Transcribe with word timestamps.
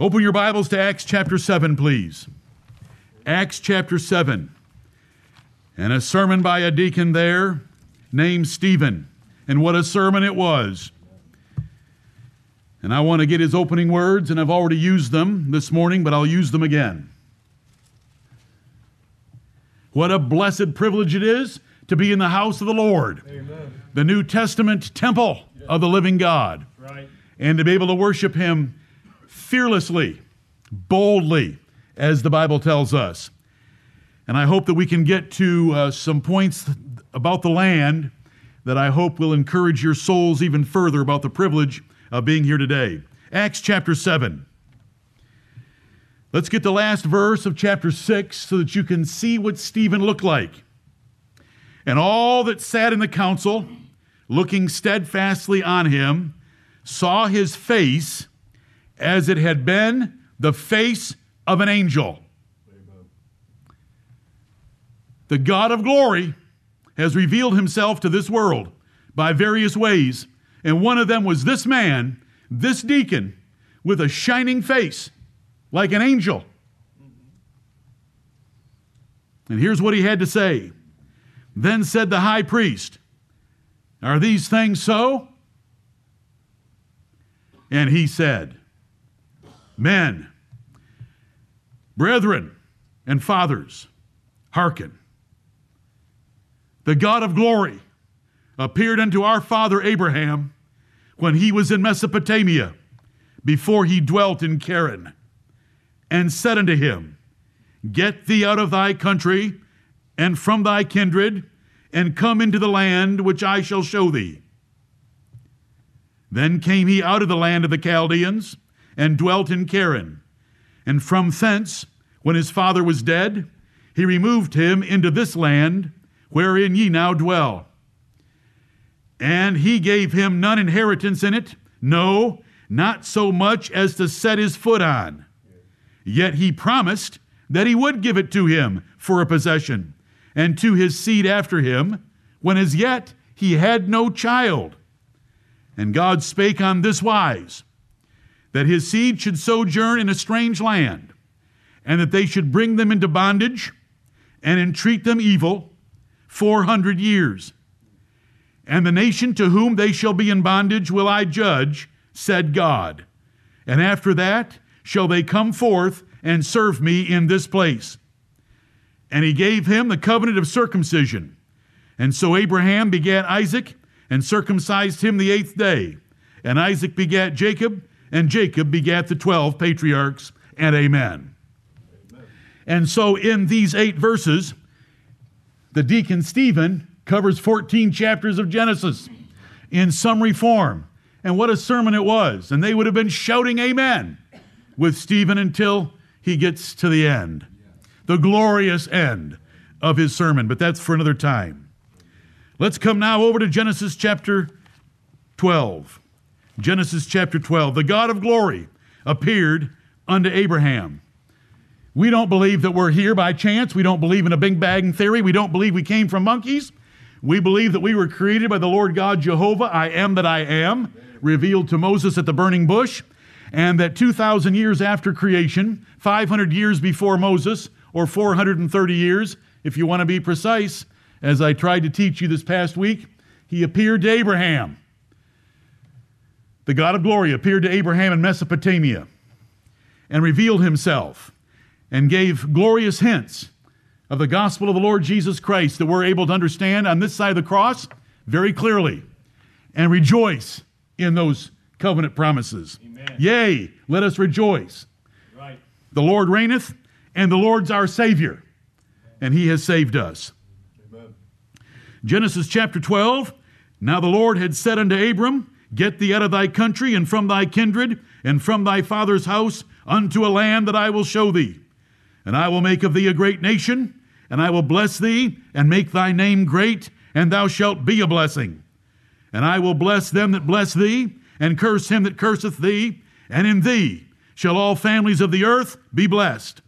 Open 0.00 0.22
your 0.22 0.30
Bibles 0.30 0.68
to 0.68 0.78
Acts 0.78 1.04
chapter 1.04 1.38
7, 1.38 1.74
please. 1.74 2.28
Acts 3.26 3.58
chapter 3.58 3.98
7. 3.98 4.54
And 5.76 5.92
a 5.92 6.00
sermon 6.00 6.40
by 6.40 6.60
a 6.60 6.70
deacon 6.70 7.10
there 7.10 7.62
named 8.12 8.46
Stephen. 8.46 9.08
And 9.48 9.60
what 9.60 9.74
a 9.74 9.82
sermon 9.82 10.22
it 10.22 10.36
was. 10.36 10.92
And 12.80 12.94
I 12.94 13.00
want 13.00 13.22
to 13.22 13.26
get 13.26 13.40
his 13.40 13.56
opening 13.56 13.90
words, 13.90 14.30
and 14.30 14.40
I've 14.40 14.50
already 14.50 14.76
used 14.76 15.10
them 15.10 15.50
this 15.50 15.72
morning, 15.72 16.04
but 16.04 16.14
I'll 16.14 16.24
use 16.24 16.52
them 16.52 16.62
again. 16.62 17.10
What 19.90 20.12
a 20.12 20.18
blessed 20.20 20.74
privilege 20.74 21.16
it 21.16 21.24
is 21.24 21.58
to 21.88 21.96
be 21.96 22.12
in 22.12 22.20
the 22.20 22.28
house 22.28 22.60
of 22.60 22.68
the 22.68 22.74
Lord, 22.74 23.22
Amen. 23.26 23.82
the 23.94 24.04
New 24.04 24.22
Testament 24.22 24.94
temple 24.94 25.40
of 25.68 25.80
the 25.80 25.88
living 25.88 26.18
God, 26.18 26.66
right. 26.78 27.08
and 27.40 27.58
to 27.58 27.64
be 27.64 27.72
able 27.72 27.88
to 27.88 27.94
worship 27.94 28.36
Him 28.36 28.78
fearlessly, 29.48 30.20
boldly, 30.70 31.58
as 31.96 32.20
the 32.20 32.28
Bible 32.28 32.60
tells 32.60 32.92
us. 32.92 33.30
And 34.26 34.36
I 34.36 34.44
hope 34.44 34.66
that 34.66 34.74
we 34.74 34.84
can 34.84 35.04
get 35.04 35.30
to 35.32 35.72
uh, 35.72 35.90
some 35.90 36.20
points 36.20 36.68
about 37.14 37.40
the 37.40 37.48
land 37.48 38.10
that 38.66 38.76
I 38.76 38.90
hope 38.90 39.18
will 39.18 39.32
encourage 39.32 39.82
your 39.82 39.94
souls 39.94 40.42
even 40.42 40.66
further 40.66 41.00
about 41.00 41.22
the 41.22 41.30
privilege 41.30 41.82
of 42.12 42.26
being 42.26 42.44
here 42.44 42.58
today. 42.58 43.02
Acts 43.32 43.62
chapter 43.62 43.94
7. 43.94 44.44
Let's 46.30 46.50
get 46.50 46.62
the 46.62 46.70
last 46.70 47.06
verse 47.06 47.46
of 47.46 47.56
chapter 47.56 47.90
6 47.90 48.36
so 48.36 48.58
that 48.58 48.74
you 48.74 48.84
can 48.84 49.06
see 49.06 49.38
what 49.38 49.56
Stephen 49.56 50.02
looked 50.02 50.22
like. 50.22 50.62
And 51.86 51.98
all 51.98 52.44
that 52.44 52.60
sat 52.60 52.92
in 52.92 52.98
the 52.98 53.08
council, 53.08 53.66
looking 54.28 54.68
steadfastly 54.68 55.62
on 55.62 55.86
him, 55.86 56.34
saw 56.84 57.28
his 57.28 57.56
face 57.56 58.27
as 58.98 59.28
it 59.28 59.38
had 59.38 59.64
been 59.64 60.18
the 60.38 60.52
face 60.52 61.16
of 61.46 61.60
an 61.60 61.68
angel. 61.68 62.20
The 65.28 65.38
God 65.38 65.70
of 65.70 65.82
glory 65.82 66.34
has 66.96 67.14
revealed 67.14 67.54
himself 67.54 68.00
to 68.00 68.08
this 68.08 68.28
world 68.30 68.72
by 69.14 69.32
various 69.32 69.76
ways, 69.76 70.26
and 70.64 70.80
one 70.80 70.98
of 70.98 71.08
them 71.08 71.24
was 71.24 71.44
this 71.44 71.66
man, 71.66 72.22
this 72.50 72.82
deacon, 72.82 73.36
with 73.84 74.00
a 74.00 74.08
shining 74.08 74.62
face 74.62 75.10
like 75.70 75.92
an 75.92 76.02
angel. 76.02 76.44
And 79.48 79.60
here's 79.60 79.80
what 79.80 79.94
he 79.94 80.02
had 80.02 80.18
to 80.18 80.26
say. 80.26 80.72
Then 81.56 81.84
said 81.84 82.10
the 82.10 82.20
high 82.20 82.42
priest, 82.42 82.98
Are 84.02 84.18
these 84.18 84.48
things 84.48 84.82
so? 84.82 85.28
And 87.70 87.90
he 87.90 88.06
said, 88.06 88.57
Men, 89.80 90.28
brethren, 91.96 92.56
and 93.06 93.22
fathers, 93.22 93.86
hearken. 94.50 94.98
The 96.82 96.96
God 96.96 97.22
of 97.22 97.36
glory 97.36 97.78
appeared 98.58 98.98
unto 98.98 99.22
our 99.22 99.40
father 99.40 99.80
Abraham 99.80 100.52
when 101.16 101.36
he 101.36 101.52
was 101.52 101.70
in 101.70 101.80
Mesopotamia, 101.80 102.74
before 103.44 103.84
he 103.84 104.00
dwelt 104.00 104.42
in 104.42 104.58
Charran, 104.58 105.12
and 106.10 106.32
said 106.32 106.58
unto 106.58 106.74
him, 106.74 107.16
Get 107.92 108.26
thee 108.26 108.44
out 108.44 108.58
of 108.58 108.70
thy 108.70 108.94
country 108.94 109.60
and 110.16 110.36
from 110.36 110.64
thy 110.64 110.82
kindred, 110.82 111.48
and 111.92 112.16
come 112.16 112.40
into 112.40 112.58
the 112.58 112.68
land 112.68 113.20
which 113.20 113.44
I 113.44 113.62
shall 113.62 113.82
show 113.82 114.10
thee. 114.10 114.42
Then 116.32 116.58
came 116.58 116.88
he 116.88 117.00
out 117.00 117.22
of 117.22 117.28
the 117.28 117.36
land 117.36 117.64
of 117.64 117.70
the 117.70 117.78
Chaldeans 117.78 118.56
and 118.98 119.16
dwelt 119.16 119.48
in 119.48 119.64
Charran. 119.64 120.20
And 120.84 121.02
from 121.02 121.30
thence, 121.30 121.86
when 122.22 122.36
his 122.36 122.50
father 122.50 122.82
was 122.82 123.02
dead, 123.02 123.48
he 123.94 124.04
removed 124.04 124.54
him 124.54 124.82
into 124.82 125.10
this 125.10 125.36
land 125.36 125.92
wherein 126.28 126.74
ye 126.74 126.88
now 126.88 127.14
dwell. 127.14 127.68
And 129.20 129.58
he 129.58 129.80
gave 129.80 130.12
him 130.12 130.40
none 130.40 130.58
inheritance 130.58 131.22
in 131.22 131.32
it, 131.32 131.54
no, 131.80 132.42
not 132.68 133.04
so 133.04 133.32
much 133.32 133.70
as 133.70 133.94
to 133.94 134.08
set 134.08 134.38
his 134.38 134.56
foot 134.56 134.82
on. 134.82 135.24
Yet 136.04 136.34
he 136.34 136.52
promised 136.52 137.18
that 137.48 137.66
he 137.66 137.74
would 137.74 138.02
give 138.02 138.16
it 138.16 138.30
to 138.32 138.46
him 138.46 138.84
for 138.98 139.20
a 139.20 139.26
possession, 139.26 139.94
and 140.34 140.58
to 140.58 140.74
his 140.74 140.98
seed 140.98 141.24
after 141.24 141.60
him, 141.60 142.04
when 142.40 142.56
as 142.56 142.74
yet 142.74 143.14
he 143.34 143.54
had 143.54 143.88
no 143.88 144.10
child. 144.10 144.76
And 145.76 145.94
God 145.94 146.22
spake 146.22 146.60
on 146.60 146.82
this 146.82 147.02
wise 147.02 147.62
that 148.58 148.66
his 148.66 148.90
seed 148.90 149.20
should 149.20 149.38
sojourn 149.38 150.00
in 150.00 150.08
a 150.08 150.14
strange 150.16 150.60
land, 150.60 151.12
and 151.84 152.00
that 152.00 152.10
they 152.10 152.26
should 152.26 152.50
bring 152.50 152.74
them 152.74 152.90
into 152.90 153.06
bondage 153.06 153.72
and 154.42 154.58
entreat 154.58 155.04
them 155.04 155.20
evil 155.20 155.72
four 156.26 156.64
hundred 156.64 156.98
years. 156.98 157.52
And 158.66 158.84
the 158.84 158.90
nation 158.90 159.32
to 159.34 159.50
whom 159.50 159.76
they 159.76 159.92
shall 159.92 160.12
be 160.12 160.28
in 160.28 160.42
bondage 160.42 160.90
will 160.90 161.06
I 161.06 161.24
judge, 161.24 161.88
said 162.12 162.52
God. 162.52 163.06
And 163.64 163.80
after 163.80 164.12
that 164.14 164.58
shall 164.82 165.06
they 165.06 165.22
come 165.22 165.52
forth 165.52 166.02
and 166.24 166.44
serve 166.44 166.80
me 166.80 167.02
in 167.02 167.28
this 167.28 167.46
place. 167.46 167.96
And 169.08 169.24
he 169.24 169.32
gave 169.32 169.66
him 169.66 169.86
the 169.86 169.96
covenant 169.96 170.36
of 170.36 170.48
circumcision. 170.48 171.36
And 171.96 172.12
so 172.12 172.34
Abraham 172.34 172.90
begat 172.90 173.24
Isaac 173.24 173.76
and 174.10 174.24
circumcised 174.24 175.00
him 175.00 175.16
the 175.16 175.30
eighth 175.30 175.56
day. 175.56 175.98
And 176.42 176.58
Isaac 176.58 176.96
begat 176.96 177.34
Jacob 177.34 177.84
and 178.12 178.28
Jacob 178.28 178.70
begat 178.70 179.08
the 179.08 179.14
12 179.14 179.58
patriarchs, 179.58 180.32
and 180.56 180.74
amen. 180.74 181.34
amen. 182.12 182.26
And 182.66 182.88
so 182.88 183.16
in 183.16 183.46
these 183.46 183.74
eight 183.74 183.96
verses, 183.96 184.54
the 185.72 185.82
deacon 185.82 186.22
Stephen 186.22 186.88
covers 187.04 187.38
14 187.38 187.92
chapters 187.92 188.38
of 188.38 188.48
Genesis 188.48 189.08
in 189.70 189.92
summary 189.92 190.32
form. 190.32 190.88
And 191.24 191.36
what 191.36 191.50
a 191.50 191.56
sermon 191.56 191.94
it 191.94 192.04
was. 192.04 192.52
And 192.52 192.62
they 192.62 192.74
would 192.74 192.86
have 192.86 192.94
been 192.94 193.08
shouting 193.08 193.58
amen 193.58 194.18
with 194.76 194.96
Stephen 194.96 195.36
until 195.36 195.92
he 196.20 196.36
gets 196.36 196.74
to 196.76 196.88
the 196.88 197.06
end, 197.06 197.46
the 198.06 198.16
glorious 198.16 198.86
end 198.88 199.38
of 199.82 199.96
his 199.96 200.14
sermon. 200.14 200.46
But 200.46 200.58
that's 200.58 200.80
for 200.80 200.94
another 200.94 201.14
time. 201.14 201.68
Let's 202.58 202.78
come 202.78 202.98
now 202.98 203.22
over 203.22 203.38
to 203.38 203.48
Genesis 203.48 203.96
chapter 203.96 204.48
12. 205.36 206.00
Genesis 206.58 207.06
chapter 207.06 207.38
12. 207.38 207.76
The 207.76 207.84
God 207.84 208.10
of 208.10 208.20
glory 208.20 208.68
appeared 209.06 209.70
unto 210.08 210.28
Abraham. 210.28 211.02
We 211.94 212.10
don't 212.10 212.28
believe 212.28 212.62
that 212.62 212.72
we're 212.72 212.90
here 212.90 213.14
by 213.14 213.32
chance. 213.32 213.74
We 213.74 213.84
don't 213.84 214.00
believe 214.00 214.26
in 214.26 214.32
a 214.32 214.36
Big 214.36 214.58
Bang 214.58 214.92
theory. 214.92 215.22
We 215.22 215.32
don't 215.32 215.52
believe 215.52 215.74
we 215.74 215.84
came 215.84 216.08
from 216.08 216.24
monkeys. 216.24 216.72
We 217.22 217.40
believe 217.40 217.72
that 217.72 217.80
we 217.80 217.94
were 217.94 218.08
created 218.08 218.50
by 218.50 218.58
the 218.58 218.68
Lord 218.68 218.94
God 218.94 219.20
Jehovah, 219.20 219.64
I 219.64 219.88
am 219.88 220.14
that 220.16 220.26
I 220.26 220.40
am, 220.40 220.92
revealed 221.20 221.68
to 221.68 221.78
Moses 221.78 222.18
at 222.18 222.26
the 222.26 222.32
burning 222.32 222.66
bush, 222.66 223.02
and 223.52 223.80
that 223.80 223.96
2,000 223.96 224.54
years 224.54 224.80
after 224.80 225.12
creation, 225.12 225.84
500 225.98 226.52
years 226.52 226.80
before 226.80 227.18
Moses, 227.18 227.70
or 227.92 228.06
430 228.06 228.94
years, 228.94 229.36
if 229.64 229.76
you 229.76 229.86
want 229.86 230.00
to 230.00 230.06
be 230.06 230.20
precise, 230.20 230.84
as 231.22 231.40
I 231.40 231.52
tried 231.52 231.82
to 231.82 231.90
teach 231.90 232.20
you 232.20 232.28
this 232.28 232.44
past 232.44 232.76
week, 232.76 233.06
he 233.48 233.62
appeared 233.62 234.02
to 234.02 234.10
Abraham 234.10 234.76
the 236.68 236.74
God 236.74 236.94
of 236.94 237.02
glory 237.02 237.32
appeared 237.32 237.62
to 237.62 237.70
Abraham 237.70 238.12
in 238.12 238.20
Mesopotamia 238.20 239.06
and 240.10 240.22
revealed 240.22 240.62
himself 240.62 241.32
and 241.90 242.10
gave 242.10 242.52
glorious 242.52 243.00
hints 243.00 243.48
of 244.10 244.18
the 244.18 244.26
gospel 244.26 244.68
of 244.68 244.74
the 244.74 244.80
Lord 244.82 245.02
Jesus 245.02 245.40
Christ 245.40 245.78
that 245.78 245.86
we're 245.86 246.04
able 246.04 246.26
to 246.26 246.32
understand 246.34 246.86
on 246.86 246.98
this 246.98 247.14
side 247.14 247.30
of 247.30 247.36
the 247.36 247.42
cross 247.42 247.88
very 248.26 248.52
clearly 248.52 249.02
and 249.74 249.90
rejoice 249.90 250.60
in 250.98 251.14
those 251.14 251.52
covenant 251.78 252.14
promises. 252.14 252.78
Amen. 252.84 253.16
Yea, 253.18 253.70
let 253.88 254.02
us 254.02 254.18
rejoice. 254.18 254.84
Right. 255.34 255.58
The 255.92 256.02
Lord 256.02 256.28
reigneth, 256.28 256.74
and 257.14 257.32
the 257.32 257.36
Lord's 257.36 257.70
our 257.70 257.86
Savior, 257.86 258.42
and 259.22 259.32
He 259.32 259.48
has 259.48 259.64
saved 259.64 259.96
us. 259.96 260.32
Amen. 260.92 261.14
Genesis 262.04 262.46
chapter 262.46 262.78
12 262.78 263.32
Now 263.80 264.00
the 264.00 264.08
Lord 264.08 264.36
had 264.36 264.54
said 264.54 264.78
unto 264.78 264.94
Abram, 264.94 265.50
Get 265.74 265.98
thee 265.98 266.14
out 266.14 266.22
of 266.22 266.30
thy 266.30 266.48
country 266.48 266.94
and 266.94 267.08
from 267.08 267.28
thy 267.28 267.44
kindred 267.44 268.00
and 268.24 268.42
from 268.42 268.64
thy 268.64 268.82
father's 268.82 269.26
house 269.26 269.64
unto 269.86 270.24
a 270.24 270.28
land 270.28 270.66
that 270.68 270.76
I 270.76 270.90
will 270.90 271.04
show 271.04 271.30
thee. 271.30 271.60
And 272.24 272.36
I 272.36 272.48
will 272.48 272.60
make 272.60 272.82
of 272.82 272.94
thee 272.94 273.06
a 273.06 273.14
great 273.14 273.40
nation, 273.40 273.98
and 274.30 274.40
I 274.40 274.50
will 274.50 274.62
bless 274.62 274.98
thee 274.98 275.38
and 275.54 275.68
make 275.68 275.92
thy 275.92 276.12
name 276.12 276.44
great, 276.44 276.90
and 277.14 277.32
thou 277.32 277.48
shalt 277.48 277.84
be 277.84 278.00
a 278.00 278.06
blessing. 278.06 278.62
And 279.32 279.44
I 279.44 279.58
will 279.58 279.74
bless 279.74 280.10
them 280.10 280.32
that 280.32 280.46
bless 280.46 280.74
thee, 280.74 281.14
and 281.40 281.58
curse 281.58 281.88
him 281.88 282.02
that 282.02 282.18
curseth 282.18 282.58
thee, 282.58 283.02
and 283.28 283.46
in 283.46 283.60
thee 283.60 284.08
shall 284.34 284.56
all 284.56 284.74
families 284.74 285.20
of 285.20 285.30
the 285.30 285.44
earth 285.44 285.76
be 285.94 286.06
blessed. 286.06 286.62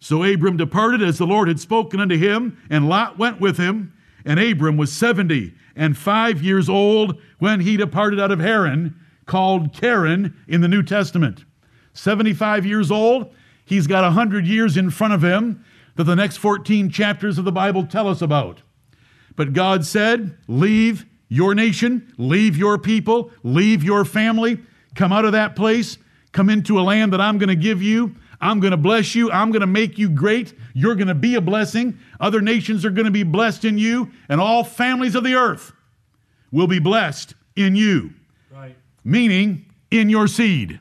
So 0.00 0.22
Abram 0.22 0.56
departed 0.56 1.02
as 1.02 1.18
the 1.18 1.26
Lord 1.26 1.48
had 1.48 1.60
spoken 1.60 1.98
unto 1.98 2.16
him, 2.16 2.58
and 2.68 2.88
Lot 2.88 3.18
went 3.18 3.40
with 3.40 3.56
him. 3.56 3.92
And 4.26 4.40
Abram 4.40 4.76
was 4.76 4.92
seventy 4.92 5.54
and 5.76 5.96
five 5.96 6.42
years 6.42 6.68
old 6.68 7.20
when 7.38 7.60
he 7.60 7.76
departed 7.76 8.20
out 8.20 8.30
of 8.30 8.40
Haran, 8.40 8.94
called 9.26 9.72
Charran 9.72 10.34
in 10.46 10.60
the 10.60 10.68
New 10.68 10.82
Testament. 10.82 11.44
75 11.94 12.66
years 12.66 12.90
old. 12.90 13.32
He's 13.64 13.86
got 13.86 14.02
100 14.02 14.46
years 14.46 14.76
in 14.76 14.90
front 14.90 15.14
of 15.14 15.22
him 15.22 15.64
that 15.96 16.04
the 16.04 16.16
next 16.16 16.36
14 16.38 16.90
chapters 16.90 17.38
of 17.38 17.44
the 17.44 17.52
Bible 17.52 17.86
tell 17.86 18.08
us 18.08 18.20
about. 18.20 18.62
But 19.36 19.52
God 19.52 19.84
said, 19.84 20.36
Leave 20.46 21.06
your 21.28 21.54
nation, 21.54 22.12
leave 22.18 22.56
your 22.56 22.78
people, 22.78 23.30
leave 23.42 23.82
your 23.82 24.04
family, 24.04 24.58
come 24.94 25.12
out 25.12 25.24
of 25.24 25.32
that 25.32 25.56
place, 25.56 25.98
come 26.32 26.50
into 26.50 26.78
a 26.78 26.82
land 26.82 27.12
that 27.12 27.20
I'm 27.20 27.38
going 27.38 27.48
to 27.48 27.56
give 27.56 27.82
you. 27.82 28.14
I'm 28.44 28.60
going 28.60 28.72
to 28.72 28.76
bless 28.76 29.14
you. 29.14 29.32
I'm 29.32 29.50
going 29.50 29.62
to 29.62 29.66
make 29.66 29.96
you 29.96 30.10
great. 30.10 30.52
You're 30.74 30.94
going 30.96 31.08
to 31.08 31.14
be 31.14 31.34
a 31.34 31.40
blessing. 31.40 31.98
Other 32.20 32.42
nations 32.42 32.84
are 32.84 32.90
going 32.90 33.06
to 33.06 33.10
be 33.10 33.22
blessed 33.22 33.64
in 33.64 33.78
you, 33.78 34.12
and 34.28 34.38
all 34.38 34.62
families 34.62 35.14
of 35.14 35.24
the 35.24 35.34
earth 35.34 35.72
will 36.52 36.66
be 36.66 36.78
blessed 36.78 37.32
in 37.56 37.74
you. 37.74 38.12
Right. 38.52 38.76
Meaning, 39.02 39.64
in 39.90 40.10
your 40.10 40.26
seed. 40.26 40.78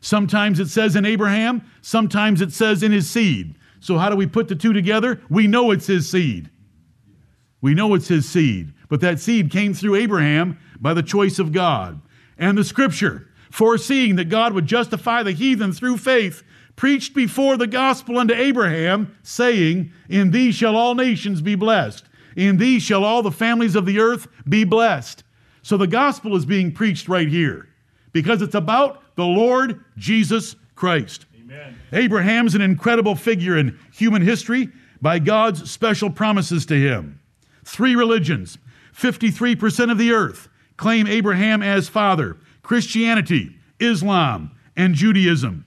Sometimes 0.00 0.60
it 0.60 0.68
says 0.68 0.96
in 0.96 1.04
Abraham, 1.04 1.62
sometimes 1.82 2.40
it 2.40 2.52
says 2.52 2.82
in 2.82 2.90
his 2.90 3.08
seed. 3.08 3.54
So, 3.80 3.98
how 3.98 4.08
do 4.08 4.16
we 4.16 4.26
put 4.26 4.48
the 4.48 4.54
two 4.54 4.72
together? 4.72 5.20
We 5.28 5.46
know 5.46 5.72
it's 5.72 5.86
his 5.86 6.08
seed. 6.08 6.48
We 7.60 7.74
know 7.74 7.92
it's 7.94 8.08
his 8.08 8.26
seed. 8.26 8.72
But 8.88 9.02
that 9.02 9.20
seed 9.20 9.50
came 9.50 9.74
through 9.74 9.96
Abraham 9.96 10.58
by 10.80 10.94
the 10.94 11.02
choice 11.02 11.38
of 11.38 11.52
God. 11.52 12.00
And 12.38 12.56
the 12.56 12.64
scripture, 12.64 13.28
foreseeing 13.50 14.16
that 14.16 14.30
God 14.30 14.54
would 14.54 14.66
justify 14.66 15.22
the 15.22 15.32
heathen 15.32 15.72
through 15.72 15.98
faith, 15.98 16.42
preached 16.76 17.14
before 17.14 17.56
the 17.56 17.66
gospel 17.66 18.18
unto 18.18 18.34
Abraham, 18.34 19.16
saying, 19.22 19.92
In 20.08 20.30
thee 20.30 20.52
shall 20.52 20.76
all 20.76 20.94
nations 20.94 21.40
be 21.40 21.54
blessed. 21.54 22.04
In 22.36 22.56
thee 22.56 22.80
shall 22.80 23.04
all 23.04 23.22
the 23.22 23.30
families 23.30 23.76
of 23.76 23.86
the 23.86 23.98
earth 23.98 24.26
be 24.48 24.64
blessed. 24.64 25.22
So 25.62 25.76
the 25.76 25.86
gospel 25.86 26.34
is 26.36 26.44
being 26.44 26.72
preached 26.72 27.08
right 27.08 27.28
here 27.28 27.68
because 28.12 28.42
it's 28.42 28.54
about 28.54 29.02
the 29.16 29.24
Lord 29.24 29.84
Jesus 29.96 30.56
Christ. 30.74 31.26
Amen. 31.38 31.78
Abraham's 31.92 32.54
an 32.54 32.62
incredible 32.62 33.14
figure 33.14 33.56
in 33.56 33.78
human 33.92 34.22
history 34.22 34.68
by 35.00 35.18
God's 35.18 35.70
special 35.70 36.10
promises 36.10 36.66
to 36.66 36.74
him. 36.74 37.20
Three 37.64 37.94
religions, 37.94 38.58
53% 38.96 39.90
of 39.90 39.98
the 39.98 40.12
earth, 40.12 40.48
claim 40.76 41.06
Abraham 41.06 41.62
as 41.62 41.88
father 41.88 42.38
Christianity, 42.62 43.56
Islam, 43.78 44.52
and 44.76 44.94
Judaism. 44.94 45.64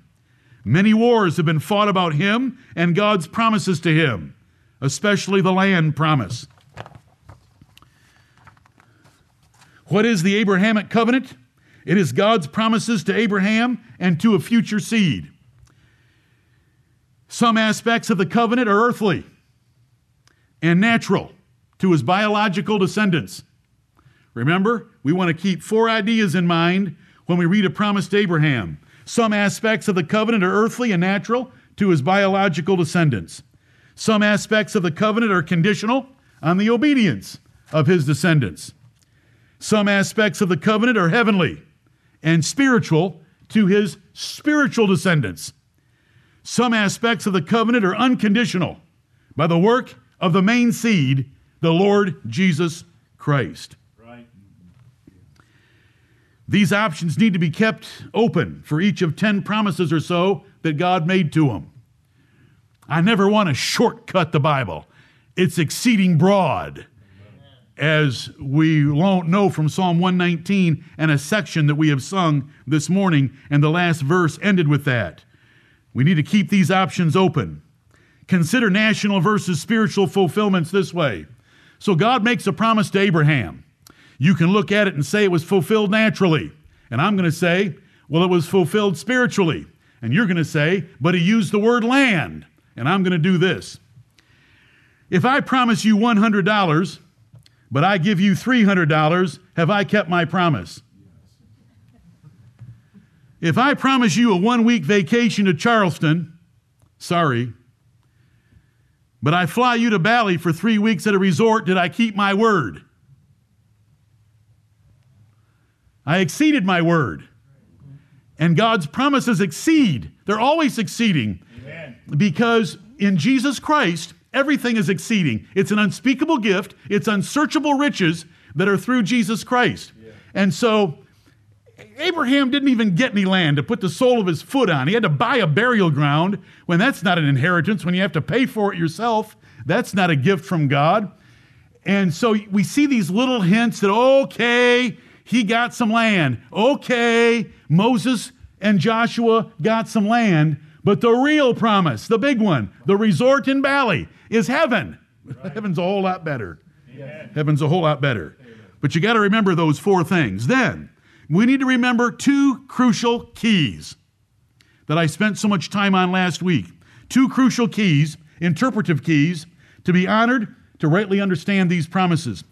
Many 0.68 0.96
wars 0.96 1.38
have 1.38 1.46
been 1.46 1.60
fought 1.60 1.88
about 1.88 2.16
him 2.16 2.58
and 2.76 2.96
God's 2.96 3.28
promises 3.28 3.80
to 3.82 3.94
him, 3.94 4.36
especially 4.82 5.40
the 5.40 5.54
land 5.54 5.96
promise. 5.96 6.48
What 9.86 10.08
is 10.08 10.24
the 10.24 10.36
Abrahamic 10.38 10.90
covenant? 10.90 11.36
It 11.86 12.00
is 12.00 12.12
God's 12.12 12.48
promises 12.48 13.04
to 13.04 13.16
Abraham 13.16 13.80
and 14.00 14.20
to 14.22 14.34
a 14.34 14.40
future 14.40 14.80
seed. 14.80 15.32
Some 17.28 17.58
aspects 17.58 18.10
of 18.10 18.18
the 18.18 18.26
covenant 18.26 18.68
are 18.68 18.88
earthly 18.88 19.24
and 20.64 20.82
natural 20.82 21.32
to 21.78 21.92
his 21.92 22.02
biological 22.02 22.80
descendants. 22.80 23.44
Remember, 24.34 24.88
we 25.04 25.14
want 25.14 25.28
to 25.28 25.40
keep 25.40 25.62
four 25.62 25.88
ideas 25.90 26.34
in 26.34 26.48
mind 26.48 26.96
when 27.28 27.38
we 27.38 27.46
read 27.46 27.66
a 27.66 27.70
promise 27.70 28.08
to 28.08 28.18
Abraham. 28.18 28.80
Some 29.06 29.34
aspects 29.34 29.88
of 29.88 29.96
the 29.96 30.04
covenant 30.04 30.44
are 30.44 30.52
earthly 30.52 30.92
and 30.92 31.02
natural 31.02 31.52
to 31.78 31.90
his 31.90 32.02
biological 32.02 32.76
descendants. 32.76 33.44
Some 33.94 34.24
aspects 34.24 34.76
of 34.76 34.84
the 34.84 34.92
covenant 34.92 35.32
are 35.32 35.44
conditional 35.44 36.08
on 36.42 36.58
the 36.58 36.70
obedience 36.70 37.40
of 37.72 37.88
his 37.88 38.06
descendants. 38.06 38.74
Some 39.60 39.88
aspects 39.88 40.42
of 40.42 40.50
the 40.50 40.58
covenant 40.58 40.98
are 40.98 41.10
heavenly 41.10 41.62
and 42.22 42.44
spiritual 42.44 43.22
to 43.50 43.68
his 43.68 43.98
spiritual 44.14 44.88
descendants. 44.88 45.54
Some 46.44 46.74
aspects 46.74 47.26
of 47.26 47.34
the 47.34 47.42
covenant 47.42 47.86
are 47.86 47.96
unconditional 47.96 48.80
by 49.36 49.48
the 49.48 49.60
work 49.60 49.96
of 50.20 50.34
the 50.34 50.42
main 50.42 50.72
seed, 50.72 51.32
the 51.62 51.72
Lord 51.72 52.22
Jesus 52.28 52.84
Christ. 53.18 53.76
These 56.48 56.72
options 56.72 57.18
need 57.18 57.34
to 57.34 57.40
be 57.40 57.50
kept 57.50 57.88
open 58.14 58.62
for 58.64 58.80
each 58.80 59.02
of 59.02 59.16
10 59.16 59.42
promises 59.42 59.92
or 59.92 60.00
so 60.00 60.44
that 60.62 60.74
God 60.78 61.08
made 61.08 61.34
to 61.34 61.48
them. 61.48 61.72
I 62.88 63.02
never 63.02 63.28
want 63.28 63.50
to 63.50 63.56
shortcut 63.56 64.32
the 64.32 64.40
Bible, 64.40 64.86
it's 65.36 65.58
exceeding 65.58 66.18
broad 66.18 66.86
as 67.78 68.30
we 68.40 68.82
know 68.82 69.50
from 69.50 69.68
Psalm 69.68 70.00
119 70.00 70.84
and 70.98 71.12
a 71.12 71.18
section 71.18 71.68
that 71.68 71.76
we 71.76 71.90
have 71.90 72.02
sung 72.02 72.50
this 72.66 72.90
morning, 72.90 73.36
and 73.50 73.62
the 73.62 73.70
last 73.70 74.02
verse 74.02 74.40
ended 74.42 74.68
with 74.68 74.86
that. 74.86 75.26
We 75.94 76.06
need 76.06 76.16
to 76.16 76.24
keep 76.24 76.50
these 76.50 76.72
options 76.72 77.18
open. 77.18 77.62
Consider 78.28 78.70
national 78.70 79.20
versus 79.20 79.62
spiritual 79.62 80.08
fulfillments 80.08 80.72
this 80.72 80.94
way. 80.94 81.26
So 81.80 81.96
God 81.96 82.24
makes 82.24 82.48
a 82.48 82.54
promise 82.54 82.90
to 82.92 83.00
Abraham. 83.00 83.65
You 84.18 84.36
can 84.36 84.48
look 84.48 84.72
at 84.72 84.88
it 84.88 84.94
and 84.94 85.06
say 85.06 85.24
it 85.24 85.32
was 85.32 85.44
fulfilled 85.44 85.92
naturally. 85.92 86.52
And 86.90 87.02
I'm 87.02 87.16
going 87.16 87.30
to 87.30 87.36
say, 87.36 87.76
well, 88.08 88.24
it 88.24 88.30
was 88.30 88.46
fulfilled 88.46 88.98
spiritually. 88.98 89.66
And 90.02 90.14
you're 90.14 90.26
going 90.26 90.38
to 90.38 90.46
say, 90.46 90.86
but 91.02 91.16
he 91.16 91.22
used 91.22 91.52
the 91.52 91.60
word 91.60 91.84
land. 91.84 92.46
And 92.76 92.88
I'm 92.88 93.04
going 93.04 93.12
to 93.12 93.18
do 93.18 93.38
this. 93.38 93.80
If 95.10 95.26
I 95.26 95.40
promise 95.40 95.86
you 95.86 95.98
$100, 95.98 97.00
but 97.72 97.84
I 97.84 97.98
give 97.98 98.20
you 98.20 98.34
$300, 98.34 99.40
have 99.56 99.70
I 99.70 99.84
kept 99.84 100.10
my 100.10 100.26
promise? 100.26 100.82
If 103.42 103.58
I 103.58 103.74
promise 103.74 104.16
you 104.16 104.34
a 104.34 104.38
one 104.38 104.64
week 104.64 104.84
vacation 104.84 105.46
to 105.46 105.54
Charleston, 105.54 106.38
sorry. 106.98 107.54
But 109.22 109.34
I 109.34 109.46
fly 109.46 109.76
you 109.76 109.90
to 109.92 110.00
Bali 110.00 110.38
for 110.38 110.54
three 110.54 110.78
weeks 110.78 111.06
at 111.06 111.14
a 111.14 111.20
resort, 111.20 111.66
did 111.66 111.78
I 111.78 111.90
keep 111.90 112.16
my 112.16 112.34
word? 112.34 112.84
I 116.06 116.20
exceeded 116.20 116.66
my 116.66 116.82
word. 116.82 117.28
And 118.38 118.58
God's 118.58 118.86
promises 118.86 119.42
exceed. 119.42 120.12
They're 120.26 120.40
always 120.40 120.78
exceeding. 120.78 121.42
Amen. 121.62 121.98
Because 122.18 122.78
in 123.00 123.18
Jesus 123.18 123.60
Christ, 123.60 124.14
everything 124.34 124.78
is 124.78 124.90
exceeding. 124.90 125.48
It's 125.56 125.72
an 125.72 125.80
unspeakable 125.80 126.40
gift, 126.40 126.76
it's 126.90 127.08
unsearchable 127.08 127.76
riches 127.76 128.26
that 128.56 128.68
are 128.68 128.78
through 128.78 129.04
Jesus 129.04 129.44
Christ. 129.44 129.94
And 130.34 130.54
so 130.54 131.00
Abraham 131.98 132.52
didn't 132.52 132.70
even 132.70 132.96
get 132.96 133.12
any 133.12 133.26
land 133.26 133.58
to 133.58 133.64
put 133.64 133.82
the 133.82 133.90
sole 133.90 134.20
of 134.20 134.28
his 134.28 134.42
foot 134.42 134.70
on. 134.70 134.88
He 134.88 134.94
had 134.94 135.04
to 135.04 135.10
buy 135.10 135.38
a 135.38 135.48
burial 135.48 135.90
ground 135.90 136.40
when 136.66 136.80
that's 136.80 137.04
not 137.04 137.18
an 137.18 137.26
inheritance, 137.26 137.86
when 137.86 137.96
you 137.96 138.02
have 138.02 138.12
to 138.14 138.22
pay 138.22 138.46
for 138.46 138.74
it 138.74 138.80
yourself. 138.80 139.36
That's 139.66 139.94
not 139.94 140.10
a 140.10 140.16
gift 140.16 140.46
from 140.46 140.68
God. 140.68 141.12
And 141.86 142.14
so 142.14 142.36
we 142.52 142.64
see 142.64 142.86
these 142.86 143.10
little 143.10 143.42
hints 143.42 143.80
that, 143.80 143.92
okay, 143.92 144.98
he 145.26 145.44
got 145.44 145.74
some 145.74 145.92
land. 145.92 146.42
Okay, 146.54 147.48
Moses 147.68 148.32
and 148.62 148.80
Joshua 148.80 149.52
got 149.62 149.90
some 149.90 150.08
land. 150.08 150.58
But 150.84 151.02
the 151.02 151.12
real 151.12 151.56
promise, 151.56 152.08
the 152.08 152.20
big 152.20 152.40
one, 152.40 152.72
the 152.86 152.96
resort 152.96 153.48
in 153.48 153.62
Bali, 153.62 154.08
is 154.30 154.48
heaven. 154.48 155.00
Heaven's 155.44 155.80
a 155.80 155.82
whole 155.82 156.04
lot 156.04 156.24
better. 156.24 156.60
Amen. 156.94 157.32
Heaven's 157.34 157.64
a 157.64 157.68
whole 157.68 157.82
lot 157.82 158.02
better. 158.02 158.38
But 158.82 158.94
you 158.94 159.02
got 159.02 159.14
to 159.14 159.20
remember 159.20 159.56
those 159.56 159.80
four 159.80 160.04
things. 160.04 160.46
Then, 160.46 160.92
we 161.28 161.48
need 161.48 161.60
to 161.60 161.66
remember 161.66 162.12
two 162.12 162.64
crucial 162.68 163.26
keys 163.34 163.96
that 164.88 165.00
I 165.00 165.08
spent 165.08 165.40
so 165.40 165.48
much 165.48 165.72
time 165.72 165.96
on 165.96 166.12
last 166.12 166.44
week. 166.44 166.68
Two 167.10 167.28
crucial 167.30 167.68
keys, 167.68 168.16
interpretive 168.40 169.04
keys, 169.04 169.48
to 169.86 169.92
be 169.92 170.08
honored, 170.08 170.56
to 170.80 170.88
rightly 170.88 171.20
understand 171.20 171.72
these 171.72 171.88
promises. 171.88 172.44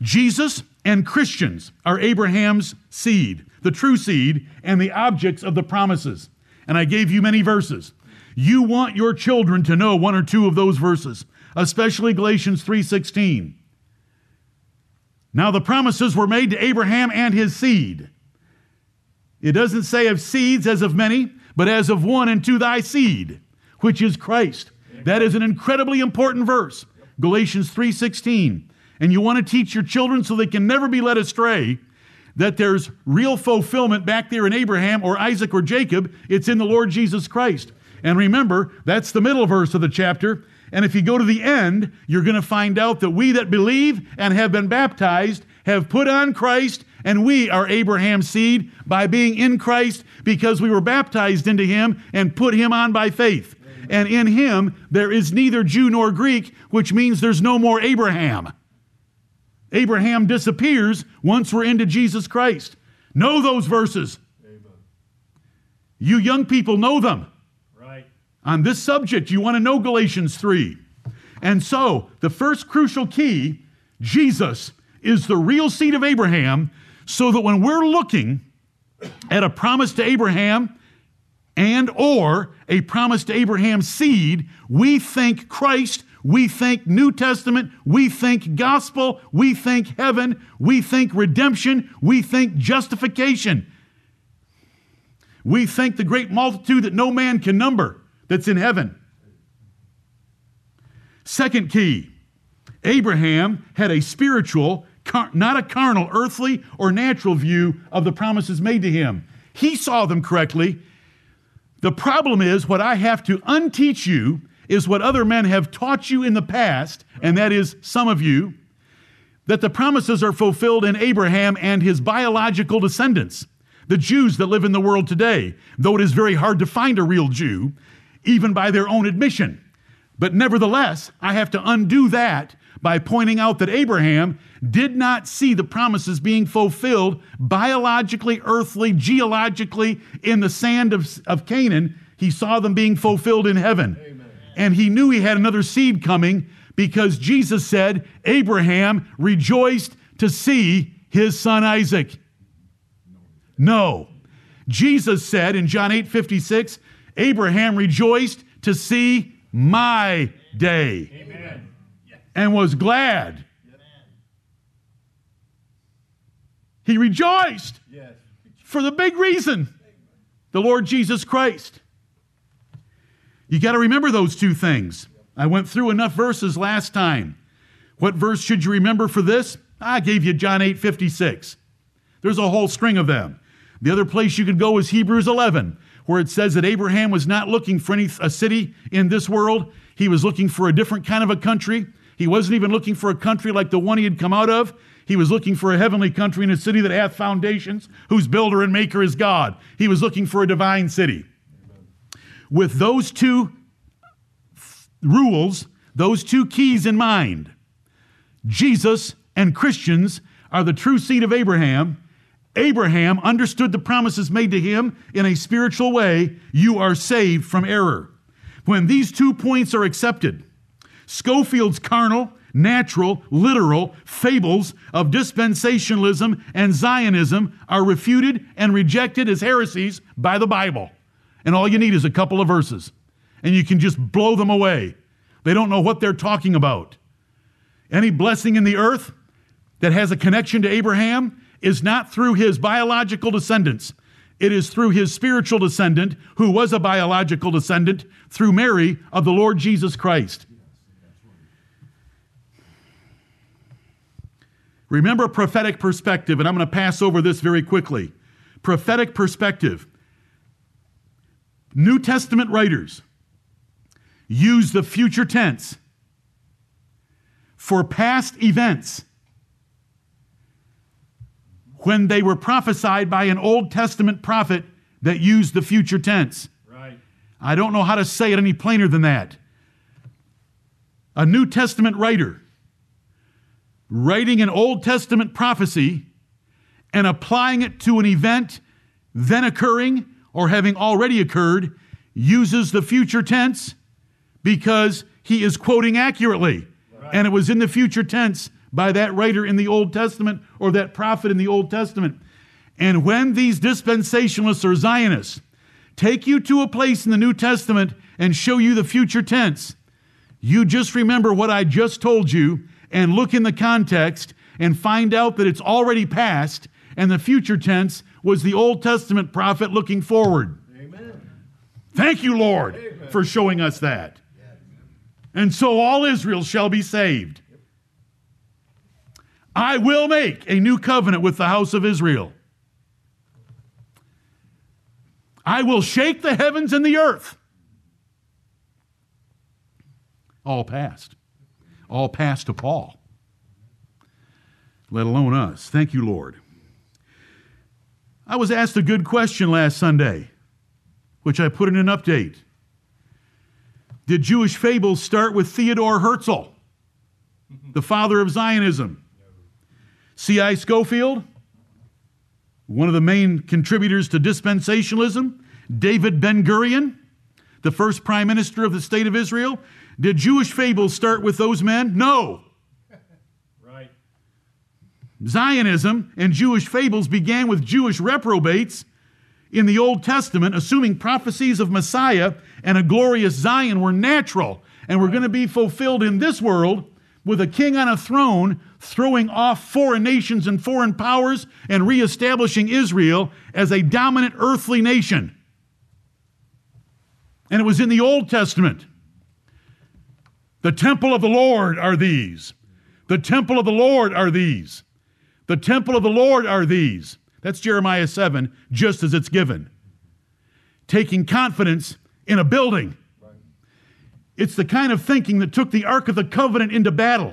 Jesus 0.00 0.62
and 0.84 1.04
Christians 1.04 1.72
are 1.84 1.98
Abraham's 1.98 2.74
seed, 2.88 3.44
the 3.62 3.70
true 3.70 3.96
seed, 3.96 4.46
and 4.62 4.80
the 4.80 4.92
objects 4.92 5.42
of 5.42 5.54
the 5.54 5.62
promises. 5.62 6.28
And 6.66 6.78
I 6.78 6.84
gave 6.84 7.10
you 7.10 7.20
many 7.20 7.42
verses. 7.42 7.92
You 8.34 8.62
want 8.62 8.94
your 8.94 9.14
children 9.14 9.64
to 9.64 9.76
know 9.76 9.96
one 9.96 10.14
or 10.14 10.22
two 10.22 10.46
of 10.46 10.54
those 10.54 10.78
verses, 10.78 11.24
especially 11.56 12.14
Galatians 12.14 12.62
3:16. 12.62 13.54
Now 15.32 15.50
the 15.50 15.60
promises 15.60 16.14
were 16.14 16.26
made 16.26 16.50
to 16.50 16.64
Abraham 16.64 17.10
and 17.12 17.34
his 17.34 17.56
seed. 17.56 18.10
It 19.40 19.52
doesn't 19.52 19.84
say 19.84 20.06
of 20.06 20.20
seeds 20.20 20.66
as 20.66 20.82
of 20.82 20.94
many, 20.94 21.32
but 21.56 21.68
as 21.68 21.90
of 21.90 22.04
one 22.04 22.28
and 22.28 22.44
to 22.44 22.58
thy 22.58 22.80
seed, 22.80 23.40
which 23.80 24.00
is 24.00 24.16
Christ. 24.16 24.70
That 25.04 25.22
is 25.22 25.34
an 25.34 25.42
incredibly 25.42 26.00
important 26.00 26.46
verse. 26.46 26.86
Galatians 27.20 27.70
3:16. 27.70 28.67
And 29.00 29.12
you 29.12 29.20
want 29.20 29.44
to 29.44 29.50
teach 29.50 29.74
your 29.74 29.84
children 29.84 30.24
so 30.24 30.34
they 30.34 30.46
can 30.46 30.66
never 30.66 30.88
be 30.88 31.00
led 31.00 31.18
astray 31.18 31.78
that 32.36 32.56
there's 32.56 32.90
real 33.04 33.36
fulfillment 33.36 34.06
back 34.06 34.30
there 34.30 34.46
in 34.46 34.52
Abraham 34.52 35.04
or 35.04 35.18
Isaac 35.18 35.52
or 35.52 35.62
Jacob. 35.62 36.12
It's 36.28 36.48
in 36.48 36.58
the 36.58 36.64
Lord 36.64 36.90
Jesus 36.90 37.28
Christ. 37.28 37.72
And 38.02 38.16
remember, 38.16 38.72
that's 38.84 39.10
the 39.10 39.20
middle 39.20 39.46
verse 39.46 39.74
of 39.74 39.80
the 39.80 39.88
chapter. 39.88 40.44
And 40.72 40.84
if 40.84 40.94
you 40.94 41.02
go 41.02 41.18
to 41.18 41.24
the 41.24 41.42
end, 41.42 41.92
you're 42.06 42.22
going 42.22 42.36
to 42.36 42.42
find 42.42 42.78
out 42.78 43.00
that 43.00 43.10
we 43.10 43.32
that 43.32 43.50
believe 43.50 44.08
and 44.18 44.34
have 44.34 44.52
been 44.52 44.68
baptized 44.68 45.44
have 45.64 45.88
put 45.88 46.08
on 46.08 46.32
Christ 46.32 46.84
and 47.04 47.24
we 47.24 47.50
are 47.50 47.68
Abraham's 47.68 48.28
seed 48.28 48.72
by 48.86 49.06
being 49.06 49.36
in 49.36 49.58
Christ 49.58 50.04
because 50.24 50.60
we 50.60 50.70
were 50.70 50.80
baptized 50.80 51.46
into 51.46 51.64
him 51.64 52.02
and 52.12 52.34
put 52.34 52.54
him 52.54 52.72
on 52.72 52.92
by 52.92 53.10
faith. 53.10 53.54
And 53.90 54.08
in 54.08 54.26
him 54.26 54.74
there 54.90 55.12
is 55.12 55.32
neither 55.32 55.62
Jew 55.62 55.90
nor 55.90 56.10
Greek, 56.10 56.54
which 56.70 56.92
means 56.92 57.20
there's 57.20 57.42
no 57.42 57.58
more 57.58 57.80
Abraham. 57.80 58.52
Abraham 59.72 60.26
disappears 60.26 61.04
once 61.22 61.52
we're 61.52 61.64
into 61.64 61.86
Jesus 61.86 62.26
Christ. 62.26 62.76
Know 63.14 63.42
those 63.42 63.66
verses. 63.66 64.18
You 65.98 66.18
young 66.18 66.46
people 66.46 66.76
know 66.76 67.00
them. 67.00 67.26
Right. 67.74 68.06
On 68.44 68.62
this 68.62 68.82
subject, 68.82 69.30
you 69.30 69.40
want 69.40 69.56
to 69.56 69.60
know 69.60 69.78
Galatians 69.78 70.36
3. 70.36 70.76
And 71.42 71.62
so, 71.62 72.10
the 72.20 72.30
first 72.30 72.68
crucial 72.68 73.06
key 73.06 73.64
Jesus 74.00 74.72
is 75.02 75.26
the 75.26 75.36
real 75.36 75.70
seed 75.70 75.94
of 75.94 76.04
Abraham, 76.04 76.70
so 77.06 77.32
that 77.32 77.40
when 77.40 77.62
we're 77.62 77.86
looking 77.86 78.40
at 79.30 79.42
a 79.42 79.50
promise 79.50 79.92
to 79.94 80.04
Abraham 80.04 80.78
and 81.56 81.90
or 81.96 82.54
a 82.68 82.80
promise 82.82 83.24
to 83.24 83.32
Abraham's 83.32 83.88
seed, 83.88 84.48
we 84.68 84.98
think 84.98 85.48
Christ, 85.48 86.04
we 86.28 86.46
think 86.46 86.86
New 86.86 87.10
Testament, 87.10 87.72
we 87.86 88.10
think 88.10 88.54
gospel, 88.54 89.18
we 89.32 89.54
think 89.54 89.96
heaven, 89.96 90.44
we 90.58 90.82
think 90.82 91.14
redemption, 91.14 91.88
we 92.02 92.20
think 92.20 92.54
justification. 92.56 93.72
We 95.42 95.64
think 95.64 95.96
the 95.96 96.04
great 96.04 96.30
multitude 96.30 96.84
that 96.84 96.92
no 96.92 97.10
man 97.10 97.38
can 97.38 97.56
number 97.56 98.02
that's 98.28 98.46
in 98.46 98.58
heaven. 98.58 99.00
Second 101.24 101.70
key 101.70 102.10
Abraham 102.84 103.64
had 103.72 103.90
a 103.90 104.02
spiritual, 104.02 104.84
not 105.32 105.56
a 105.56 105.62
carnal, 105.62 106.10
earthly, 106.12 106.62
or 106.76 106.92
natural 106.92 107.36
view 107.36 107.80
of 107.90 108.04
the 108.04 108.12
promises 108.12 108.60
made 108.60 108.82
to 108.82 108.90
him. 108.90 109.26
He 109.54 109.76
saw 109.76 110.04
them 110.04 110.22
correctly. 110.22 110.78
The 111.80 111.92
problem 111.92 112.42
is, 112.42 112.68
what 112.68 112.82
I 112.82 112.96
have 112.96 113.22
to 113.24 113.38
unteach 113.38 114.06
you 114.06 114.42
is 114.68 114.86
what 114.86 115.02
other 115.02 115.24
men 115.24 115.44
have 115.46 115.70
taught 115.70 116.10
you 116.10 116.22
in 116.22 116.34
the 116.34 116.42
past, 116.42 117.04
and 117.22 117.36
that 117.36 117.52
is 117.52 117.76
some 117.80 118.08
of 118.08 118.20
you, 118.20 118.54
that 119.46 119.60
the 119.60 119.70
promises 119.70 120.22
are 120.22 120.32
fulfilled 120.32 120.84
in 120.84 120.94
Abraham 120.96 121.56
and 121.60 121.82
his 121.82 122.00
biological 122.00 122.80
descendants, 122.80 123.46
the 123.86 123.96
Jews 123.96 124.36
that 124.36 124.46
live 124.46 124.64
in 124.64 124.72
the 124.72 124.80
world 124.80 125.08
today, 125.08 125.56
though 125.78 125.96
it 125.96 126.02
is 126.02 126.12
very 126.12 126.34
hard 126.34 126.58
to 126.58 126.66
find 126.66 126.98
a 126.98 127.02
real 127.02 127.28
Jew, 127.28 127.72
even 128.24 128.52
by 128.52 128.70
their 128.70 128.88
own 128.88 129.06
admission. 129.06 129.64
But 130.18 130.34
nevertheless, 130.34 131.12
I 131.20 131.32
have 131.32 131.50
to 131.52 131.62
undo 131.64 132.08
that 132.10 132.56
by 132.82 132.98
pointing 132.98 133.40
out 133.40 133.58
that 133.58 133.68
Abraham 133.68 134.38
did 134.68 134.96
not 134.96 135.26
see 135.26 135.54
the 135.54 135.64
promises 135.64 136.20
being 136.20 136.44
fulfilled 136.44 137.22
biologically, 137.38 138.40
earthly, 138.44 138.92
geologically 138.92 140.00
in 140.22 140.40
the 140.40 140.50
sand 140.50 140.92
of, 140.92 141.20
of 141.26 141.46
Canaan. 141.46 141.98
He 142.16 142.30
saw 142.30 142.60
them 142.60 142.74
being 142.74 142.96
fulfilled 142.96 143.46
in 143.46 143.56
heaven. 143.56 143.96
Amen. 144.58 144.66
And 144.66 144.74
he 144.74 144.90
knew 144.90 145.10
he 145.10 145.20
had 145.20 145.36
another 145.36 145.62
seed 145.62 146.02
coming 146.02 146.48
because 146.76 147.18
Jesus 147.18 147.66
said, 147.66 148.06
Abraham 148.24 149.08
rejoiced 149.18 149.96
to 150.18 150.28
see 150.28 150.94
his 151.10 151.38
son 151.38 151.64
Isaac. 151.64 152.18
No. 153.56 154.08
Jesus 154.68 155.24
said 155.24 155.56
in 155.56 155.66
John 155.66 155.92
8 155.92 156.08
56, 156.08 156.78
Abraham 157.16 157.76
rejoiced 157.76 158.44
to 158.62 158.74
see 158.74 159.34
my 159.52 160.32
day. 160.56 161.10
Amen 161.12 161.68
and 162.38 162.54
was 162.54 162.76
glad. 162.76 163.44
He 166.84 166.96
rejoiced 166.96 167.80
for 168.62 168.80
the 168.80 168.92
big 168.92 169.16
reason 169.16 169.74
the 170.52 170.60
Lord 170.60 170.86
Jesus 170.86 171.24
Christ. 171.24 171.80
You 173.48 173.58
got 173.58 173.72
to 173.72 173.78
remember 173.78 174.10
those 174.10 174.36
two 174.36 174.54
things. 174.54 175.08
I 175.36 175.46
went 175.46 175.68
through 175.68 175.90
enough 175.90 176.12
verses 176.12 176.58
last 176.58 176.92
time. 176.92 177.38
What 177.98 178.14
verse 178.14 178.40
should 178.40 178.64
you 178.64 178.72
remember 178.72 179.08
for 179.08 179.22
this? 179.22 179.56
I 179.80 180.00
gave 180.00 180.24
you 180.24 180.34
John 180.34 180.60
8 180.60 180.78
56. 180.78 181.56
There's 182.20 182.38
a 182.38 182.48
whole 182.48 182.68
string 182.68 182.98
of 182.98 183.06
them. 183.06 183.40
The 183.80 183.90
other 183.90 184.04
place 184.04 184.38
you 184.38 184.44
could 184.44 184.58
go 184.58 184.78
is 184.78 184.90
Hebrews 184.90 185.28
11, 185.28 185.78
where 186.06 186.20
it 186.20 186.28
says 186.28 186.54
that 186.54 186.64
Abraham 186.64 187.10
was 187.10 187.26
not 187.26 187.48
looking 187.48 187.78
for 187.78 187.92
any, 187.92 188.08
a 188.20 188.28
city 188.28 188.74
in 188.90 189.08
this 189.08 189.28
world. 189.28 189.72
He 189.94 190.08
was 190.08 190.24
looking 190.24 190.48
for 190.48 190.68
a 190.68 190.74
different 190.74 191.06
kind 191.06 191.22
of 191.22 191.30
a 191.30 191.36
country. 191.36 191.86
He 192.16 192.26
wasn't 192.26 192.56
even 192.56 192.72
looking 192.72 192.96
for 192.96 193.10
a 193.10 193.14
country 193.14 193.52
like 193.52 193.70
the 193.70 193.78
one 193.78 193.98
he 193.98 194.04
had 194.04 194.18
come 194.18 194.32
out 194.32 194.50
of. 194.50 194.74
He 195.06 195.16
was 195.16 195.30
looking 195.30 195.54
for 195.54 195.72
a 195.72 195.78
heavenly 195.78 196.10
country 196.10 196.44
in 196.44 196.50
a 196.50 196.56
city 196.56 196.80
that 196.80 196.90
hath 196.90 197.14
foundations, 197.14 197.88
whose 198.08 198.26
builder 198.26 198.62
and 198.62 198.72
maker 198.72 199.02
is 199.02 199.14
God. 199.14 199.56
He 199.78 199.88
was 199.88 200.02
looking 200.02 200.26
for 200.26 200.42
a 200.42 200.46
divine 200.46 200.88
city. 200.88 201.24
With 202.50 202.78
those 202.78 203.10
two 203.10 203.52
rules, 205.02 205.66
those 205.94 206.24
two 206.24 206.46
keys 206.46 206.86
in 206.86 206.96
mind, 206.96 207.52
Jesus 208.46 209.14
and 209.36 209.54
Christians 209.54 210.20
are 210.50 210.64
the 210.64 210.72
true 210.72 210.98
seed 210.98 211.22
of 211.22 211.32
Abraham. 211.32 212.02
Abraham 212.56 213.20
understood 213.20 213.72
the 213.72 213.78
promises 213.78 214.30
made 214.30 214.50
to 214.50 214.60
him 214.60 214.96
in 215.14 215.26
a 215.26 215.34
spiritual 215.34 215.92
way. 215.92 216.36
You 216.52 216.78
are 216.78 216.94
saved 216.94 217.44
from 217.44 217.64
error. 217.64 218.10
When 218.64 218.86
these 218.86 219.12
two 219.12 219.34
points 219.34 219.74
are 219.74 219.84
accepted, 219.84 220.44
Scofield's 221.06 221.78
carnal, 221.78 222.32
natural, 222.52 223.22
literal 223.30 223.94
fables 224.04 224.74
of 224.92 225.08
dispensationalism 225.08 226.42
and 226.54 226.74
Zionism 226.74 227.58
are 227.68 227.84
refuted 227.84 228.44
and 228.56 228.74
rejected 228.74 229.28
as 229.28 229.40
heresies 229.40 230.00
by 230.16 230.38
the 230.38 230.46
Bible. 230.46 230.90
And 231.44 231.54
all 231.54 231.68
you 231.68 231.78
need 231.78 231.94
is 231.94 232.04
a 232.04 232.10
couple 232.10 232.40
of 232.40 232.48
verses, 232.48 232.92
and 233.42 233.54
you 233.54 233.64
can 233.64 233.78
just 233.78 233.98
blow 233.98 234.36
them 234.36 234.50
away. 234.50 234.96
They 235.44 235.54
don't 235.54 235.70
know 235.70 235.80
what 235.80 236.00
they're 236.00 236.12
talking 236.12 236.54
about. 236.54 236.96
Any 237.90 238.10
blessing 238.10 238.56
in 238.56 238.64
the 238.64 238.76
earth 238.76 239.12
that 239.80 239.92
has 239.92 240.10
a 240.10 240.16
connection 240.16 240.62
to 240.62 240.68
Abraham 240.68 241.42
is 241.62 241.82
not 241.82 242.12
through 242.12 242.34
his 242.34 242.58
biological 242.58 243.30
descendants. 243.30 243.94
It 244.38 244.52
is 244.52 244.68
through 244.68 244.90
his 244.90 245.12
spiritual 245.12 245.58
descendant, 245.58 246.14
who 246.36 246.50
was 246.50 246.72
a 246.72 246.78
biological 246.78 247.50
descendant, 247.50 248.04
through 248.30 248.52
Mary 248.52 248.98
of 249.12 249.24
the 249.24 249.32
Lord 249.32 249.58
Jesus 249.58 249.96
Christ. 249.96 250.46
Remember 254.88 255.26
prophetic 255.26 255.80
perspective, 255.80 256.38
and 256.38 256.48
I'm 256.48 256.54
going 256.54 256.66
to 256.66 256.72
pass 256.72 257.02
over 257.02 257.20
this 257.20 257.40
very 257.40 257.62
quickly. 257.62 258.12
Prophetic 258.62 259.14
perspective. 259.14 259.87
New 261.74 261.98
Testament 261.98 262.50
writers 262.50 263.02
use 264.26 264.72
the 264.72 264.82
future 264.82 265.24
tense 265.24 265.76
for 267.56 267.82
past 267.84 268.42
events 268.42 269.04
when 271.78 272.08
they 272.08 272.22
were 272.22 272.36
prophesied 272.36 273.08
by 273.08 273.24
an 273.24 273.38
Old 273.38 273.70
Testament 273.70 274.22
prophet 274.22 274.64
that 275.02 275.20
used 275.20 275.54
the 275.54 275.62
future 275.62 275.98
tense. 275.98 276.48
Right. 276.70 276.98
I 277.40 277.54
don't 277.54 277.72
know 277.72 277.84
how 277.84 277.94
to 277.94 278.04
say 278.04 278.32
it 278.32 278.38
any 278.38 278.52
plainer 278.52 278.88
than 278.88 279.02
that. 279.02 279.36
A 281.14 281.24
New 281.24 281.46
Testament 281.46 281.96
writer 281.96 282.40
writing 283.90 284.40
an 284.40 284.50
Old 284.50 284.82
Testament 284.82 285.34
prophecy 285.34 286.06
and 286.92 287.06
applying 287.06 287.62
it 287.62 287.80
to 287.80 287.98
an 287.98 288.06
event 288.06 288.60
then 289.14 289.44
occurring 289.44 290.06
or 290.32 290.48
having 290.48 290.76
already 290.76 291.20
occurred 291.20 291.78
uses 292.14 292.72
the 292.72 292.82
future 292.82 293.22
tense 293.22 293.74
because 294.42 295.04
he 295.22 295.44
is 295.44 295.56
quoting 295.56 295.96
accurately. 295.96 296.66
Right. 296.92 297.10
And 297.12 297.26
it 297.26 297.30
was 297.30 297.50
in 297.50 297.58
the 297.58 297.68
future 297.68 298.02
tense 298.02 298.50
by 298.72 298.92
that 298.92 299.14
writer 299.14 299.46
in 299.46 299.56
the 299.56 299.68
Old 299.68 299.92
Testament 299.92 300.42
or 300.58 300.70
that 300.72 300.94
prophet 300.94 301.30
in 301.30 301.36
the 301.36 301.48
Old 301.48 301.70
Testament. 301.70 302.20
And 302.78 303.04
when 303.04 303.34
these 303.34 303.60
dispensationalists 303.60 304.64
or 304.64 304.74
Zionists 304.74 305.40
take 305.96 306.26
you 306.26 306.38
to 306.40 306.62
a 306.62 306.68
place 306.68 307.04
in 307.04 307.10
the 307.10 307.16
New 307.16 307.34
Testament 307.34 307.92
and 308.18 308.34
show 308.34 308.58
you 308.58 308.74
the 308.74 308.84
future 308.84 309.22
tense, 309.22 309.76
you 310.40 310.64
just 310.64 310.94
remember 310.94 311.32
what 311.32 311.50
I 311.50 311.64
just 311.64 312.00
told 312.00 312.30
you 312.32 312.64
and 312.90 313.12
look 313.12 313.34
in 313.34 313.42
the 313.42 313.52
context 313.52 314.34
and 314.58 314.78
find 314.78 315.12
out 315.12 315.36
that 315.36 315.46
it's 315.46 315.60
already 315.60 316.06
past 316.06 316.68
and 316.96 317.10
the 317.10 317.18
future 317.18 317.56
tense 317.56 318.02
was 318.28 318.42
the 318.42 318.54
Old 318.54 318.82
Testament 318.82 319.32
prophet 319.32 319.72
looking 319.72 320.02
forward. 320.02 320.58
Amen. 320.78 321.20
Thank 321.94 322.22
you, 322.22 322.36
Lord, 322.36 322.76
Amen. 322.76 323.08
for 323.10 323.24
showing 323.24 323.60
us 323.60 323.80
that. 323.80 324.18
And 325.34 325.54
so 325.54 325.78
all 325.78 326.04
Israel 326.04 326.42
shall 326.42 326.68
be 326.68 326.82
saved. 326.82 327.42
I 329.54 329.76
will 329.78 330.08
make 330.08 330.48
a 330.48 330.60
new 330.60 330.78
covenant 330.78 331.22
with 331.22 331.36
the 331.36 331.46
house 331.46 331.74
of 331.74 331.84
Israel. 331.84 332.32
I 335.44 335.62
will 335.62 335.82
shake 335.82 336.22
the 336.22 336.34
heavens 336.34 336.72
and 336.72 336.84
the 336.84 336.96
earth. 336.96 337.36
All 340.44 340.64
past 340.64 341.16
all 341.88 342.08
passed 342.08 342.46
to 342.46 342.54
Paul, 342.54 342.96
let 344.90 345.06
alone 345.06 345.34
us. 345.34 345.68
Thank 345.68 345.94
you, 345.94 346.04
Lord. 346.04 346.36
I 348.30 348.36
was 348.36 348.50
asked 348.50 348.76
a 348.76 348.82
good 348.82 349.04
question 349.04 349.50
last 349.50 349.78
Sunday, 349.78 350.30
which 351.22 351.40
I 351.40 351.48
put 351.48 351.70
in 351.70 351.76
an 351.76 351.86
update. 351.86 352.36
Did 354.06 354.20
Jewish 354.20 354.56
fables 354.56 355.02
start 355.02 355.32
with 355.32 355.48
Theodore 355.48 356.00
Herzl, 356.00 356.52
the 357.72 357.80
father 357.80 358.20
of 358.20 358.30
Zionism? 358.30 359.02
C.I. 360.16 360.54
Scofield, 360.56 361.24
one 362.66 362.88
of 362.88 362.94
the 362.94 363.00
main 363.00 363.38
contributors 363.38 364.08
to 364.08 364.20
dispensationalism, 364.20 365.40
David 365.78 366.20
Ben 366.20 366.44
Gurion, 366.44 366.98
the 367.62 367.70
first 367.70 368.04
prime 368.04 368.26
minister 368.26 368.62
of 368.62 368.74
the 368.74 368.80
state 368.82 369.06
of 369.06 369.16
Israel. 369.16 369.58
Did 369.98 370.18
Jewish 370.18 370.52
fables 370.52 370.92
start 370.92 371.22
with 371.22 371.38
those 371.38 371.62
men? 371.62 371.96
No. 371.96 372.42
Zionism 375.26 376.12
and 376.16 376.32
Jewish 376.32 376.68
fables 376.68 377.08
began 377.08 377.48
with 377.48 377.64
Jewish 377.64 378.00
reprobates 378.00 378.84
in 379.50 379.66
the 379.66 379.78
Old 379.78 380.02
Testament, 380.02 380.54
assuming 380.54 380.98
prophecies 380.98 381.58
of 381.60 381.70
Messiah 381.70 382.34
and 382.62 382.78
a 382.78 382.82
glorious 382.82 383.34
Zion 383.34 383.80
were 383.80 383.92
natural 383.92 384.62
and 384.88 385.00
were 385.00 385.08
going 385.08 385.22
to 385.22 385.28
be 385.28 385.46
fulfilled 385.46 386.02
in 386.02 386.18
this 386.18 386.40
world 386.40 386.84
with 387.24 387.40
a 387.40 387.46
king 387.46 387.76
on 387.76 387.88
a 387.88 387.96
throne 387.96 388.60
throwing 388.80 389.28
off 389.28 389.70
foreign 389.70 390.02
nations 390.02 390.46
and 390.46 390.62
foreign 390.62 390.94
powers 390.94 391.46
and 391.68 391.86
reestablishing 391.86 392.68
Israel 392.68 393.30
as 393.52 393.72
a 393.72 393.82
dominant 393.82 394.34
earthly 394.38 394.80
nation. 394.80 395.36
And 397.50 397.60
it 397.60 397.64
was 397.64 397.80
in 397.80 397.88
the 397.88 398.00
Old 398.00 398.30
Testament. 398.30 398.86
The 400.62 400.72
temple 400.72 401.14
of 401.14 401.20
the 401.20 401.28
Lord 401.28 401.78
are 401.78 401.96
these. 401.96 402.52
The 403.08 403.18
temple 403.18 403.58
of 403.58 403.64
the 403.64 403.72
Lord 403.72 404.12
are 404.12 404.30
these. 404.30 404.82
The 405.48 405.56
temple 405.56 405.96
of 405.96 406.02
the 406.02 406.10
Lord 406.10 406.46
are 406.46 406.64
these. 406.64 407.18
That's 407.40 407.58
Jeremiah 407.58 408.06
7, 408.06 408.52
just 408.70 409.02
as 409.02 409.14
it's 409.14 409.30
given. 409.30 409.70
Taking 410.86 411.24
confidence 411.24 411.96
in 412.26 412.38
a 412.38 412.44
building. 412.44 412.96
It's 414.36 414.54
the 414.54 414.64
kind 414.64 414.92
of 414.92 415.02
thinking 415.02 415.38
that 415.40 415.52
took 415.52 415.70
the 415.70 415.84
Ark 415.84 416.08
of 416.08 416.14
the 416.14 416.24
Covenant 416.24 416.72
into 416.72 416.92
battle 416.92 417.32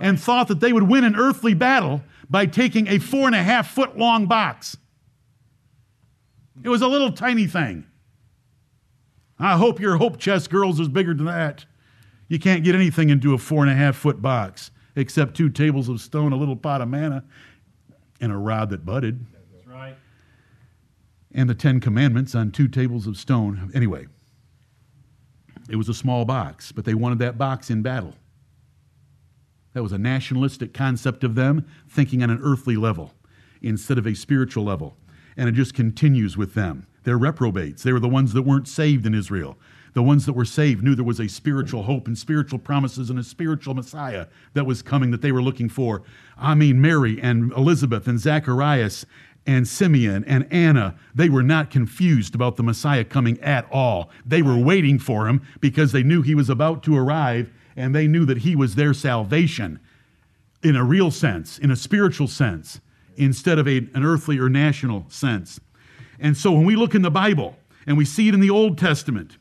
and 0.00 0.20
thought 0.20 0.48
that 0.48 0.60
they 0.60 0.72
would 0.72 0.88
win 0.88 1.04
an 1.04 1.16
earthly 1.16 1.54
battle 1.54 2.02
by 2.28 2.44
taking 2.44 2.88
a 2.88 2.98
four 2.98 3.26
and 3.26 3.34
a 3.34 3.42
half 3.42 3.70
foot 3.70 3.96
long 3.96 4.26
box. 4.26 4.76
It 6.62 6.68
was 6.68 6.82
a 6.82 6.88
little 6.88 7.12
tiny 7.12 7.46
thing. 7.46 7.86
I 9.38 9.56
hope 9.56 9.80
your 9.80 9.96
hope 9.96 10.18
chest, 10.18 10.50
girls, 10.50 10.80
is 10.80 10.88
bigger 10.88 11.14
than 11.14 11.26
that. 11.26 11.66
You 12.26 12.40
can't 12.40 12.64
get 12.64 12.74
anything 12.74 13.10
into 13.10 13.32
a 13.32 13.38
four 13.38 13.62
and 13.62 13.70
a 13.70 13.76
half 13.76 13.96
foot 13.96 14.20
box 14.20 14.72
except 14.98 15.36
two 15.36 15.48
tables 15.48 15.88
of 15.88 16.00
stone, 16.00 16.32
a 16.32 16.36
little 16.36 16.56
pot 16.56 16.80
of 16.80 16.88
manna, 16.88 17.24
and 18.20 18.32
a 18.32 18.36
rod 18.36 18.70
that 18.70 18.84
budded. 18.84 19.24
That's 19.52 19.66
right. 19.66 19.94
And 21.32 21.48
the 21.48 21.54
Ten 21.54 21.80
Commandments 21.80 22.34
on 22.34 22.50
two 22.50 22.68
tables 22.68 23.06
of 23.06 23.16
stone. 23.16 23.70
Anyway, 23.74 24.06
it 25.68 25.76
was 25.76 25.88
a 25.88 25.94
small 25.94 26.24
box, 26.24 26.72
but 26.72 26.84
they 26.84 26.94
wanted 26.94 27.18
that 27.20 27.38
box 27.38 27.70
in 27.70 27.82
battle. 27.82 28.14
That 29.74 29.82
was 29.82 29.92
a 29.92 29.98
nationalistic 29.98 30.74
concept 30.74 31.22
of 31.22 31.34
them, 31.34 31.66
thinking 31.88 32.22
on 32.22 32.30
an 32.30 32.40
earthly 32.42 32.76
level 32.76 33.14
instead 33.62 33.98
of 33.98 34.06
a 34.06 34.14
spiritual 34.14 34.64
level. 34.64 34.96
And 35.36 35.48
it 35.48 35.52
just 35.52 35.74
continues 35.74 36.36
with 36.36 36.54
them. 36.54 36.86
They're 37.04 37.18
reprobates. 37.18 37.84
They 37.84 37.92
were 37.92 38.00
the 38.00 38.08
ones 38.08 38.32
that 38.32 38.42
weren't 38.42 38.66
saved 38.66 39.06
in 39.06 39.14
Israel. 39.14 39.56
The 39.98 40.02
ones 40.04 40.26
that 40.26 40.34
were 40.34 40.44
saved 40.44 40.84
knew 40.84 40.94
there 40.94 41.04
was 41.04 41.18
a 41.18 41.26
spiritual 41.26 41.82
hope 41.82 42.06
and 42.06 42.16
spiritual 42.16 42.60
promises 42.60 43.10
and 43.10 43.18
a 43.18 43.24
spiritual 43.24 43.74
Messiah 43.74 44.28
that 44.54 44.64
was 44.64 44.80
coming 44.80 45.10
that 45.10 45.22
they 45.22 45.32
were 45.32 45.42
looking 45.42 45.68
for. 45.68 46.04
I 46.36 46.54
mean, 46.54 46.80
Mary 46.80 47.20
and 47.20 47.52
Elizabeth 47.54 48.06
and 48.06 48.20
Zacharias 48.20 49.04
and 49.44 49.66
Simeon 49.66 50.22
and 50.28 50.46
Anna, 50.52 50.94
they 51.16 51.28
were 51.28 51.42
not 51.42 51.72
confused 51.72 52.36
about 52.36 52.54
the 52.54 52.62
Messiah 52.62 53.02
coming 53.02 53.40
at 53.40 53.66
all. 53.72 54.10
They 54.24 54.40
were 54.40 54.56
waiting 54.56 55.00
for 55.00 55.26
him 55.26 55.42
because 55.58 55.90
they 55.90 56.04
knew 56.04 56.22
he 56.22 56.36
was 56.36 56.48
about 56.48 56.84
to 56.84 56.96
arrive 56.96 57.50
and 57.74 57.92
they 57.92 58.06
knew 58.06 58.24
that 58.24 58.38
he 58.38 58.54
was 58.54 58.76
their 58.76 58.94
salvation 58.94 59.80
in 60.62 60.76
a 60.76 60.84
real 60.84 61.10
sense, 61.10 61.58
in 61.58 61.72
a 61.72 61.76
spiritual 61.76 62.28
sense, 62.28 62.80
instead 63.16 63.58
of 63.58 63.66
a, 63.66 63.78
an 63.78 64.04
earthly 64.04 64.38
or 64.38 64.48
national 64.48 65.06
sense. 65.08 65.58
And 66.20 66.36
so 66.36 66.52
when 66.52 66.64
we 66.64 66.76
look 66.76 66.94
in 66.94 67.02
the 67.02 67.10
Bible 67.10 67.56
and 67.84 67.98
we 67.98 68.04
see 68.04 68.28
it 68.28 68.34
in 68.34 68.38
the 68.38 68.50
Old 68.50 68.78
Testament, 68.78 69.38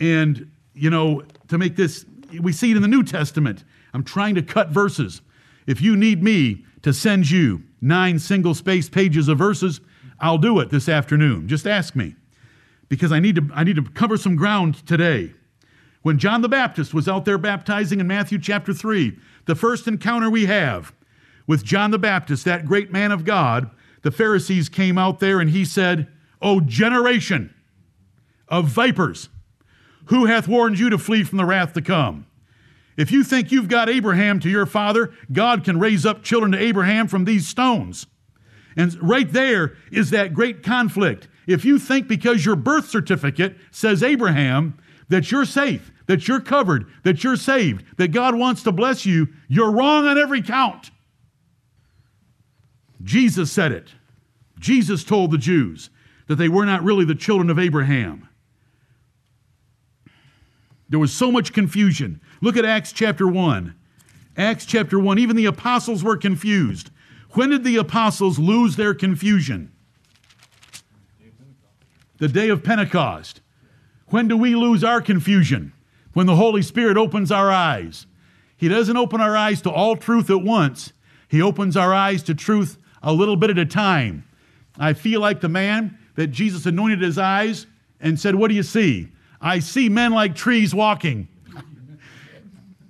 and, 0.00 0.50
you 0.74 0.90
know, 0.90 1.22
to 1.48 1.58
make 1.58 1.76
this, 1.76 2.04
we 2.40 2.52
see 2.52 2.70
it 2.70 2.76
in 2.76 2.82
the 2.82 2.88
New 2.88 3.02
Testament. 3.02 3.64
I'm 3.94 4.04
trying 4.04 4.34
to 4.36 4.42
cut 4.42 4.70
verses. 4.70 5.20
If 5.66 5.80
you 5.80 5.96
need 5.96 6.22
me 6.22 6.64
to 6.82 6.92
send 6.92 7.30
you 7.30 7.62
nine 7.80 8.18
single 8.18 8.54
space 8.54 8.88
pages 8.88 9.28
of 9.28 9.38
verses, 9.38 9.80
I'll 10.20 10.38
do 10.38 10.60
it 10.60 10.70
this 10.70 10.88
afternoon. 10.88 11.48
Just 11.48 11.66
ask 11.66 11.94
me. 11.94 12.16
Because 12.88 13.12
I 13.12 13.20
need 13.20 13.36
to, 13.36 13.48
I 13.54 13.64
need 13.64 13.76
to 13.76 13.82
cover 13.82 14.16
some 14.16 14.36
ground 14.36 14.86
today. 14.86 15.32
When 16.02 16.18
John 16.18 16.42
the 16.42 16.48
Baptist 16.48 16.92
was 16.92 17.08
out 17.08 17.24
there 17.24 17.38
baptizing 17.38 18.00
in 18.00 18.06
Matthew 18.06 18.38
chapter 18.38 18.74
3, 18.74 19.16
the 19.46 19.54
first 19.54 19.86
encounter 19.86 20.28
we 20.28 20.46
have 20.46 20.92
with 21.46 21.64
John 21.64 21.90
the 21.90 21.98
Baptist, 21.98 22.44
that 22.44 22.66
great 22.66 22.92
man 22.92 23.12
of 23.12 23.24
God, 23.24 23.70
the 24.02 24.10
Pharisees 24.10 24.68
came 24.68 24.98
out 24.98 25.20
there 25.20 25.40
and 25.40 25.50
he 25.50 25.64
said, 25.64 26.08
O 26.40 26.60
generation 26.60 27.54
of 28.48 28.66
vipers, 28.66 29.28
who 30.06 30.26
hath 30.26 30.48
warned 30.48 30.78
you 30.78 30.90
to 30.90 30.98
flee 30.98 31.24
from 31.24 31.38
the 31.38 31.44
wrath 31.44 31.72
to 31.74 31.82
come? 31.82 32.26
If 32.96 33.10
you 33.10 33.24
think 33.24 33.50
you've 33.50 33.68
got 33.68 33.88
Abraham 33.88 34.38
to 34.40 34.50
your 34.50 34.66
father, 34.66 35.12
God 35.32 35.64
can 35.64 35.78
raise 35.78 36.04
up 36.04 36.22
children 36.22 36.52
to 36.52 36.58
Abraham 36.58 37.08
from 37.08 37.24
these 37.24 37.48
stones. 37.48 38.06
And 38.76 38.96
right 39.02 39.30
there 39.30 39.76
is 39.90 40.10
that 40.10 40.34
great 40.34 40.62
conflict. 40.62 41.28
If 41.46 41.64
you 41.64 41.78
think 41.78 42.06
because 42.06 42.44
your 42.44 42.56
birth 42.56 42.88
certificate 42.88 43.56
says 43.70 44.02
Abraham 44.02 44.78
that 45.08 45.30
you're 45.30 45.44
safe, 45.44 45.90
that 46.06 46.28
you're 46.28 46.40
covered, 46.40 46.86
that 47.04 47.24
you're 47.24 47.36
saved, 47.36 47.84
that 47.96 48.12
God 48.12 48.34
wants 48.34 48.62
to 48.64 48.72
bless 48.72 49.06
you, 49.06 49.28
you're 49.48 49.72
wrong 49.72 50.06
on 50.06 50.18
every 50.18 50.42
count. 50.42 50.90
Jesus 53.02 53.50
said 53.50 53.72
it. 53.72 53.88
Jesus 54.58 55.02
told 55.02 55.30
the 55.30 55.38
Jews 55.38 55.90
that 56.28 56.36
they 56.36 56.48
were 56.48 56.64
not 56.64 56.84
really 56.84 57.04
the 57.04 57.14
children 57.14 57.50
of 57.50 57.58
Abraham. 57.58 58.28
There 60.92 60.98
was 60.98 61.10
so 61.10 61.32
much 61.32 61.54
confusion. 61.54 62.20
Look 62.42 62.58
at 62.58 62.66
Acts 62.66 62.92
chapter 62.92 63.26
1. 63.26 63.74
Acts 64.36 64.66
chapter 64.66 65.00
1, 65.00 65.18
even 65.18 65.36
the 65.36 65.46
apostles 65.46 66.04
were 66.04 66.18
confused. 66.18 66.90
When 67.30 67.48
did 67.48 67.64
the 67.64 67.76
apostles 67.76 68.38
lose 68.38 68.76
their 68.76 68.92
confusion? 68.92 69.72
The 72.18 72.28
day 72.28 72.50
of 72.50 72.62
Pentecost. 72.62 73.40
When 74.08 74.28
do 74.28 74.36
we 74.36 74.54
lose 74.54 74.84
our 74.84 75.00
confusion? 75.00 75.72
When 76.12 76.26
the 76.26 76.36
Holy 76.36 76.60
Spirit 76.60 76.98
opens 76.98 77.32
our 77.32 77.50
eyes. 77.50 78.04
He 78.58 78.68
doesn't 78.68 78.98
open 78.98 79.22
our 79.22 79.34
eyes 79.34 79.62
to 79.62 79.70
all 79.70 79.96
truth 79.96 80.28
at 80.28 80.42
once, 80.42 80.92
He 81.26 81.40
opens 81.40 81.74
our 81.74 81.94
eyes 81.94 82.22
to 82.24 82.34
truth 82.34 82.76
a 83.02 83.14
little 83.14 83.36
bit 83.36 83.48
at 83.48 83.56
a 83.56 83.64
time. 83.64 84.24
I 84.78 84.92
feel 84.92 85.22
like 85.22 85.40
the 85.40 85.48
man 85.48 85.96
that 86.16 86.26
Jesus 86.26 86.66
anointed 86.66 87.00
his 87.00 87.16
eyes 87.16 87.66
and 87.98 88.20
said, 88.20 88.34
What 88.34 88.48
do 88.48 88.54
you 88.54 88.62
see? 88.62 89.08
I 89.42 89.58
see 89.58 89.88
men 89.88 90.12
like 90.12 90.36
trees 90.36 90.72
walking. 90.72 91.28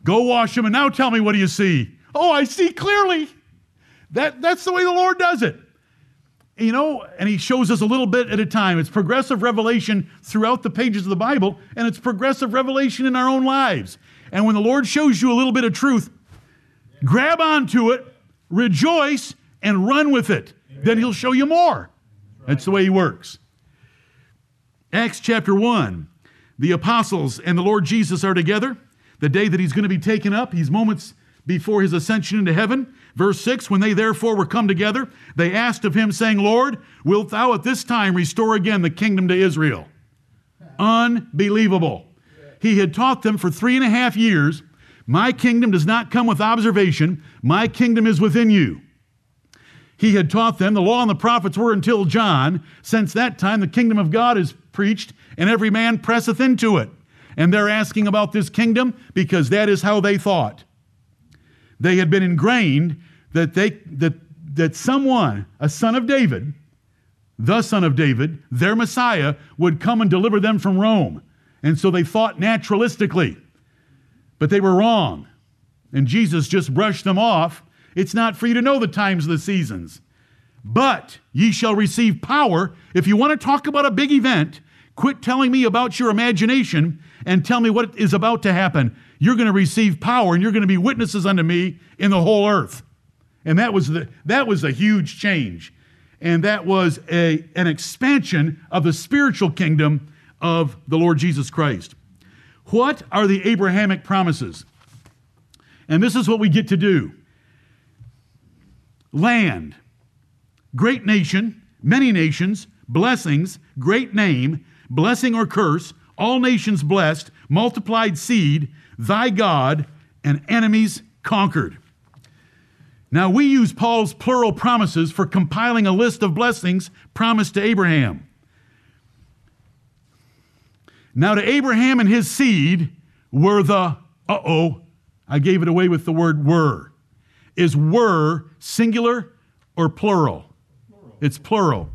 Go 0.04 0.22
wash 0.22 0.54
them 0.54 0.66
and 0.66 0.72
now 0.72 0.88
tell 0.90 1.10
me 1.10 1.20
what 1.20 1.32
do 1.32 1.38
you 1.38 1.46
see? 1.46 1.96
Oh, 2.14 2.30
I 2.30 2.44
see 2.44 2.72
clearly. 2.72 3.28
That, 4.10 4.42
that's 4.42 4.64
the 4.64 4.72
way 4.72 4.84
the 4.84 4.92
Lord 4.92 5.18
does 5.18 5.42
it. 5.42 5.58
You 6.58 6.72
know, 6.72 7.06
and 7.18 7.28
he 7.28 7.38
shows 7.38 7.70
us 7.70 7.80
a 7.80 7.86
little 7.86 8.06
bit 8.06 8.28
at 8.28 8.38
a 8.38 8.44
time. 8.44 8.78
It's 8.78 8.90
progressive 8.90 9.42
revelation 9.42 10.10
throughout 10.22 10.62
the 10.62 10.68
pages 10.68 11.04
of 11.04 11.10
the 11.10 11.16
Bible, 11.16 11.58
and 11.76 11.86
it's 11.88 11.98
progressive 11.98 12.52
revelation 12.52 13.06
in 13.06 13.16
our 13.16 13.26
own 13.26 13.44
lives. 13.44 13.96
And 14.30 14.44
when 14.44 14.54
the 14.54 14.60
Lord 14.60 14.86
shows 14.86 15.22
you 15.22 15.32
a 15.32 15.34
little 15.34 15.52
bit 15.52 15.64
of 15.64 15.72
truth, 15.72 16.10
grab 17.04 17.40
onto 17.40 17.90
it, 17.92 18.04
rejoice, 18.50 19.34
and 19.62 19.86
run 19.86 20.10
with 20.10 20.28
it. 20.28 20.52
Then 20.68 20.98
he'll 20.98 21.14
show 21.14 21.32
you 21.32 21.46
more. 21.46 21.90
That's 22.46 22.66
the 22.66 22.70
way 22.70 22.82
he 22.82 22.90
works. 22.90 23.38
Acts 24.92 25.20
chapter 25.20 25.54
1 25.54 26.08
the 26.62 26.70
apostles 26.70 27.40
and 27.40 27.58
the 27.58 27.62
Lord 27.62 27.84
Jesus 27.84 28.22
are 28.22 28.34
together. 28.34 28.78
The 29.18 29.28
day 29.28 29.48
that 29.48 29.58
he's 29.58 29.72
going 29.72 29.82
to 29.82 29.88
be 29.88 29.98
taken 29.98 30.32
up, 30.32 30.52
he's 30.52 30.70
moments 30.70 31.12
before 31.44 31.82
his 31.82 31.92
ascension 31.92 32.38
into 32.38 32.54
heaven. 32.54 32.94
Verse 33.16 33.40
6 33.40 33.68
When 33.68 33.80
they 33.80 33.94
therefore 33.94 34.36
were 34.36 34.46
come 34.46 34.68
together, 34.68 35.10
they 35.34 35.52
asked 35.52 35.84
of 35.84 35.94
him, 35.94 36.12
saying, 36.12 36.38
Lord, 36.38 36.78
wilt 37.04 37.30
thou 37.30 37.52
at 37.52 37.64
this 37.64 37.82
time 37.82 38.14
restore 38.14 38.54
again 38.54 38.82
the 38.82 38.90
kingdom 38.90 39.26
to 39.26 39.34
Israel? 39.34 39.88
Unbelievable. 40.78 42.06
He 42.60 42.78
had 42.78 42.94
taught 42.94 43.22
them 43.22 43.38
for 43.38 43.50
three 43.50 43.74
and 43.74 43.84
a 43.84 43.90
half 43.90 44.16
years 44.16 44.62
My 45.04 45.32
kingdom 45.32 45.72
does 45.72 45.84
not 45.84 46.12
come 46.12 46.28
with 46.28 46.40
observation, 46.40 47.24
my 47.42 47.66
kingdom 47.66 48.06
is 48.06 48.20
within 48.20 48.50
you. 48.50 48.80
He 49.96 50.14
had 50.14 50.30
taught 50.30 50.58
them 50.58 50.74
the 50.74 50.80
law 50.80 51.02
and 51.02 51.10
the 51.10 51.16
prophets 51.16 51.58
were 51.58 51.72
until 51.72 52.04
John. 52.04 52.62
Since 52.82 53.14
that 53.14 53.36
time, 53.36 53.58
the 53.58 53.66
kingdom 53.66 53.98
of 53.98 54.12
God 54.12 54.38
is 54.38 54.54
preached, 54.72 55.12
and 55.36 55.48
every 55.48 55.70
man 55.70 55.98
presseth 55.98 56.40
into 56.40 56.78
it. 56.78 56.90
And 57.36 57.52
they're 57.52 57.68
asking 57.68 58.06
about 58.06 58.32
this 58.32 58.50
kingdom 58.50 58.94
because 59.14 59.50
that 59.50 59.68
is 59.68 59.82
how 59.82 60.00
they 60.00 60.18
thought. 60.18 60.64
They 61.80 61.96
had 61.96 62.10
been 62.10 62.22
ingrained 62.22 63.00
that, 63.32 63.54
they, 63.54 63.70
that, 63.86 64.14
that 64.54 64.76
someone, 64.76 65.46
a 65.58 65.68
son 65.68 65.94
of 65.94 66.06
David, 66.06 66.52
the 67.38 67.62
son 67.62 67.84
of 67.84 67.96
David, 67.96 68.42
their 68.50 68.76
Messiah, 68.76 69.34
would 69.58 69.80
come 69.80 70.00
and 70.00 70.10
deliver 70.10 70.38
them 70.38 70.58
from 70.58 70.78
Rome. 70.78 71.22
And 71.62 71.78
so 71.78 71.90
they 71.90 72.04
thought 72.04 72.38
naturalistically. 72.38 73.40
But 74.38 74.50
they 74.50 74.60
were 74.60 74.74
wrong. 74.74 75.28
And 75.92 76.06
Jesus 76.06 76.48
just 76.48 76.74
brushed 76.74 77.04
them 77.04 77.18
off. 77.18 77.62
It's 77.94 78.14
not 78.14 78.36
for 78.36 78.46
you 78.46 78.54
to 78.54 78.62
know 78.62 78.78
the 78.78 78.86
times 78.86 79.24
of 79.24 79.30
the 79.30 79.38
seasons. 79.38 80.00
But 80.64 81.18
ye 81.32 81.52
shall 81.52 81.74
receive 81.74 82.22
power. 82.22 82.74
If 82.94 83.06
you 83.06 83.16
want 83.16 83.38
to 83.38 83.44
talk 83.44 83.66
about 83.66 83.86
a 83.86 83.90
big 83.90 84.12
event, 84.12 84.60
quit 84.94 85.22
telling 85.22 85.50
me 85.50 85.64
about 85.64 85.98
your 85.98 86.10
imagination 86.10 87.02
and 87.26 87.44
tell 87.44 87.60
me 87.60 87.70
what 87.70 87.96
is 87.98 88.14
about 88.14 88.42
to 88.42 88.52
happen. 88.52 88.96
You're 89.18 89.36
going 89.36 89.46
to 89.46 89.52
receive 89.52 90.00
power 90.00 90.34
and 90.34 90.42
you're 90.42 90.52
going 90.52 90.62
to 90.62 90.68
be 90.68 90.78
witnesses 90.78 91.26
unto 91.26 91.42
me 91.42 91.78
in 91.98 92.10
the 92.10 92.20
whole 92.20 92.48
earth. 92.48 92.82
And 93.44 93.58
that 93.58 93.72
was, 93.72 93.88
the, 93.88 94.08
that 94.24 94.46
was 94.46 94.62
a 94.62 94.70
huge 94.70 95.18
change. 95.18 95.72
And 96.20 96.44
that 96.44 96.64
was 96.64 97.00
a, 97.10 97.44
an 97.56 97.66
expansion 97.66 98.64
of 98.70 98.84
the 98.84 98.92
spiritual 98.92 99.50
kingdom 99.50 100.12
of 100.40 100.76
the 100.86 100.96
Lord 100.96 101.18
Jesus 101.18 101.50
Christ. 101.50 101.94
What 102.66 103.02
are 103.10 103.26
the 103.26 103.44
Abrahamic 103.48 104.04
promises? 104.04 104.64
And 105.88 106.02
this 106.02 106.14
is 106.14 106.28
what 106.28 106.38
we 106.38 106.48
get 106.48 106.68
to 106.68 106.76
do 106.76 107.12
land, 109.12 109.74
great 110.74 111.04
nation, 111.04 111.62
many 111.82 112.12
nations, 112.12 112.66
blessings, 112.88 113.58
great 113.78 114.14
name, 114.14 114.64
blessing 114.90 115.34
or 115.34 115.46
curse, 115.46 115.94
all 116.18 116.38
nations 116.40 116.82
blessed, 116.82 117.30
multiplied 117.48 118.18
seed, 118.18 118.68
thy 118.98 119.30
God, 119.30 119.86
and 120.24 120.42
enemies 120.48 121.02
conquered. 121.22 121.78
Now, 123.10 123.28
we 123.28 123.44
use 123.44 123.72
Paul's 123.72 124.14
plural 124.14 124.52
promises 124.52 125.12
for 125.12 125.26
compiling 125.26 125.86
a 125.86 125.92
list 125.92 126.22
of 126.22 126.34
blessings 126.34 126.90
promised 127.12 127.54
to 127.54 127.62
Abraham. 127.62 128.26
Now, 131.14 131.34
to 131.34 131.46
Abraham 131.46 132.00
and 132.00 132.08
his 132.08 132.30
seed 132.30 132.90
were 133.30 133.62
the, 133.62 133.74
uh 133.74 133.96
oh, 134.28 134.80
I 135.28 135.38
gave 135.40 135.60
it 135.60 135.68
away 135.68 135.88
with 135.88 136.06
the 136.06 136.12
word 136.12 136.46
were. 136.46 136.92
Is 137.54 137.76
were 137.76 138.46
singular 138.58 139.32
or 139.76 139.90
plural? 139.90 140.51
It's 141.22 141.38
plural. 141.38 141.88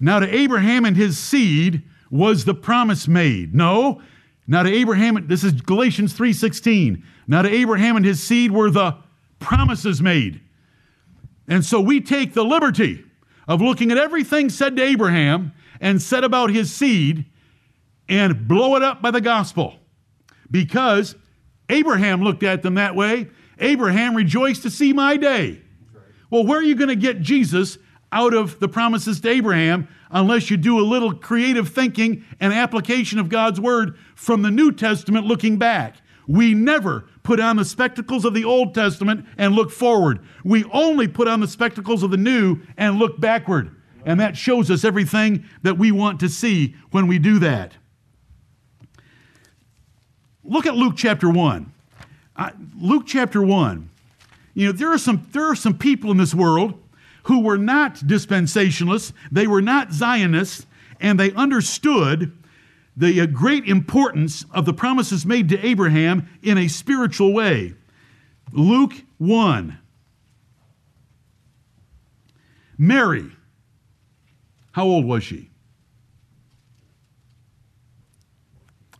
Now, 0.00 0.18
to 0.18 0.34
Abraham 0.34 0.84
and 0.84 0.96
his 0.96 1.18
seed 1.18 1.82
was 2.12 2.44
the 2.44 2.54
promise 2.54 3.08
made. 3.08 3.54
No. 3.54 4.02
Now 4.46 4.62
to 4.62 4.70
Abraham, 4.70 5.26
this 5.28 5.42
is 5.42 5.52
Galatians 5.52 6.12
3:16. 6.12 7.02
Now 7.26 7.42
to 7.42 7.48
Abraham 7.48 7.96
and 7.96 8.04
his 8.04 8.22
seed 8.22 8.52
were 8.52 8.70
the 8.70 8.96
promises 9.38 10.02
made. 10.02 10.40
And 11.48 11.64
so 11.64 11.80
we 11.80 12.00
take 12.00 12.34
the 12.34 12.44
liberty 12.44 13.04
of 13.48 13.62
looking 13.62 13.90
at 13.90 13.98
everything 13.98 14.50
said 14.50 14.76
to 14.76 14.82
Abraham 14.82 15.52
and 15.80 16.00
said 16.00 16.22
about 16.22 16.50
his 16.50 16.72
seed 16.72 17.24
and 18.08 18.46
blow 18.46 18.76
it 18.76 18.82
up 18.82 19.00
by 19.00 19.10
the 19.10 19.20
gospel. 19.20 19.74
Because 20.50 21.16
Abraham 21.70 22.22
looked 22.22 22.42
at 22.42 22.62
them 22.62 22.74
that 22.74 22.94
way. 22.94 23.28
Abraham 23.58 24.14
rejoiced 24.14 24.62
to 24.62 24.70
see 24.70 24.92
my 24.92 25.16
day. 25.16 25.62
Well, 26.30 26.44
where 26.44 26.58
are 26.58 26.62
you 26.62 26.74
going 26.74 26.88
to 26.88 26.96
get 26.96 27.20
Jesus 27.20 27.78
out 28.12 28.34
of 28.34 28.60
the 28.60 28.68
promises 28.68 29.20
to 29.20 29.30
Abraham 29.30 29.88
unless 30.10 30.50
you 30.50 30.56
do 30.56 30.78
a 30.78 30.82
little 30.82 31.14
creative 31.14 31.70
thinking 31.70 32.24
and 32.38 32.52
application 32.52 33.18
of 33.18 33.28
God's 33.28 33.58
word 33.58 33.96
from 34.14 34.42
the 34.42 34.50
New 34.50 34.70
Testament 34.70 35.26
looking 35.26 35.56
back? 35.56 35.96
We 36.28 36.54
never 36.54 37.06
put 37.22 37.40
on 37.40 37.56
the 37.56 37.64
spectacles 37.64 38.24
of 38.24 38.34
the 38.34 38.44
Old 38.44 38.74
Testament 38.74 39.26
and 39.36 39.54
look 39.54 39.70
forward. 39.70 40.20
We 40.44 40.64
only 40.72 41.08
put 41.08 41.26
on 41.26 41.40
the 41.40 41.48
spectacles 41.48 42.02
of 42.02 42.10
the 42.10 42.16
New 42.16 42.60
and 42.76 42.98
look 42.98 43.18
backward. 43.18 43.74
And 44.04 44.20
that 44.20 44.36
shows 44.36 44.70
us 44.70 44.84
everything 44.84 45.44
that 45.62 45.78
we 45.78 45.92
want 45.92 46.20
to 46.20 46.28
see 46.28 46.74
when 46.90 47.06
we 47.06 47.18
do 47.18 47.38
that. 47.40 47.74
Look 50.44 50.66
at 50.66 50.74
Luke 50.74 50.94
chapter 50.96 51.30
1. 51.30 51.72
Uh, 52.34 52.50
Luke 52.80 53.04
chapter 53.06 53.42
1. 53.42 53.88
You 54.54 54.66
know, 54.66 54.72
there 54.72 54.92
are 54.92 54.98
some 54.98 55.26
there 55.32 55.44
are 55.44 55.54
some 55.54 55.78
people 55.78 56.10
in 56.10 56.16
this 56.16 56.34
world 56.34 56.81
who 57.24 57.40
were 57.40 57.58
not 57.58 57.96
dispensationalists, 57.96 59.12
they 59.30 59.46
were 59.46 59.62
not 59.62 59.92
Zionists, 59.92 60.66
and 61.00 61.18
they 61.18 61.32
understood 61.32 62.32
the 62.96 63.20
uh, 63.20 63.26
great 63.26 63.64
importance 63.66 64.44
of 64.50 64.64
the 64.64 64.72
promises 64.72 65.24
made 65.24 65.48
to 65.48 65.66
Abraham 65.66 66.28
in 66.42 66.58
a 66.58 66.68
spiritual 66.68 67.32
way. 67.32 67.74
Luke 68.52 68.92
1. 69.18 69.78
Mary, 72.76 73.30
how 74.72 74.84
old 74.84 75.04
was 75.04 75.22
she? 75.22 75.50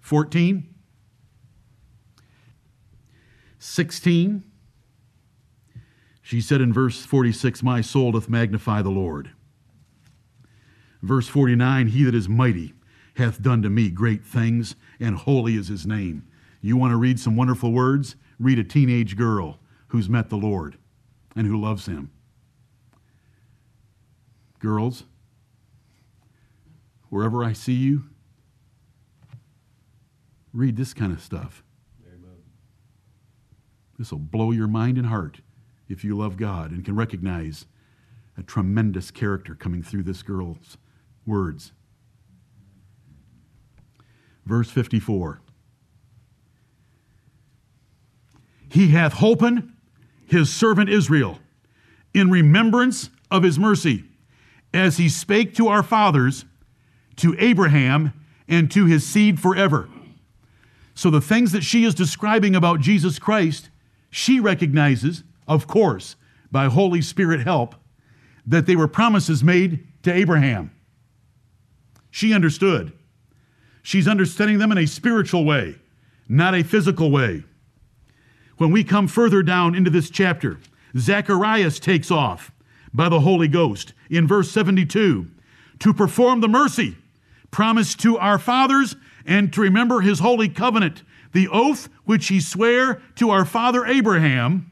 14? 0.01 0.69
16? 3.59 4.52
She 6.33 6.41
said 6.41 6.63
in 6.63 6.73
verse 6.73 7.05
46, 7.05 7.63
My 7.63 7.83
soul 7.83 8.13
doth 8.13 8.31
magnify 8.31 8.81
the 8.81 8.89
Lord. 8.89 9.33
Verse 11.03 11.29
49, 11.29 11.89
He 11.89 12.05
that 12.05 12.15
is 12.15 12.27
mighty 12.27 12.73
hath 13.17 13.43
done 13.43 13.61
to 13.61 13.69
me 13.69 13.91
great 13.91 14.25
things, 14.25 14.75
and 14.99 15.15
holy 15.15 15.57
is 15.57 15.69
his 15.69 15.87
name. 15.87 16.27
You 16.63 16.79
want 16.79 16.93
to 16.93 16.97
read 16.97 17.21
some 17.21 17.37
wonderful 17.37 17.71
words? 17.71 18.17
Read 18.39 18.59
a 18.59 18.65
teenage 18.65 19.15
girl 19.15 19.59
who's 19.89 20.09
met 20.09 20.31
the 20.31 20.39
Lord 20.39 20.79
and 21.37 21.47
who 21.47 21.61
loves 21.61 21.85
him. 21.85 22.11
Girls, 24.59 25.05
wherever 27.11 27.45
I 27.45 27.53
see 27.53 27.75
you, 27.75 28.05
read 30.55 30.79
this 30.79 30.95
kind 30.95 31.13
of 31.13 31.21
stuff. 31.21 31.63
This 33.99 34.11
will 34.11 34.19
blow 34.19 34.53
your 34.53 34.67
mind 34.67 34.97
and 34.97 35.09
heart 35.09 35.43
if 35.93 36.03
you 36.03 36.17
love 36.17 36.39
God 36.39 36.71
and 36.71 36.85
can 36.85 36.97
recognize 36.97 37.67
a 38.39 38.43
tremendous 38.43 39.11
character 39.11 39.55
coming 39.55 39.83
through 39.83 40.03
this 40.03 40.23
girl's 40.23 40.79
words. 41.27 41.73
Verse 44.47 44.71
54 44.71 45.41
He 48.71 48.89
hath 48.89 49.15
holpen 49.15 49.73
his 50.27 50.51
servant 50.51 50.89
Israel 50.89 51.39
in 52.15 52.31
remembrance 52.31 53.11
of 53.31 53.43
his 53.43 53.59
mercy, 53.59 54.05
as 54.73 54.97
he 54.97 55.11
spake 55.11 55.55
to 55.57 55.69
our 55.69 55.83
fathers, 55.83 56.47
to 57.17 57.37
Abraham, 57.39 58.15
and 58.49 58.71
to 58.71 58.87
his 58.87 59.07
seed 59.07 59.39
forever. 59.39 59.91
So, 60.95 61.11
the 61.11 61.21
things 61.21 61.53
that 61.53 61.63
she 61.63 61.85
is 61.85 61.95
describing 61.95 62.55
about 62.55 62.81
Jesus 62.81 63.19
Christ, 63.19 63.69
she 64.11 64.41
recognizes 64.41 65.23
of 65.53 65.67
course, 65.67 66.17
by 66.51 66.67
Holy 66.67 67.03
Spirit 67.03 67.41
help, 67.41 67.75
that 68.47 68.67
they 68.67 68.75
were 68.75 68.89
promises 68.89 69.45
made 69.45 69.87
to 70.03 70.13
Abraham. 70.13 70.73
She 72.11 72.33
understood. 72.33 72.93
She's 73.83 74.09
understanding 74.09 74.59
them 74.59 74.73
in 74.73 74.79
a 74.79 74.87
spiritual 74.87 75.45
way, 75.45 75.77
not 76.29 76.55
a 76.55 76.63
physical 76.63 77.11
way. 77.11 77.45
When 78.57 78.71
we 78.71 78.83
come 78.85 79.09
further 79.09 79.43
down 79.43 79.75
into 79.75 79.91
this 79.91 80.11
chapter, 80.11 80.59
Zacharias 80.97 81.79
takes 81.79 82.11
off 82.11 82.51
by 82.95 83.09
the 83.09 83.21
Holy 83.21 83.49
Ghost 83.49 83.93
in 84.11 84.27
verse 84.27 84.51
72 84.51 85.29
to 85.81 85.95
perform 85.95 86.41
the 86.41 86.49
mercy 86.49 86.97
promised 87.51 88.01
to 88.01 88.19
our 88.19 88.39
fathers 88.39 88.97
and 89.27 89.53
to 89.53 89.61
remember 89.61 90.01
his 90.01 90.19
holy 90.21 90.49
covenant, 90.49 91.03
the 91.33 91.49
oath 91.49 91.89
which 92.05 92.29
he 92.29 92.41
sware 92.41 93.01
to 93.17 93.31
our 93.31 93.45
father 93.45 93.85
Abraham 93.87 94.72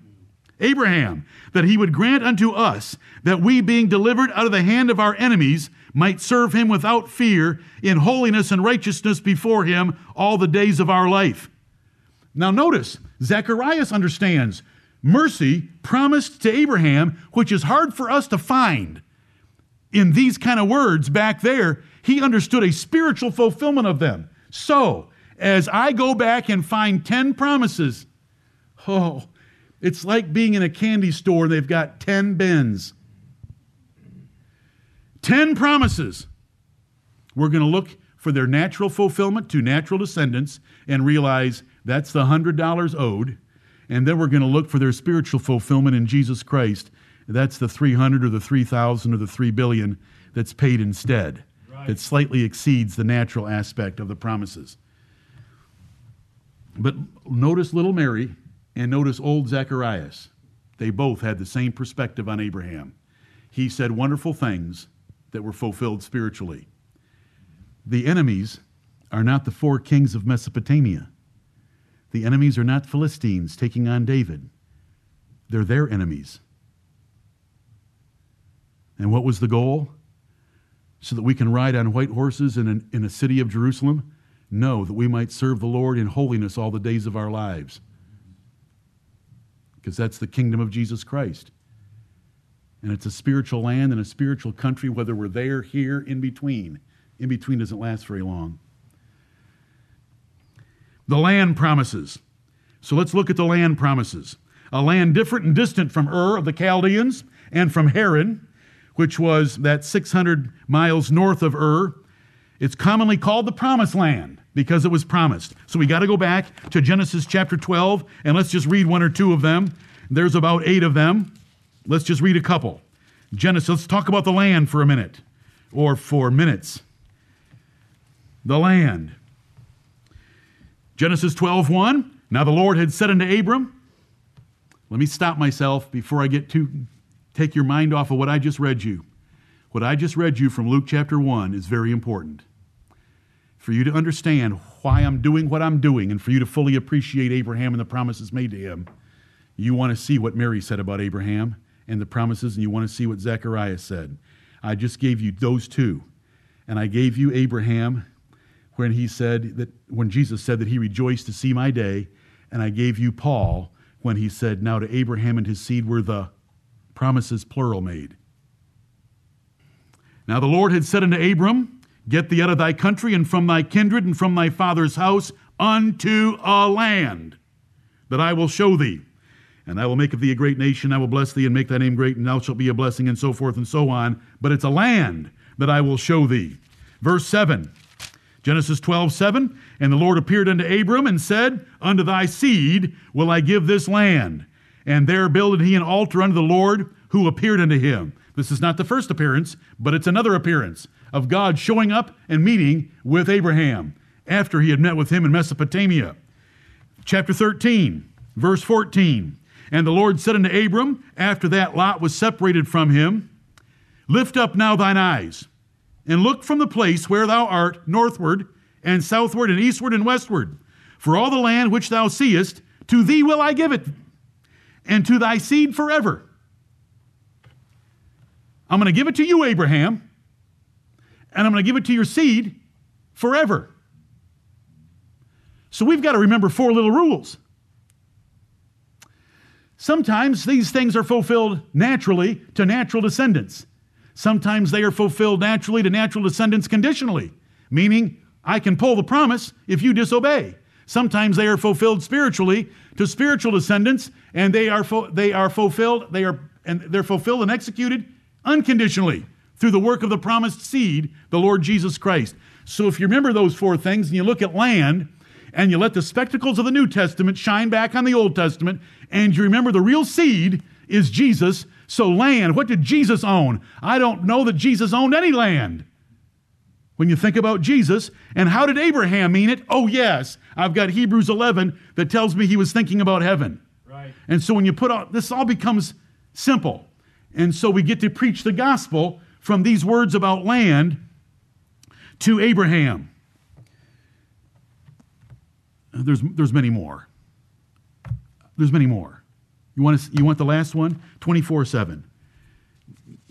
Abraham, 0.60 1.24
that 1.52 1.64
he 1.64 1.76
would 1.76 1.92
grant 1.92 2.24
unto 2.24 2.52
us 2.52 2.96
that 3.22 3.40
we, 3.40 3.60
being 3.60 3.88
delivered 3.88 4.30
out 4.32 4.46
of 4.46 4.52
the 4.52 4.62
hand 4.62 4.90
of 4.90 5.00
our 5.00 5.16
enemies, 5.16 5.70
might 5.92 6.20
serve 6.20 6.52
him 6.52 6.68
without 6.68 7.08
fear 7.08 7.60
in 7.82 7.98
holiness 7.98 8.52
and 8.52 8.62
righteousness 8.64 9.20
before 9.20 9.64
him 9.64 9.98
all 10.14 10.38
the 10.38 10.46
days 10.46 10.78
of 10.78 10.90
our 10.90 11.08
life. 11.08 11.50
Now, 12.34 12.50
notice, 12.50 12.98
Zacharias 13.22 13.90
understands 13.90 14.62
mercy 15.02 15.68
promised 15.82 16.42
to 16.42 16.52
Abraham, 16.52 17.18
which 17.32 17.50
is 17.50 17.64
hard 17.64 17.94
for 17.94 18.10
us 18.10 18.28
to 18.28 18.38
find 18.38 19.02
in 19.92 20.12
these 20.12 20.38
kind 20.38 20.60
of 20.60 20.68
words 20.68 21.08
back 21.08 21.40
there. 21.40 21.82
He 22.02 22.22
understood 22.22 22.62
a 22.62 22.72
spiritual 22.72 23.30
fulfillment 23.30 23.86
of 23.86 23.98
them. 23.98 24.30
So, 24.50 25.08
as 25.38 25.68
I 25.68 25.92
go 25.92 26.14
back 26.14 26.48
and 26.48 26.64
find 26.64 27.04
10 27.04 27.34
promises, 27.34 28.06
oh, 28.86 29.24
it's 29.80 30.04
like 30.04 30.32
being 30.32 30.54
in 30.54 30.62
a 30.62 30.68
candy 30.68 31.10
store, 31.10 31.44
and 31.44 31.52
they've 31.52 31.66
got 31.66 32.00
10 32.00 32.34
bins. 32.34 32.94
10 35.22 35.54
promises. 35.54 36.26
We're 37.34 37.48
going 37.48 37.62
to 37.62 37.68
look 37.68 37.96
for 38.16 38.32
their 38.32 38.46
natural 38.46 38.90
fulfillment 38.90 39.48
to 39.50 39.62
natural 39.62 39.98
descendants 39.98 40.60
and 40.86 41.04
realize 41.06 41.62
that's 41.84 42.12
the 42.12 42.24
$100 42.24 42.94
owed. 42.98 43.38
And 43.88 44.06
then 44.06 44.18
we're 44.18 44.26
going 44.26 44.42
to 44.42 44.46
look 44.46 44.68
for 44.68 44.78
their 44.78 44.92
spiritual 44.92 45.40
fulfillment 45.40 45.96
in 45.96 46.06
Jesus 46.06 46.42
Christ. 46.42 46.90
That's 47.26 47.58
the 47.58 47.68
300 47.68 48.24
or 48.24 48.28
the 48.28 48.40
3,000 48.40 49.14
or 49.14 49.16
the 49.16 49.26
3 49.26 49.50
billion 49.50 49.98
that's 50.34 50.52
paid 50.52 50.80
instead, 50.80 51.44
Right. 51.72 51.86
that 51.86 51.98
slightly 51.98 52.42
exceeds 52.42 52.96
the 52.96 53.04
natural 53.04 53.48
aspect 53.48 54.00
of 54.00 54.08
the 54.08 54.16
promises. 54.16 54.76
But 56.78 56.94
notice 57.28 57.72
little 57.74 57.92
Mary 57.92 58.34
and 58.80 58.90
notice 58.90 59.20
old 59.20 59.46
Zacharias. 59.46 60.30
They 60.78 60.88
both 60.88 61.20
had 61.20 61.36
the 61.36 61.44
same 61.44 61.70
perspective 61.70 62.30
on 62.30 62.40
Abraham. 62.40 62.94
He 63.50 63.68
said 63.68 63.92
wonderful 63.92 64.32
things 64.32 64.88
that 65.32 65.42
were 65.42 65.52
fulfilled 65.52 66.02
spiritually. 66.02 66.66
The 67.84 68.06
enemies 68.06 68.60
are 69.12 69.22
not 69.22 69.44
the 69.44 69.50
four 69.50 69.80
kings 69.80 70.14
of 70.14 70.26
Mesopotamia. 70.26 71.10
The 72.12 72.24
enemies 72.24 72.56
are 72.56 72.64
not 72.64 72.86
Philistines 72.86 73.54
taking 73.54 73.86
on 73.86 74.06
David. 74.06 74.48
They're 75.50 75.62
their 75.62 75.86
enemies. 75.86 76.40
And 78.98 79.12
what 79.12 79.24
was 79.24 79.40
the 79.40 79.48
goal? 79.48 79.90
So 81.02 81.14
that 81.16 81.22
we 81.22 81.34
can 81.34 81.52
ride 81.52 81.74
on 81.74 81.92
white 81.92 82.10
horses 82.10 82.56
in, 82.56 82.66
an, 82.66 82.88
in 82.94 83.04
a 83.04 83.10
city 83.10 83.40
of 83.40 83.50
Jerusalem? 83.50 84.10
No, 84.50 84.86
that 84.86 84.94
we 84.94 85.06
might 85.06 85.32
serve 85.32 85.60
the 85.60 85.66
Lord 85.66 85.98
in 85.98 86.06
holiness 86.06 86.56
all 86.56 86.70
the 86.70 86.80
days 86.80 87.04
of 87.04 87.14
our 87.14 87.30
lives. 87.30 87.82
Because 89.80 89.96
that's 89.96 90.18
the 90.18 90.26
kingdom 90.26 90.60
of 90.60 90.70
Jesus 90.70 91.04
Christ. 91.04 91.50
And 92.82 92.92
it's 92.92 93.06
a 93.06 93.10
spiritual 93.10 93.62
land 93.62 93.92
and 93.92 94.00
a 94.00 94.04
spiritual 94.04 94.52
country, 94.52 94.88
whether 94.88 95.14
we're 95.14 95.28
there, 95.28 95.62
here, 95.62 96.00
in 96.00 96.20
between. 96.20 96.80
In 97.18 97.28
between 97.28 97.58
doesn't 97.58 97.78
last 97.78 98.06
very 98.06 98.22
long. 98.22 98.58
The 101.06 101.18
land 101.18 101.56
promises. 101.56 102.18
So 102.80 102.96
let's 102.96 103.14
look 103.14 103.28
at 103.28 103.36
the 103.36 103.44
land 103.44 103.78
promises. 103.78 104.36
A 104.72 104.80
land 104.80 105.14
different 105.14 105.44
and 105.44 105.54
distant 105.54 105.92
from 105.92 106.08
Ur 106.08 106.36
of 106.36 106.44
the 106.44 106.52
Chaldeans 106.52 107.24
and 107.52 107.72
from 107.72 107.88
Haran, 107.88 108.46
which 108.94 109.18
was 109.18 109.56
that 109.58 109.84
600 109.84 110.52
miles 110.68 111.10
north 111.10 111.42
of 111.42 111.54
Ur. 111.54 111.94
It's 112.60 112.74
commonly 112.74 113.16
called 113.16 113.46
the 113.46 113.52
promised 113.52 113.94
land 113.94 114.40
because 114.54 114.84
it 114.84 114.90
was 114.90 115.02
promised. 115.02 115.54
So 115.66 115.78
we 115.78 115.86
got 115.86 116.00
to 116.00 116.06
go 116.06 116.18
back 116.18 116.70
to 116.70 116.82
Genesis 116.82 117.24
chapter 117.24 117.56
12 117.56 118.04
and 118.24 118.36
let's 118.36 118.50
just 118.50 118.66
read 118.66 118.86
one 118.86 119.02
or 119.02 119.08
two 119.08 119.32
of 119.32 119.40
them. 119.40 119.74
There's 120.10 120.34
about 120.34 120.66
eight 120.66 120.82
of 120.82 120.92
them. 120.92 121.32
Let's 121.86 122.04
just 122.04 122.20
read 122.20 122.36
a 122.36 122.42
couple. 122.42 122.82
Genesis, 123.34 123.68
let's 123.68 123.86
talk 123.86 124.08
about 124.08 124.24
the 124.24 124.32
land 124.32 124.68
for 124.68 124.82
a 124.82 124.86
minute 124.86 125.20
or 125.72 125.96
for 125.96 126.30
minutes. 126.30 126.82
The 128.44 128.58
land. 128.58 129.12
Genesis 130.96 131.34
12, 131.34 131.70
1. 131.70 132.20
Now 132.30 132.44
the 132.44 132.50
Lord 132.50 132.76
had 132.76 132.92
said 132.92 133.10
unto 133.10 133.38
Abram, 133.38 133.80
let 134.90 135.00
me 135.00 135.06
stop 135.06 135.38
myself 135.38 135.90
before 135.90 136.22
I 136.22 136.26
get 136.26 136.50
to 136.50 136.68
take 137.32 137.54
your 137.54 137.64
mind 137.64 137.94
off 137.94 138.10
of 138.10 138.18
what 138.18 138.28
I 138.28 138.38
just 138.38 138.58
read 138.58 138.82
you. 138.82 139.04
What 139.70 139.84
I 139.84 139.94
just 139.94 140.16
read 140.16 140.38
you 140.38 140.50
from 140.50 140.68
Luke 140.68 140.84
chapter 140.86 141.18
1 141.18 141.54
is 141.54 141.66
very 141.66 141.92
important. 141.92 142.42
For 143.70 143.74
you 143.74 143.84
to 143.84 143.92
understand 143.92 144.58
why 144.82 145.02
I'm 145.02 145.22
doing 145.22 145.48
what 145.48 145.62
I'm 145.62 145.80
doing 145.80 146.10
and 146.10 146.20
for 146.20 146.32
you 146.32 146.40
to 146.40 146.44
fully 146.44 146.74
appreciate 146.74 147.30
Abraham 147.30 147.72
and 147.72 147.80
the 147.80 147.84
promises 147.84 148.32
made 148.32 148.50
to 148.50 148.56
him, 148.56 148.88
you 149.54 149.74
want 149.74 149.96
to 149.96 149.96
see 149.96 150.18
what 150.18 150.34
Mary 150.34 150.60
said 150.60 150.80
about 150.80 151.00
Abraham 151.00 151.54
and 151.86 152.00
the 152.00 152.04
promises, 152.04 152.56
and 152.56 152.62
you 152.62 152.68
want 152.68 152.88
to 152.88 152.92
see 152.92 153.06
what 153.06 153.20
Zechariah 153.20 153.78
said. 153.78 154.18
I 154.60 154.74
just 154.74 154.98
gave 154.98 155.20
you 155.20 155.30
those 155.30 155.68
two. 155.68 156.02
And 156.66 156.80
I 156.80 156.88
gave 156.88 157.16
you 157.16 157.32
Abraham 157.32 158.06
when 158.74 158.90
he 158.90 159.06
said 159.06 159.56
that 159.58 159.68
when 159.88 160.10
Jesus 160.10 160.42
said 160.42 160.58
that 160.58 160.66
he 160.66 160.78
rejoiced 160.78 161.26
to 161.26 161.32
see 161.32 161.52
my 161.52 161.70
day, 161.70 162.08
and 162.50 162.60
I 162.60 162.70
gave 162.70 162.98
you 162.98 163.12
Paul 163.12 163.70
when 164.00 164.16
he 164.16 164.28
said, 164.28 164.64
Now 164.64 164.80
to 164.80 164.92
Abraham 164.92 165.38
and 165.38 165.46
his 165.46 165.60
seed 165.60 165.86
were 165.86 166.02
the 166.02 166.30
promises 166.94 167.44
plural 167.44 167.82
made. 167.82 168.16
Now 170.26 170.40
the 170.40 170.48
Lord 170.48 170.72
had 170.72 170.84
said 170.84 171.04
unto 171.04 171.16
Abram, 171.16 171.79
Get 172.10 172.28
thee 172.28 172.42
out 172.42 172.50
of 172.50 172.58
thy 172.58 172.72
country 172.72 173.14
and 173.14 173.26
from 173.26 173.46
thy 173.46 173.62
kindred 173.62 174.04
and 174.04 174.18
from 174.18 174.34
thy 174.34 174.50
father's 174.50 174.96
house 174.96 175.30
unto 175.60 176.36
a 176.42 176.68
land 176.68 177.38
that 178.08 178.20
I 178.20 178.32
will 178.32 178.48
show 178.48 178.76
thee. 178.76 179.02
And 179.64 179.80
I 179.80 179.86
will 179.86 179.94
make 179.94 180.12
of 180.12 180.18
thee 180.18 180.32
a 180.32 180.34
great 180.34 180.58
nation. 180.58 180.92
I 180.92 180.98
will 180.98 181.06
bless 181.06 181.32
thee 181.32 181.46
and 181.46 181.54
make 181.54 181.68
thy 181.68 181.78
name 181.78 181.94
great, 181.94 182.16
and 182.16 182.26
thou 182.26 182.40
shalt 182.40 182.58
be 182.58 182.68
a 182.68 182.74
blessing, 182.74 183.08
and 183.08 183.16
so 183.16 183.32
forth 183.32 183.56
and 183.56 183.68
so 183.68 183.88
on. 183.88 184.20
But 184.40 184.50
it's 184.50 184.64
a 184.64 184.70
land 184.70 185.30
that 185.58 185.70
I 185.70 185.80
will 185.80 185.96
show 185.96 186.26
thee. 186.26 186.58
Verse 187.00 187.26
7 187.26 187.72
Genesis 188.42 188.80
12, 188.80 189.12
7. 189.12 189.60
And 189.78 189.92
the 189.92 189.96
Lord 189.96 190.18
appeared 190.18 190.48
unto 190.48 190.64
Abram 190.64 191.06
and 191.06 191.20
said, 191.20 191.64
Unto 191.80 192.02
thy 192.02 192.26
seed 192.26 192.96
will 193.14 193.30
I 193.30 193.40
give 193.40 193.68
this 193.68 193.86
land. 193.86 194.46
And 194.84 195.06
there 195.06 195.28
builded 195.28 195.60
he 195.60 195.76
an 195.76 195.82
altar 195.82 196.22
unto 196.22 196.34
the 196.34 196.42
Lord 196.42 196.92
who 197.10 197.28
appeared 197.28 197.60
unto 197.60 197.78
him. 197.78 198.14
This 198.34 198.50
is 198.50 198.60
not 198.60 198.78
the 198.78 198.84
first 198.84 199.10
appearance, 199.10 199.56
but 199.78 199.94
it's 199.94 200.06
another 200.08 200.34
appearance 200.34 200.88
of 201.12 201.28
God 201.28 201.58
showing 201.58 201.92
up 201.92 202.16
and 202.28 202.44
meeting 202.44 202.92
with 203.04 203.28
Abraham 203.28 203.94
after 204.26 204.60
he 204.60 204.70
had 204.70 204.80
met 204.80 204.96
with 204.96 205.10
him 205.10 205.24
in 205.24 205.32
Mesopotamia. 205.32 206.16
Chapter 207.04 207.32
13, 207.32 208.12
verse 208.36 208.62
14. 208.62 209.36
And 209.72 209.86
the 209.86 209.92
Lord 209.92 210.20
said 210.20 210.34
unto 210.34 210.48
Abram, 210.48 211.04
after 211.16 211.48
that 211.48 211.76
Lot 211.76 212.00
was 212.00 212.14
separated 212.14 212.68
from 212.68 212.90
him, 212.90 213.30
Lift 214.08 214.36
up 214.36 214.56
now 214.56 214.74
thine 214.74 214.96
eyes, 214.96 215.46
and 216.06 216.22
look 216.22 216.42
from 216.42 216.58
the 216.58 216.66
place 216.66 217.08
where 217.08 217.26
thou 217.26 217.46
art 217.46 217.86
northward, 217.86 218.48
and 218.82 219.04
southward, 219.04 219.50
and 219.50 219.60
eastward, 219.60 219.94
and 219.94 220.04
westward. 220.04 220.58
For 220.98 221.16
all 221.16 221.30
the 221.30 221.38
land 221.38 221.70
which 221.70 221.88
thou 221.88 222.08
seest, 222.08 222.60
to 222.88 223.04
thee 223.04 223.22
will 223.22 223.40
I 223.40 223.52
give 223.52 223.70
it, 223.70 223.86
and 224.84 225.06
to 225.06 225.18
thy 225.18 225.38
seed 225.38 225.76
forever. 225.76 226.28
I'm 228.68 228.80
going 228.80 228.92
to 228.92 228.98
give 228.98 229.06
it 229.06 229.16
to 229.16 229.24
you, 229.24 229.44
Abraham, 229.44 230.09
and 231.32 231.46
I'm 231.46 231.52
going 231.52 231.64
to 231.64 231.68
give 231.68 231.76
it 231.76 231.84
to 231.86 231.92
your 231.92 232.04
seed 232.04 232.60
forever. 233.12 233.74
So 235.70 235.84
we've 235.84 236.02
got 236.02 236.12
to 236.12 236.18
remember 236.18 236.48
four 236.48 236.72
little 236.72 236.90
rules. 236.90 237.36
Sometimes 239.76 240.44
these 240.44 240.70
things 240.70 240.94
are 240.94 241.04
fulfilled 241.04 241.60
naturally 241.72 242.42
to 242.54 242.66
natural 242.66 243.00
descendants. 243.00 243.66
Sometimes 244.14 244.70
they 244.70 244.82
are 244.82 244.90
fulfilled 244.90 245.40
naturally 245.40 245.82
to 245.82 245.88
natural 245.88 246.22
descendants 246.22 246.68
conditionally, 246.68 247.32
meaning 247.70 248.18
I 248.44 248.60
can 248.60 248.76
pull 248.76 248.96
the 248.96 249.02
promise 249.02 249.52
if 249.66 249.80
you 249.80 249.94
disobey. 249.94 250.56
Sometimes 250.84 251.36
they 251.36 251.46
are 251.46 251.56
fulfilled 251.56 252.02
spiritually 252.02 252.68
to 252.96 253.06
spiritual 253.06 253.52
descendants, 253.52 254.10
and 254.34 254.54
they 254.54 254.68
are 254.68 254.84
fu- 254.84 255.10
they 255.12 255.32
are 255.32 255.48
fulfilled 255.48 256.12
they 256.12 256.24
are 256.24 256.40
and 256.64 256.82
they're 256.82 257.02
fulfilled 257.02 257.42
and 257.42 257.50
executed 257.50 258.04
unconditionally 258.44 259.24
through 259.60 259.70
the 259.70 259.78
work 259.78 260.02
of 260.02 260.10
the 260.10 260.18
promised 260.18 260.62
seed, 260.62 261.14
the 261.28 261.38
Lord 261.38 261.62
Jesus 261.62 261.98
Christ. 261.98 262.34
So 262.64 262.88
if 262.88 262.98
you 262.98 263.06
remember 263.06 263.32
those 263.32 263.54
four 263.54 263.76
things 263.76 264.08
and 264.08 264.16
you 264.16 264.24
look 264.24 264.42
at 264.42 264.54
land 264.54 265.08
and 265.52 265.70
you 265.70 265.78
let 265.78 265.94
the 265.94 266.02
spectacles 266.02 266.58
of 266.58 266.64
the 266.64 266.70
New 266.70 266.86
Testament 266.86 267.36
shine 267.36 267.68
back 267.68 267.94
on 267.94 268.04
the 268.04 268.14
Old 268.14 268.34
Testament 268.34 268.80
and 269.10 269.36
you 269.36 269.42
remember 269.42 269.70
the 269.70 269.80
real 269.80 270.04
seed 270.04 270.62
is 270.88 271.10
Jesus. 271.10 271.66
So 271.86 272.08
land, 272.08 272.56
what 272.56 272.68
did 272.68 272.82
Jesus 272.82 273.22
own? 273.22 273.60
I 273.82 273.98
don't 273.98 274.24
know 274.24 274.44
that 274.44 274.54
Jesus 274.54 274.92
owned 274.92 275.14
any 275.14 275.30
land 275.30 275.84
when 276.96 277.08
you 277.08 277.16
think 277.16 277.36
about 277.36 277.60
Jesus. 277.60 278.10
And 278.34 278.48
how 278.48 278.66
did 278.66 278.78
Abraham 278.78 279.32
mean 279.32 279.50
it? 279.50 279.62
Oh, 279.68 279.86
yes, 279.86 280.38
I've 280.56 280.74
got 280.74 280.90
Hebrews 280.90 281.28
11 281.28 281.78
that 281.96 282.10
tells 282.10 282.34
me 282.34 282.46
he 282.46 282.56
was 282.56 282.72
thinking 282.72 283.00
about 283.00 283.22
heaven. 283.22 283.60
Right. 283.86 284.12
And 284.28 284.42
so 284.42 284.54
when 284.54 284.64
you 284.64 284.72
put 284.72 284.90
out, 284.90 285.12
this 285.12 285.30
all 285.30 285.44
becomes 285.44 285.94
simple. 286.32 286.86
And 287.34 287.54
so 287.54 287.70
we 287.70 287.82
get 287.82 288.00
to 288.00 288.10
preach 288.10 288.42
the 288.42 288.52
gospel 288.52 289.20
from 289.40 289.62
these 289.62 289.84
words 289.84 290.14
about 290.14 290.44
land 290.44 290.98
to 292.20 292.38
Abraham. 292.40 293.10
Uh, 295.92 296.02
there's, 296.02 296.20
there's 296.22 296.52
many 296.52 296.70
more. 296.70 297.08
There's 298.56 298.72
many 298.72 298.86
more. 298.86 299.22
You 299.74 299.82
want, 299.82 299.98
to, 299.98 300.12
you 300.12 300.24
want 300.24 300.38
the 300.38 300.44
last 300.44 300.74
one? 300.74 301.02
24 301.20 301.64
7. 301.64 302.04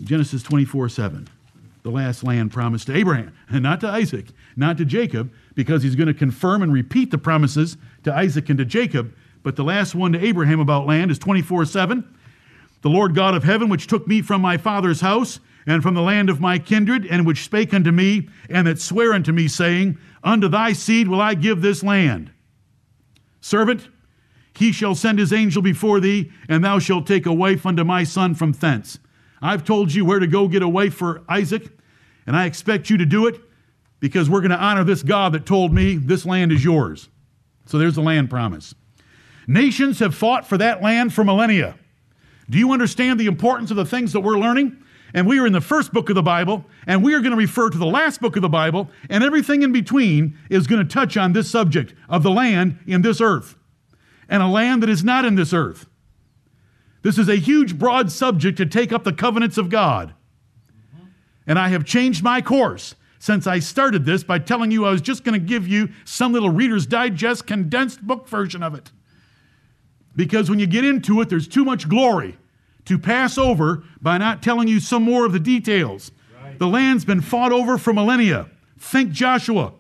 Genesis 0.01 0.43
24 0.43 0.89
7 0.89 1.27
the 1.81 1.89
last 1.89 2.23
land 2.23 2.51
promised 2.51 2.87
to 2.87 2.95
Abraham, 2.95 3.33
and 3.49 3.63
not 3.63 3.81
to 3.81 3.87
Isaac, 3.87 4.27
not 4.55 4.77
to 4.77 4.85
Jacob, 4.85 5.31
because 5.55 5.83
he's 5.83 5.95
going 5.95 6.07
to 6.07 6.13
confirm 6.13 6.61
and 6.61 6.73
repeat 6.73 7.11
the 7.11 7.17
promises 7.17 7.77
to 8.03 8.13
Isaac 8.13 8.49
and 8.49 8.57
to 8.57 8.65
Jacob. 8.65 9.15
But 9.43 9.55
the 9.55 9.63
last 9.63 9.95
one 9.95 10.11
to 10.13 10.23
Abraham 10.23 10.59
about 10.59 10.85
land 10.85 11.11
is 11.11 11.19
24 11.19 11.65
7. 11.65 12.15
The 12.81 12.89
Lord 12.89 13.15
God 13.15 13.33
of 13.33 13.43
heaven, 13.43 13.69
which 13.69 13.87
took 13.87 14.07
me 14.07 14.21
from 14.21 14.41
my 14.41 14.57
father's 14.57 15.01
house 15.01 15.39
and 15.65 15.83
from 15.83 15.93
the 15.93 16.01
land 16.01 16.29
of 16.29 16.39
my 16.39 16.57
kindred, 16.57 17.05
and 17.05 17.25
which 17.25 17.43
spake 17.43 17.73
unto 17.73 17.91
me, 17.91 18.29
and 18.49 18.67
that 18.67 18.79
sware 18.79 19.13
unto 19.13 19.31
me, 19.31 19.47
saying, 19.47 19.97
Unto 20.23 20.47
thy 20.47 20.73
seed 20.73 21.07
will 21.07 21.21
I 21.21 21.33
give 21.33 21.61
this 21.61 21.83
land. 21.83 22.31
Servant, 23.41 23.87
he 24.53 24.71
shall 24.71 24.95
send 24.95 25.19
his 25.19 25.31
angel 25.31 25.61
before 25.61 25.99
thee, 25.99 26.31
and 26.47 26.63
thou 26.63 26.79
shalt 26.79 27.07
take 27.07 27.25
a 27.25 27.33
wife 27.33 27.65
unto 27.65 27.83
my 27.83 28.03
son 28.03 28.35
from 28.35 28.51
thence. 28.51 28.99
I've 29.41 29.63
told 29.63 29.93
you 29.93 30.03
where 30.03 30.19
to 30.19 30.27
go 30.27 30.47
get 30.47 30.61
a 30.61 30.67
wife 30.67 30.95
for 30.95 31.23
Isaac, 31.29 31.69
and 32.27 32.35
I 32.35 32.45
expect 32.45 32.89
you 32.89 32.97
to 32.97 33.05
do 33.05 33.27
it 33.27 33.39
because 33.99 34.29
we're 34.29 34.41
going 34.41 34.51
to 34.51 34.57
honor 34.57 34.83
this 34.83 35.03
God 35.03 35.33
that 35.33 35.45
told 35.45 35.73
me 35.73 35.95
this 35.95 36.25
land 36.25 36.51
is 36.51 36.63
yours. 36.63 37.09
So 37.65 37.77
there's 37.77 37.95
the 37.95 38.01
land 38.01 38.29
promise. 38.29 38.73
Nations 39.47 39.99
have 39.99 40.13
fought 40.13 40.45
for 40.45 40.57
that 40.57 40.81
land 40.81 41.13
for 41.13 41.23
millennia. 41.23 41.75
Do 42.49 42.57
you 42.57 42.71
understand 42.71 43.19
the 43.19 43.27
importance 43.27 43.71
of 43.71 43.77
the 43.77 43.85
things 43.85 44.13
that 44.13 44.21
we're 44.21 44.37
learning? 44.37 44.77
And 45.13 45.27
we 45.27 45.39
are 45.39 45.45
in 45.47 45.53
the 45.53 45.61
first 45.61 45.91
book 45.91 46.09
of 46.09 46.15
the 46.15 46.23
Bible, 46.23 46.65
and 46.85 47.03
we 47.03 47.13
are 47.13 47.19
going 47.19 47.31
to 47.31 47.37
refer 47.37 47.69
to 47.69 47.77
the 47.77 47.85
last 47.85 48.21
book 48.21 48.35
of 48.35 48.41
the 48.41 48.49
Bible, 48.49 48.89
and 49.09 49.23
everything 49.23 49.63
in 49.63 49.71
between 49.71 50.37
is 50.49 50.67
going 50.67 50.85
to 50.85 50.93
touch 50.93 51.17
on 51.17 51.33
this 51.33 51.49
subject 51.49 51.93
of 52.07 52.23
the 52.23 52.31
land 52.31 52.79
in 52.85 53.01
this 53.01 53.19
earth 53.21 53.55
and 54.29 54.43
a 54.43 54.47
land 54.47 54.83
that 54.83 54.89
is 54.89 55.03
not 55.03 55.25
in 55.25 55.35
this 55.35 55.53
earth. 55.53 55.87
This 57.01 57.17
is 57.17 57.29
a 57.29 57.35
huge, 57.35 57.79
broad 57.79 58.11
subject 58.11 58.57
to 58.57 58.65
take 58.65 58.91
up 58.91 59.03
the 59.03 59.13
covenants 59.13 59.57
of 59.57 59.69
God. 59.69 60.13
And 61.47 61.57
I 61.57 61.69
have 61.69 61.83
changed 61.83 62.23
my 62.23 62.41
course 62.41 62.95
since 63.17 63.47
I 63.47 63.59
started 63.59 64.05
this 64.05 64.23
by 64.23 64.39
telling 64.39 64.71
you 64.71 64.85
I 64.85 64.91
was 64.91 65.01
just 65.01 65.23
going 65.23 65.39
to 65.39 65.45
give 65.45 65.67
you 65.67 65.89
some 66.05 66.31
little 66.31 66.49
Reader's 66.49 66.85
Digest 66.85 67.47
condensed 67.47 68.05
book 68.05 68.27
version 68.27 68.61
of 68.61 68.75
it. 68.75 68.91
Because 70.15 70.49
when 70.49 70.59
you 70.59 70.67
get 70.67 70.85
into 70.85 71.19
it, 71.21 71.29
there's 71.29 71.47
too 71.47 71.65
much 71.65 71.89
glory 71.89 72.37
to 72.89 72.97
pass 72.97 73.37
over 73.37 73.83
by 74.01 74.17
not 74.17 74.41
telling 74.41 74.67
you 74.67 74.79
some 74.79 75.03
more 75.03 75.23
of 75.23 75.31
the 75.31 75.39
details. 75.39 76.11
Right. 76.43 76.57
The 76.57 76.65
land's 76.65 77.05
been 77.05 77.21
fought 77.21 77.51
over 77.51 77.77
for 77.77 77.93
millennia. 77.93 78.49
Think 78.79 79.11
Joshua. 79.11 79.73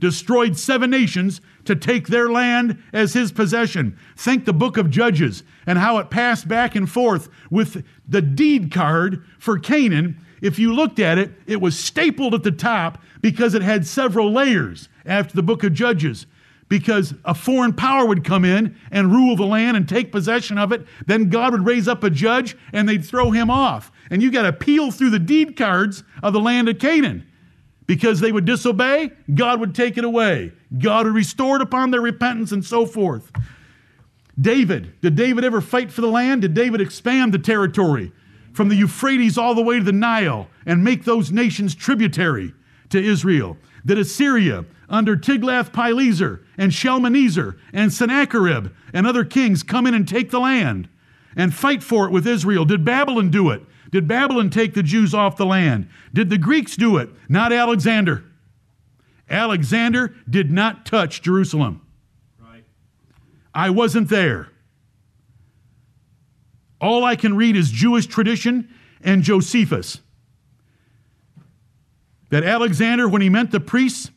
Destroyed 0.00 0.58
seven 0.58 0.90
nations 0.90 1.40
to 1.64 1.76
take 1.76 2.08
their 2.08 2.28
land 2.28 2.82
as 2.92 3.12
his 3.12 3.30
possession. 3.30 3.96
Think 4.16 4.46
the 4.46 4.52
book 4.52 4.76
of 4.76 4.90
Judges 4.90 5.44
and 5.64 5.78
how 5.78 5.98
it 5.98 6.10
passed 6.10 6.48
back 6.48 6.74
and 6.74 6.90
forth 6.90 7.28
with 7.52 7.84
the 8.04 8.20
deed 8.20 8.72
card 8.72 9.24
for 9.38 9.56
Canaan. 9.56 10.18
If 10.40 10.58
you 10.58 10.74
looked 10.74 10.98
at 10.98 11.18
it, 11.18 11.30
it 11.46 11.60
was 11.60 11.78
stapled 11.78 12.34
at 12.34 12.42
the 12.42 12.50
top 12.50 13.00
because 13.20 13.54
it 13.54 13.62
had 13.62 13.86
several 13.86 14.32
layers 14.32 14.88
after 15.06 15.36
the 15.36 15.42
book 15.44 15.62
of 15.62 15.72
Judges 15.72 16.26
because 16.72 17.12
a 17.26 17.34
foreign 17.34 17.74
power 17.74 18.06
would 18.06 18.24
come 18.24 18.46
in 18.46 18.74
and 18.90 19.12
rule 19.12 19.36
the 19.36 19.44
land 19.44 19.76
and 19.76 19.86
take 19.86 20.10
possession 20.10 20.56
of 20.56 20.72
it. 20.72 20.86
Then 21.06 21.28
God 21.28 21.52
would 21.52 21.66
raise 21.66 21.86
up 21.86 22.02
a 22.02 22.08
judge 22.08 22.56
and 22.72 22.88
they'd 22.88 23.04
throw 23.04 23.30
him 23.30 23.50
off. 23.50 23.92
And 24.10 24.22
you 24.22 24.32
got 24.32 24.44
to 24.44 24.54
peel 24.54 24.90
through 24.90 25.10
the 25.10 25.18
deed 25.18 25.54
cards 25.54 26.02
of 26.22 26.32
the 26.32 26.40
land 26.40 26.70
of 26.70 26.78
Canaan. 26.78 27.26
Because 27.84 28.20
they 28.20 28.32
would 28.32 28.46
disobey, 28.46 29.10
God 29.34 29.60
would 29.60 29.74
take 29.74 29.98
it 29.98 30.04
away. 30.04 30.52
God 30.78 31.04
would 31.04 31.14
restore 31.14 31.56
it 31.56 31.62
upon 31.62 31.90
their 31.90 32.00
repentance 32.00 32.52
and 32.52 32.64
so 32.64 32.86
forth. 32.86 33.30
David, 34.40 34.98
did 35.02 35.14
David 35.14 35.44
ever 35.44 35.60
fight 35.60 35.92
for 35.92 36.00
the 36.00 36.06
land? 36.06 36.40
Did 36.40 36.54
David 36.54 36.80
expand 36.80 37.34
the 37.34 37.38
territory 37.38 38.12
from 38.54 38.70
the 38.70 38.76
Euphrates 38.76 39.36
all 39.36 39.54
the 39.54 39.60
way 39.60 39.76
to 39.78 39.84
the 39.84 39.92
Nile 39.92 40.48
and 40.64 40.82
make 40.82 41.04
those 41.04 41.30
nations 41.30 41.74
tributary 41.74 42.54
to 42.92 43.02
Israel? 43.02 43.58
Did 43.84 43.98
Assyria 43.98 44.64
under 44.88 45.16
Tiglath-Pileser 45.16 46.44
and 46.56 46.72
Shalmaneser 46.72 47.56
and 47.72 47.92
Sennacherib 47.92 48.72
and 48.92 49.06
other 49.06 49.24
kings 49.24 49.62
come 49.62 49.86
in 49.86 49.94
and 49.94 50.06
take 50.06 50.30
the 50.30 50.40
land 50.40 50.88
and 51.34 51.52
fight 51.52 51.82
for 51.82 52.06
it 52.06 52.12
with 52.12 52.26
Israel? 52.26 52.64
Did 52.64 52.84
Babylon 52.84 53.30
do 53.30 53.50
it? 53.50 53.62
Did 53.90 54.08
Babylon 54.08 54.50
take 54.50 54.74
the 54.74 54.82
Jews 54.82 55.12
off 55.12 55.36
the 55.36 55.46
land? 55.46 55.88
Did 56.12 56.30
the 56.30 56.38
Greeks 56.38 56.76
do 56.76 56.96
it? 56.96 57.10
Not 57.28 57.52
Alexander. 57.52 58.24
Alexander 59.28 60.14
did 60.28 60.50
not 60.50 60.86
touch 60.86 61.22
Jerusalem. 61.22 61.80
Right. 62.38 62.64
I 63.54 63.70
wasn't 63.70 64.08
there. 64.08 64.48
All 66.80 67.04
I 67.04 67.16
can 67.16 67.36
read 67.36 67.56
is 67.56 67.70
Jewish 67.70 68.06
tradition 68.06 68.68
and 69.02 69.22
Josephus. 69.22 70.00
That 72.32 72.44
Alexander, 72.44 73.08
when 73.08 73.20
he 73.22 73.28
met 73.28 73.50
the 73.50 73.60
priests, 73.60 74.10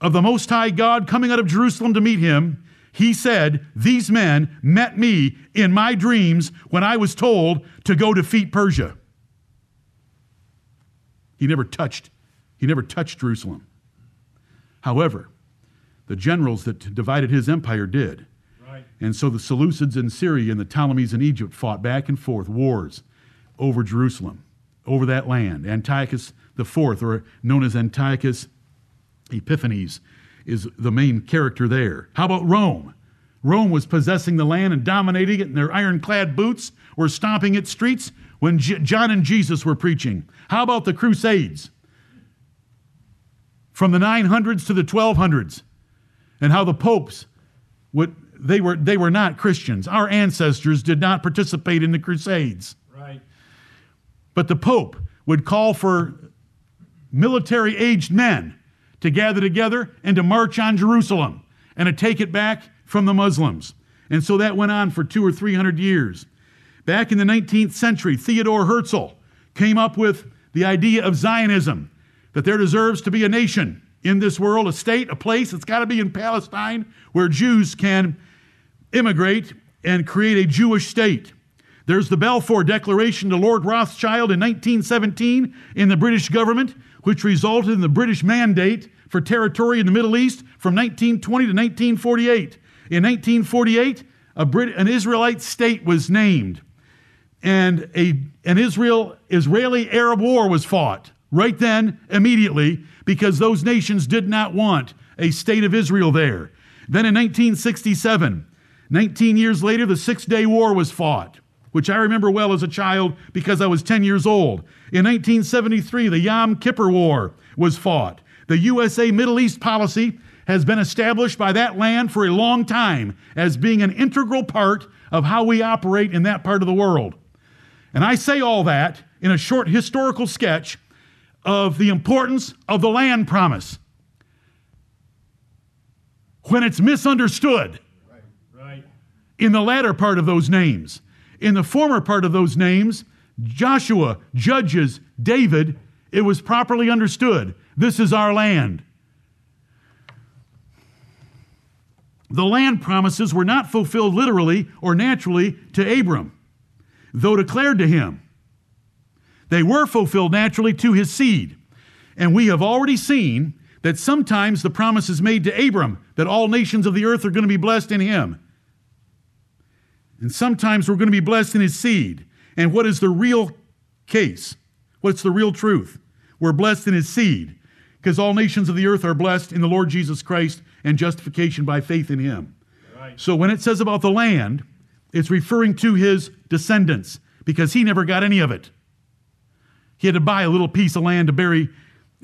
of 0.00 0.12
the 0.12 0.22
Most 0.22 0.48
High 0.48 0.70
God 0.70 1.06
coming 1.08 1.30
out 1.30 1.38
of 1.38 1.46
Jerusalem 1.46 1.94
to 1.94 2.00
meet 2.00 2.18
him, 2.18 2.64
he 2.92 3.12
said, 3.12 3.66
These 3.74 4.10
men 4.10 4.56
met 4.62 4.98
me 4.98 5.36
in 5.54 5.72
my 5.72 5.94
dreams 5.94 6.52
when 6.68 6.84
I 6.84 6.96
was 6.96 7.14
told 7.14 7.66
to 7.84 7.94
go 7.94 8.14
defeat 8.14 8.52
Persia. 8.52 8.96
He 11.36 11.46
never 11.46 11.64
touched, 11.64 12.10
he 12.56 12.66
never 12.66 12.82
touched 12.82 13.20
Jerusalem. 13.20 13.66
However, 14.82 15.28
the 16.06 16.16
generals 16.16 16.64
that 16.64 16.94
divided 16.94 17.30
his 17.30 17.48
empire 17.48 17.86
did. 17.86 18.26
Right. 18.66 18.84
And 19.00 19.14
so 19.14 19.28
the 19.28 19.38
Seleucids 19.38 19.96
in 19.96 20.10
Syria 20.10 20.50
and 20.50 20.60
the 20.60 20.64
Ptolemies 20.64 21.12
in 21.12 21.22
Egypt 21.22 21.52
fought 21.54 21.82
back 21.82 22.08
and 22.08 22.18
forth, 22.18 22.48
wars 22.48 23.02
over 23.58 23.82
Jerusalem, 23.82 24.44
over 24.86 25.04
that 25.06 25.28
land. 25.28 25.66
Antiochus 25.66 26.32
IV, 26.58 27.02
or 27.02 27.24
known 27.42 27.62
as 27.62 27.76
Antiochus 27.76 28.48
Epiphanes 29.30 30.00
is 30.46 30.66
the 30.78 30.90
main 30.90 31.20
character 31.20 31.68
there. 31.68 32.08
How 32.14 32.24
about 32.24 32.48
Rome? 32.48 32.94
Rome 33.42 33.70
was 33.70 33.86
possessing 33.86 34.36
the 34.36 34.44
land 34.44 34.72
and 34.72 34.82
dominating 34.82 35.40
it, 35.40 35.48
and 35.48 35.56
their 35.56 35.72
ironclad 35.72 36.34
boots 36.34 36.72
were 36.96 37.08
stomping 37.08 37.54
its 37.54 37.70
streets 37.70 38.10
when 38.40 38.58
J- 38.58 38.78
John 38.80 39.10
and 39.10 39.22
Jesus 39.22 39.64
were 39.64 39.76
preaching. 39.76 40.28
How 40.48 40.62
about 40.62 40.84
the 40.84 40.94
Crusades? 40.94 41.70
From 43.72 43.92
the 43.92 43.98
900s 43.98 44.66
to 44.66 44.74
the 44.74 44.82
1200s, 44.82 45.62
and 46.40 46.52
how 46.52 46.64
the 46.64 46.74
popes 46.74 47.26
would 47.92 48.14
they 48.40 48.60
were 48.60 48.76
they 48.76 48.96
were 48.96 49.10
not 49.10 49.36
Christians. 49.36 49.86
Our 49.86 50.08
ancestors 50.08 50.82
did 50.82 51.00
not 51.00 51.22
participate 51.22 51.82
in 51.82 51.92
the 51.92 51.98
Crusades. 51.98 52.76
Right. 52.96 53.20
But 54.34 54.48
the 54.48 54.56
Pope 54.56 54.96
would 55.26 55.44
call 55.44 55.74
for 55.74 56.27
military 57.12 57.76
aged 57.76 58.12
men 58.12 58.58
to 59.00 59.10
gather 59.10 59.40
together 59.40 59.94
and 60.02 60.16
to 60.16 60.22
march 60.22 60.58
on 60.58 60.76
Jerusalem 60.76 61.42
and 61.76 61.86
to 61.86 61.92
take 61.92 62.20
it 62.20 62.32
back 62.32 62.64
from 62.84 63.04
the 63.04 63.14
Muslims. 63.14 63.74
And 64.10 64.24
so 64.24 64.36
that 64.38 64.56
went 64.56 64.72
on 64.72 64.90
for 64.90 65.04
two 65.04 65.24
or 65.24 65.32
three 65.32 65.54
hundred 65.54 65.78
years. 65.78 66.26
Back 66.84 67.12
in 67.12 67.18
the 67.18 67.24
19th 67.24 67.72
century, 67.72 68.16
Theodore 68.16 68.64
Herzl 68.64 69.08
came 69.54 69.76
up 69.76 69.98
with 69.98 70.26
the 70.54 70.64
idea 70.64 71.04
of 71.04 71.14
Zionism, 71.14 71.90
that 72.32 72.44
there 72.44 72.56
deserves 72.56 73.02
to 73.02 73.10
be 73.10 73.24
a 73.24 73.28
nation 73.28 73.82
in 74.02 74.20
this 74.20 74.40
world, 74.40 74.66
a 74.66 74.72
state, 74.72 75.10
a 75.10 75.16
place. 75.16 75.52
It's 75.52 75.64
got 75.64 75.80
to 75.80 75.86
be 75.86 76.00
in 76.00 76.10
Palestine 76.10 76.92
where 77.12 77.28
Jews 77.28 77.74
can 77.74 78.16
immigrate 78.92 79.52
and 79.84 80.06
create 80.06 80.38
a 80.38 80.48
Jewish 80.48 80.86
state. 80.86 81.32
There's 81.86 82.08
the 82.08 82.16
Balfour 82.16 82.64
Declaration 82.64 83.30
to 83.30 83.36
Lord 83.36 83.64
Rothschild 83.64 84.30
in 84.30 84.40
1917 84.40 85.54
in 85.74 85.88
the 85.88 85.96
British 85.96 86.28
government, 86.28 86.74
which 87.02 87.24
resulted 87.24 87.72
in 87.72 87.80
the 87.80 87.88
British 87.88 88.22
mandate 88.22 88.90
for 89.08 89.20
territory 89.20 89.80
in 89.80 89.86
the 89.86 89.92
Middle 89.92 90.16
East 90.16 90.40
from 90.58 90.74
1920 90.74 91.46
to 91.46 91.52
1948. 91.52 92.58
In 92.90 93.02
1948, 93.02 94.04
a 94.36 94.46
Brit- 94.46 94.76
an 94.76 94.88
Israelite 94.88 95.42
state 95.42 95.84
was 95.84 96.10
named, 96.10 96.62
and 97.42 97.90
a, 97.96 98.20
an 98.44 98.58
Israel 98.58 99.16
Israeli 99.28 99.90
Arab 99.90 100.20
war 100.20 100.48
was 100.48 100.64
fought 100.64 101.12
right 101.30 101.58
then, 101.58 102.00
immediately, 102.10 102.82
because 103.04 103.38
those 103.38 103.62
nations 103.62 104.06
did 104.06 104.28
not 104.28 104.54
want 104.54 104.94
a 105.18 105.30
state 105.30 105.64
of 105.64 105.74
Israel 105.74 106.10
there. 106.10 106.52
Then 106.88 107.04
in 107.04 107.14
1967, 107.14 108.46
19 108.90 109.36
years 109.36 109.62
later, 109.62 109.84
the 109.84 109.96
Six 109.96 110.24
Day 110.24 110.46
War 110.46 110.72
was 110.72 110.90
fought 110.90 111.38
which 111.72 111.90
I 111.90 111.96
remember 111.96 112.30
well 112.30 112.52
as 112.52 112.62
a 112.62 112.68
child 112.68 113.14
because 113.32 113.60
I 113.60 113.66
was 113.66 113.82
10 113.82 114.04
years 114.04 114.26
old. 114.26 114.64
In 114.90 115.04
1973, 115.04 116.08
the 116.08 116.18
Yom 116.18 116.56
Kippur 116.56 116.90
War 116.90 117.34
was 117.56 117.76
fought. 117.76 118.20
The 118.46 118.58
USA 118.58 119.10
Middle 119.10 119.38
East 119.38 119.60
policy 119.60 120.18
has 120.46 120.64
been 120.64 120.78
established 120.78 121.36
by 121.36 121.52
that 121.52 121.76
land 121.76 122.10
for 122.10 122.26
a 122.26 122.30
long 122.30 122.64
time 122.64 123.16
as 123.36 123.58
being 123.58 123.82
an 123.82 123.92
integral 123.92 124.42
part 124.42 124.86
of 125.12 125.24
how 125.24 125.44
we 125.44 125.60
operate 125.60 126.14
in 126.14 126.22
that 126.22 126.42
part 126.42 126.62
of 126.62 126.66
the 126.66 126.74
world. 126.74 127.14
And 127.92 128.02
I 128.02 128.14
say 128.14 128.40
all 128.40 128.64
that 128.64 129.02
in 129.20 129.30
a 129.30 129.36
short 129.36 129.68
historical 129.68 130.26
sketch 130.26 130.78
of 131.44 131.76
the 131.76 131.90
importance 131.90 132.54
of 132.66 132.80
the 132.80 132.88
land 132.88 133.28
promise. 133.28 133.78
When 136.44 136.62
it's 136.62 136.80
misunderstood 136.80 137.78
right, 138.10 138.22
right. 138.54 138.84
in 139.38 139.52
the 139.52 139.60
latter 139.60 139.92
part 139.92 140.18
of 140.18 140.24
those 140.24 140.48
names. 140.48 141.02
In 141.40 141.54
the 141.54 141.62
former 141.62 142.00
part 142.00 142.24
of 142.24 142.32
those 142.32 142.56
names, 142.56 143.04
Joshua, 143.42 144.18
Judges, 144.34 145.00
David, 145.22 145.78
it 146.10 146.22
was 146.22 146.40
properly 146.40 146.90
understood. 146.90 147.54
This 147.76 148.00
is 148.00 148.12
our 148.12 148.32
land. 148.32 148.82
The 152.30 152.44
land 152.44 152.82
promises 152.82 153.32
were 153.32 153.44
not 153.44 153.70
fulfilled 153.70 154.14
literally 154.14 154.68
or 154.82 154.94
naturally 154.94 155.56
to 155.72 156.00
Abram, 156.00 156.36
though 157.14 157.36
declared 157.36 157.78
to 157.78 157.86
him. 157.86 158.22
They 159.48 159.62
were 159.62 159.86
fulfilled 159.86 160.32
naturally 160.32 160.74
to 160.74 160.92
his 160.92 161.12
seed. 161.12 161.56
And 162.16 162.34
we 162.34 162.48
have 162.48 162.60
already 162.60 162.96
seen 162.96 163.54
that 163.82 163.98
sometimes 163.98 164.62
the 164.62 164.70
promise 164.70 165.08
is 165.08 165.22
made 165.22 165.44
to 165.44 165.66
Abram 165.66 166.04
that 166.16 166.26
all 166.26 166.48
nations 166.48 166.84
of 166.84 166.94
the 166.94 167.04
earth 167.04 167.24
are 167.24 167.30
going 167.30 167.42
to 167.42 167.48
be 167.48 167.56
blessed 167.56 167.92
in 167.92 168.00
him. 168.00 168.40
And 170.20 170.32
sometimes 170.32 170.88
we're 170.88 170.96
going 170.96 171.06
to 171.06 171.12
be 171.12 171.20
blessed 171.20 171.54
in 171.54 171.60
his 171.60 171.78
seed. 171.78 172.26
And 172.58 172.72
what 172.72 172.86
is 172.86 173.00
the 173.00 173.08
real 173.08 173.52
case? 174.06 174.56
What's 175.00 175.22
the 175.22 175.30
real 175.30 175.52
truth? 175.52 175.98
We're 176.40 176.52
blessed 176.52 176.88
in 176.88 176.94
his 176.94 177.08
seed 177.08 177.56
because 177.98 178.18
all 178.18 178.34
nations 178.34 178.68
of 178.68 178.74
the 178.74 178.86
earth 178.86 179.04
are 179.04 179.14
blessed 179.14 179.52
in 179.52 179.60
the 179.60 179.68
Lord 179.68 179.88
Jesus 179.88 180.22
Christ 180.22 180.60
and 180.82 180.98
justification 180.98 181.64
by 181.64 181.80
faith 181.80 182.10
in 182.10 182.18
him. 182.18 182.56
Right. 182.96 183.18
So 183.18 183.36
when 183.36 183.50
it 183.50 183.60
says 183.60 183.80
about 183.80 184.02
the 184.02 184.10
land, 184.10 184.64
it's 185.12 185.30
referring 185.30 185.76
to 185.76 185.94
his 185.94 186.30
descendants 186.48 187.20
because 187.44 187.72
he 187.72 187.84
never 187.84 188.04
got 188.04 188.24
any 188.24 188.40
of 188.40 188.50
it. 188.50 188.70
He 189.96 190.08
had 190.08 190.14
to 190.14 190.20
buy 190.20 190.42
a 190.42 190.50
little 190.50 190.68
piece 190.68 190.96
of 190.96 191.02
land 191.02 191.28
to 191.28 191.32
bury 191.32 191.70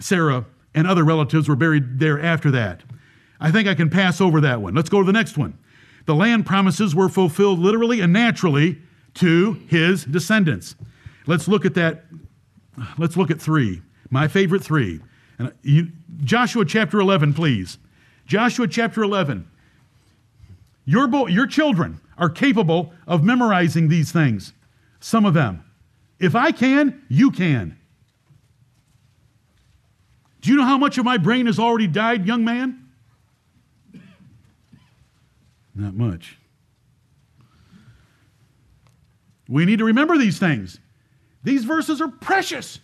Sarah, 0.01 0.47
and 0.75 0.87
other 0.87 1.05
relatives 1.05 1.49
were 1.49 1.57
buried 1.57 2.01
there 2.01 2.21
after 2.21 2.51
that. 2.51 2.83
I 3.41 3.53
think 3.53 3.69
I 3.69 3.75
can 3.75 3.89
pass 3.89 4.21
over 4.21 4.41
that 4.41 4.61
one. 4.61 4.75
Let's 4.75 4.89
go 4.89 5.01
to 5.01 5.07
the 5.07 5.13
next 5.13 5.39
one. 5.39 5.57
The 6.07 6.15
land 6.15 6.45
promises 6.45 6.95
were 6.95 7.09
fulfilled 7.09 7.61
literally 7.61 8.01
and 8.01 8.13
naturally 8.13 8.81
to 9.15 9.55
his 9.69 10.05
descendants. 10.05 10.75
Let's 11.27 11.49
look 11.49 11.65
at 11.65 11.75
that. 11.75 12.05
Let's 12.99 13.17
look 13.17 13.31
at 13.31 13.41
three. 13.41 13.83
My 14.11 14.29
favorite 14.29 14.63
three. 14.63 15.01
And 15.39 15.53
you, 15.63 15.89
Joshua 16.23 16.65
chapter 16.65 17.01
11, 17.01 17.35
please. 17.35 17.79
Joshua 18.27 18.69
chapter 18.69 19.03
11. 19.03 19.49
Your, 20.85 21.07
bo- 21.07 21.27
your 21.27 21.47
children 21.47 22.01
are 22.19 22.29
capable 22.29 22.93
of 23.07 23.25
memorizing 23.25 23.89
these 23.89 24.13
things, 24.13 24.53
some 25.01 25.25
of 25.25 25.35
them. 25.35 25.65
If 26.21 26.35
I 26.35 26.53
can, 26.53 27.03
you 27.09 27.31
can. 27.31 27.77
Do 30.41 30.51
you 30.51 30.57
know 30.57 30.65
how 30.65 30.79
much 30.79 30.99
of 30.99 31.05
my 31.05 31.17
brain 31.17 31.47
has 31.47 31.59
already 31.59 31.87
died, 31.87 32.27
young 32.27 32.45
man? 32.45 32.87
Not 35.75 35.95
much. 35.95 36.39
We 39.55 39.65
need 39.65 39.79
to 39.79 39.85
remember 39.85 40.19
these 40.19 40.41
things. 40.41 40.81
These 41.45 41.65
verses 41.65 42.01
are 42.01 42.09
precious. 42.09 42.81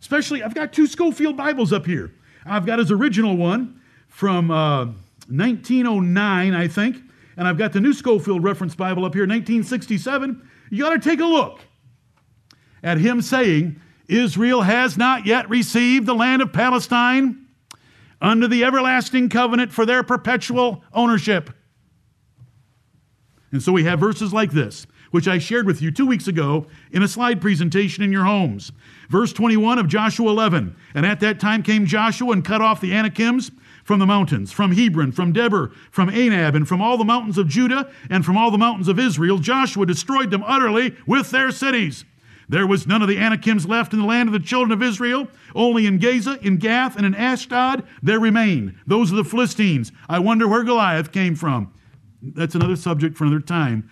Especially, 0.00 0.40
I've 0.40 0.54
got 0.54 0.72
two 0.72 0.86
Scofield 0.86 1.36
Bibles 1.36 1.72
up 1.72 1.84
here. 1.84 2.14
I've 2.46 2.64
got 2.64 2.78
his 2.78 2.92
original 2.92 3.36
one 3.36 3.80
from 4.06 4.52
uh, 4.52 4.84
1909, 5.26 6.54
I 6.54 6.68
think, 6.68 6.98
and 7.36 7.48
I've 7.48 7.58
got 7.58 7.72
the 7.72 7.80
new 7.80 7.92
Scofield 7.92 8.44
Reference 8.44 8.76
Bible 8.76 9.04
up 9.04 9.14
here, 9.14 9.24
1967. 9.24 10.48
You 10.70 10.84
got 10.84 10.90
to 10.90 11.00
take 11.00 11.18
a 11.18 11.24
look 11.24 11.58
at 12.84 12.98
him 12.98 13.20
saying, 13.20 13.80
Israel 14.06 14.62
has 14.62 14.96
not 14.96 15.26
yet 15.26 15.50
received 15.50 16.06
the 16.06 16.14
land 16.14 16.40
of 16.40 16.52
Palestine 16.52 17.48
under 18.20 18.46
the 18.46 18.62
everlasting 18.62 19.28
covenant 19.28 19.72
for 19.72 19.84
their 19.84 20.04
perpetual 20.04 20.84
ownership. 20.92 21.50
And 23.50 23.60
so 23.60 23.72
we 23.72 23.82
have 23.82 23.98
verses 23.98 24.32
like 24.32 24.52
this, 24.52 24.86
which 25.14 25.28
I 25.28 25.38
shared 25.38 25.64
with 25.64 25.80
you 25.80 25.92
two 25.92 26.06
weeks 26.06 26.26
ago 26.26 26.66
in 26.90 27.04
a 27.04 27.06
slide 27.06 27.40
presentation 27.40 28.02
in 28.02 28.10
your 28.10 28.24
homes. 28.24 28.72
Verse 29.08 29.32
21 29.32 29.78
of 29.78 29.86
Joshua 29.86 30.28
11. 30.28 30.74
And 30.92 31.06
at 31.06 31.20
that 31.20 31.38
time 31.38 31.62
came 31.62 31.86
Joshua 31.86 32.32
and 32.32 32.44
cut 32.44 32.60
off 32.60 32.80
the 32.80 32.92
Anakims 32.92 33.52
from 33.84 34.00
the 34.00 34.06
mountains, 34.06 34.50
from 34.50 34.72
Hebron, 34.72 35.12
from 35.12 35.32
Debir, 35.32 35.72
from 35.92 36.10
Anab, 36.10 36.56
and 36.56 36.66
from 36.66 36.82
all 36.82 36.98
the 36.98 37.04
mountains 37.04 37.38
of 37.38 37.46
Judah, 37.46 37.88
and 38.10 38.24
from 38.24 38.36
all 38.36 38.50
the 38.50 38.58
mountains 38.58 38.88
of 38.88 38.98
Israel. 38.98 39.38
Joshua 39.38 39.86
destroyed 39.86 40.32
them 40.32 40.42
utterly 40.44 40.96
with 41.06 41.30
their 41.30 41.52
cities. 41.52 42.04
There 42.48 42.66
was 42.66 42.88
none 42.88 43.00
of 43.00 43.06
the 43.06 43.18
Anakims 43.18 43.66
left 43.66 43.92
in 43.92 44.00
the 44.00 44.06
land 44.06 44.28
of 44.28 44.32
the 44.32 44.40
children 44.40 44.72
of 44.72 44.82
Israel. 44.82 45.28
Only 45.54 45.86
in 45.86 45.98
Gaza, 45.98 46.40
in 46.42 46.56
Gath, 46.56 46.96
and 46.96 47.06
in 47.06 47.14
Ashdod 47.14 47.86
there 48.02 48.18
remained. 48.18 48.74
Those 48.84 49.12
are 49.12 49.16
the 49.16 49.22
Philistines. 49.22 49.92
I 50.08 50.18
wonder 50.18 50.48
where 50.48 50.64
Goliath 50.64 51.12
came 51.12 51.36
from. 51.36 51.72
That's 52.20 52.56
another 52.56 52.74
subject 52.74 53.16
for 53.16 53.24
another 53.24 53.38
time. 53.38 53.88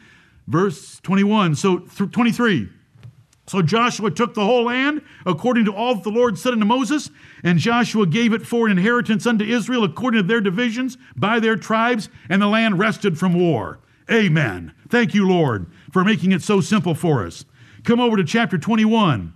Verse 0.46 1.00
21, 1.00 1.54
so 1.54 1.78
23. 1.78 2.68
So 3.46 3.60
Joshua 3.60 4.10
took 4.10 4.34
the 4.34 4.44
whole 4.44 4.64
land 4.64 5.02
according 5.26 5.64
to 5.64 5.74
all 5.74 5.94
that 5.94 6.04
the 6.04 6.10
Lord 6.10 6.38
said 6.38 6.52
unto 6.52 6.64
Moses, 6.64 7.10
and 7.42 7.58
Joshua 7.58 8.06
gave 8.06 8.32
it 8.32 8.46
for 8.46 8.66
an 8.66 8.78
inheritance 8.78 9.26
unto 9.26 9.44
Israel 9.44 9.84
according 9.84 10.22
to 10.22 10.26
their 10.26 10.40
divisions 10.40 10.96
by 11.16 11.40
their 11.40 11.56
tribes, 11.56 12.08
and 12.28 12.40
the 12.40 12.46
land 12.46 12.78
rested 12.78 13.18
from 13.18 13.34
war. 13.34 13.80
Amen. 14.10 14.72
Thank 14.88 15.14
you, 15.14 15.28
Lord, 15.28 15.66
for 15.92 16.04
making 16.04 16.32
it 16.32 16.42
so 16.42 16.60
simple 16.60 16.94
for 16.94 17.26
us. 17.26 17.44
Come 17.84 18.00
over 18.00 18.16
to 18.16 18.24
chapter 18.24 18.58
21. 18.58 19.32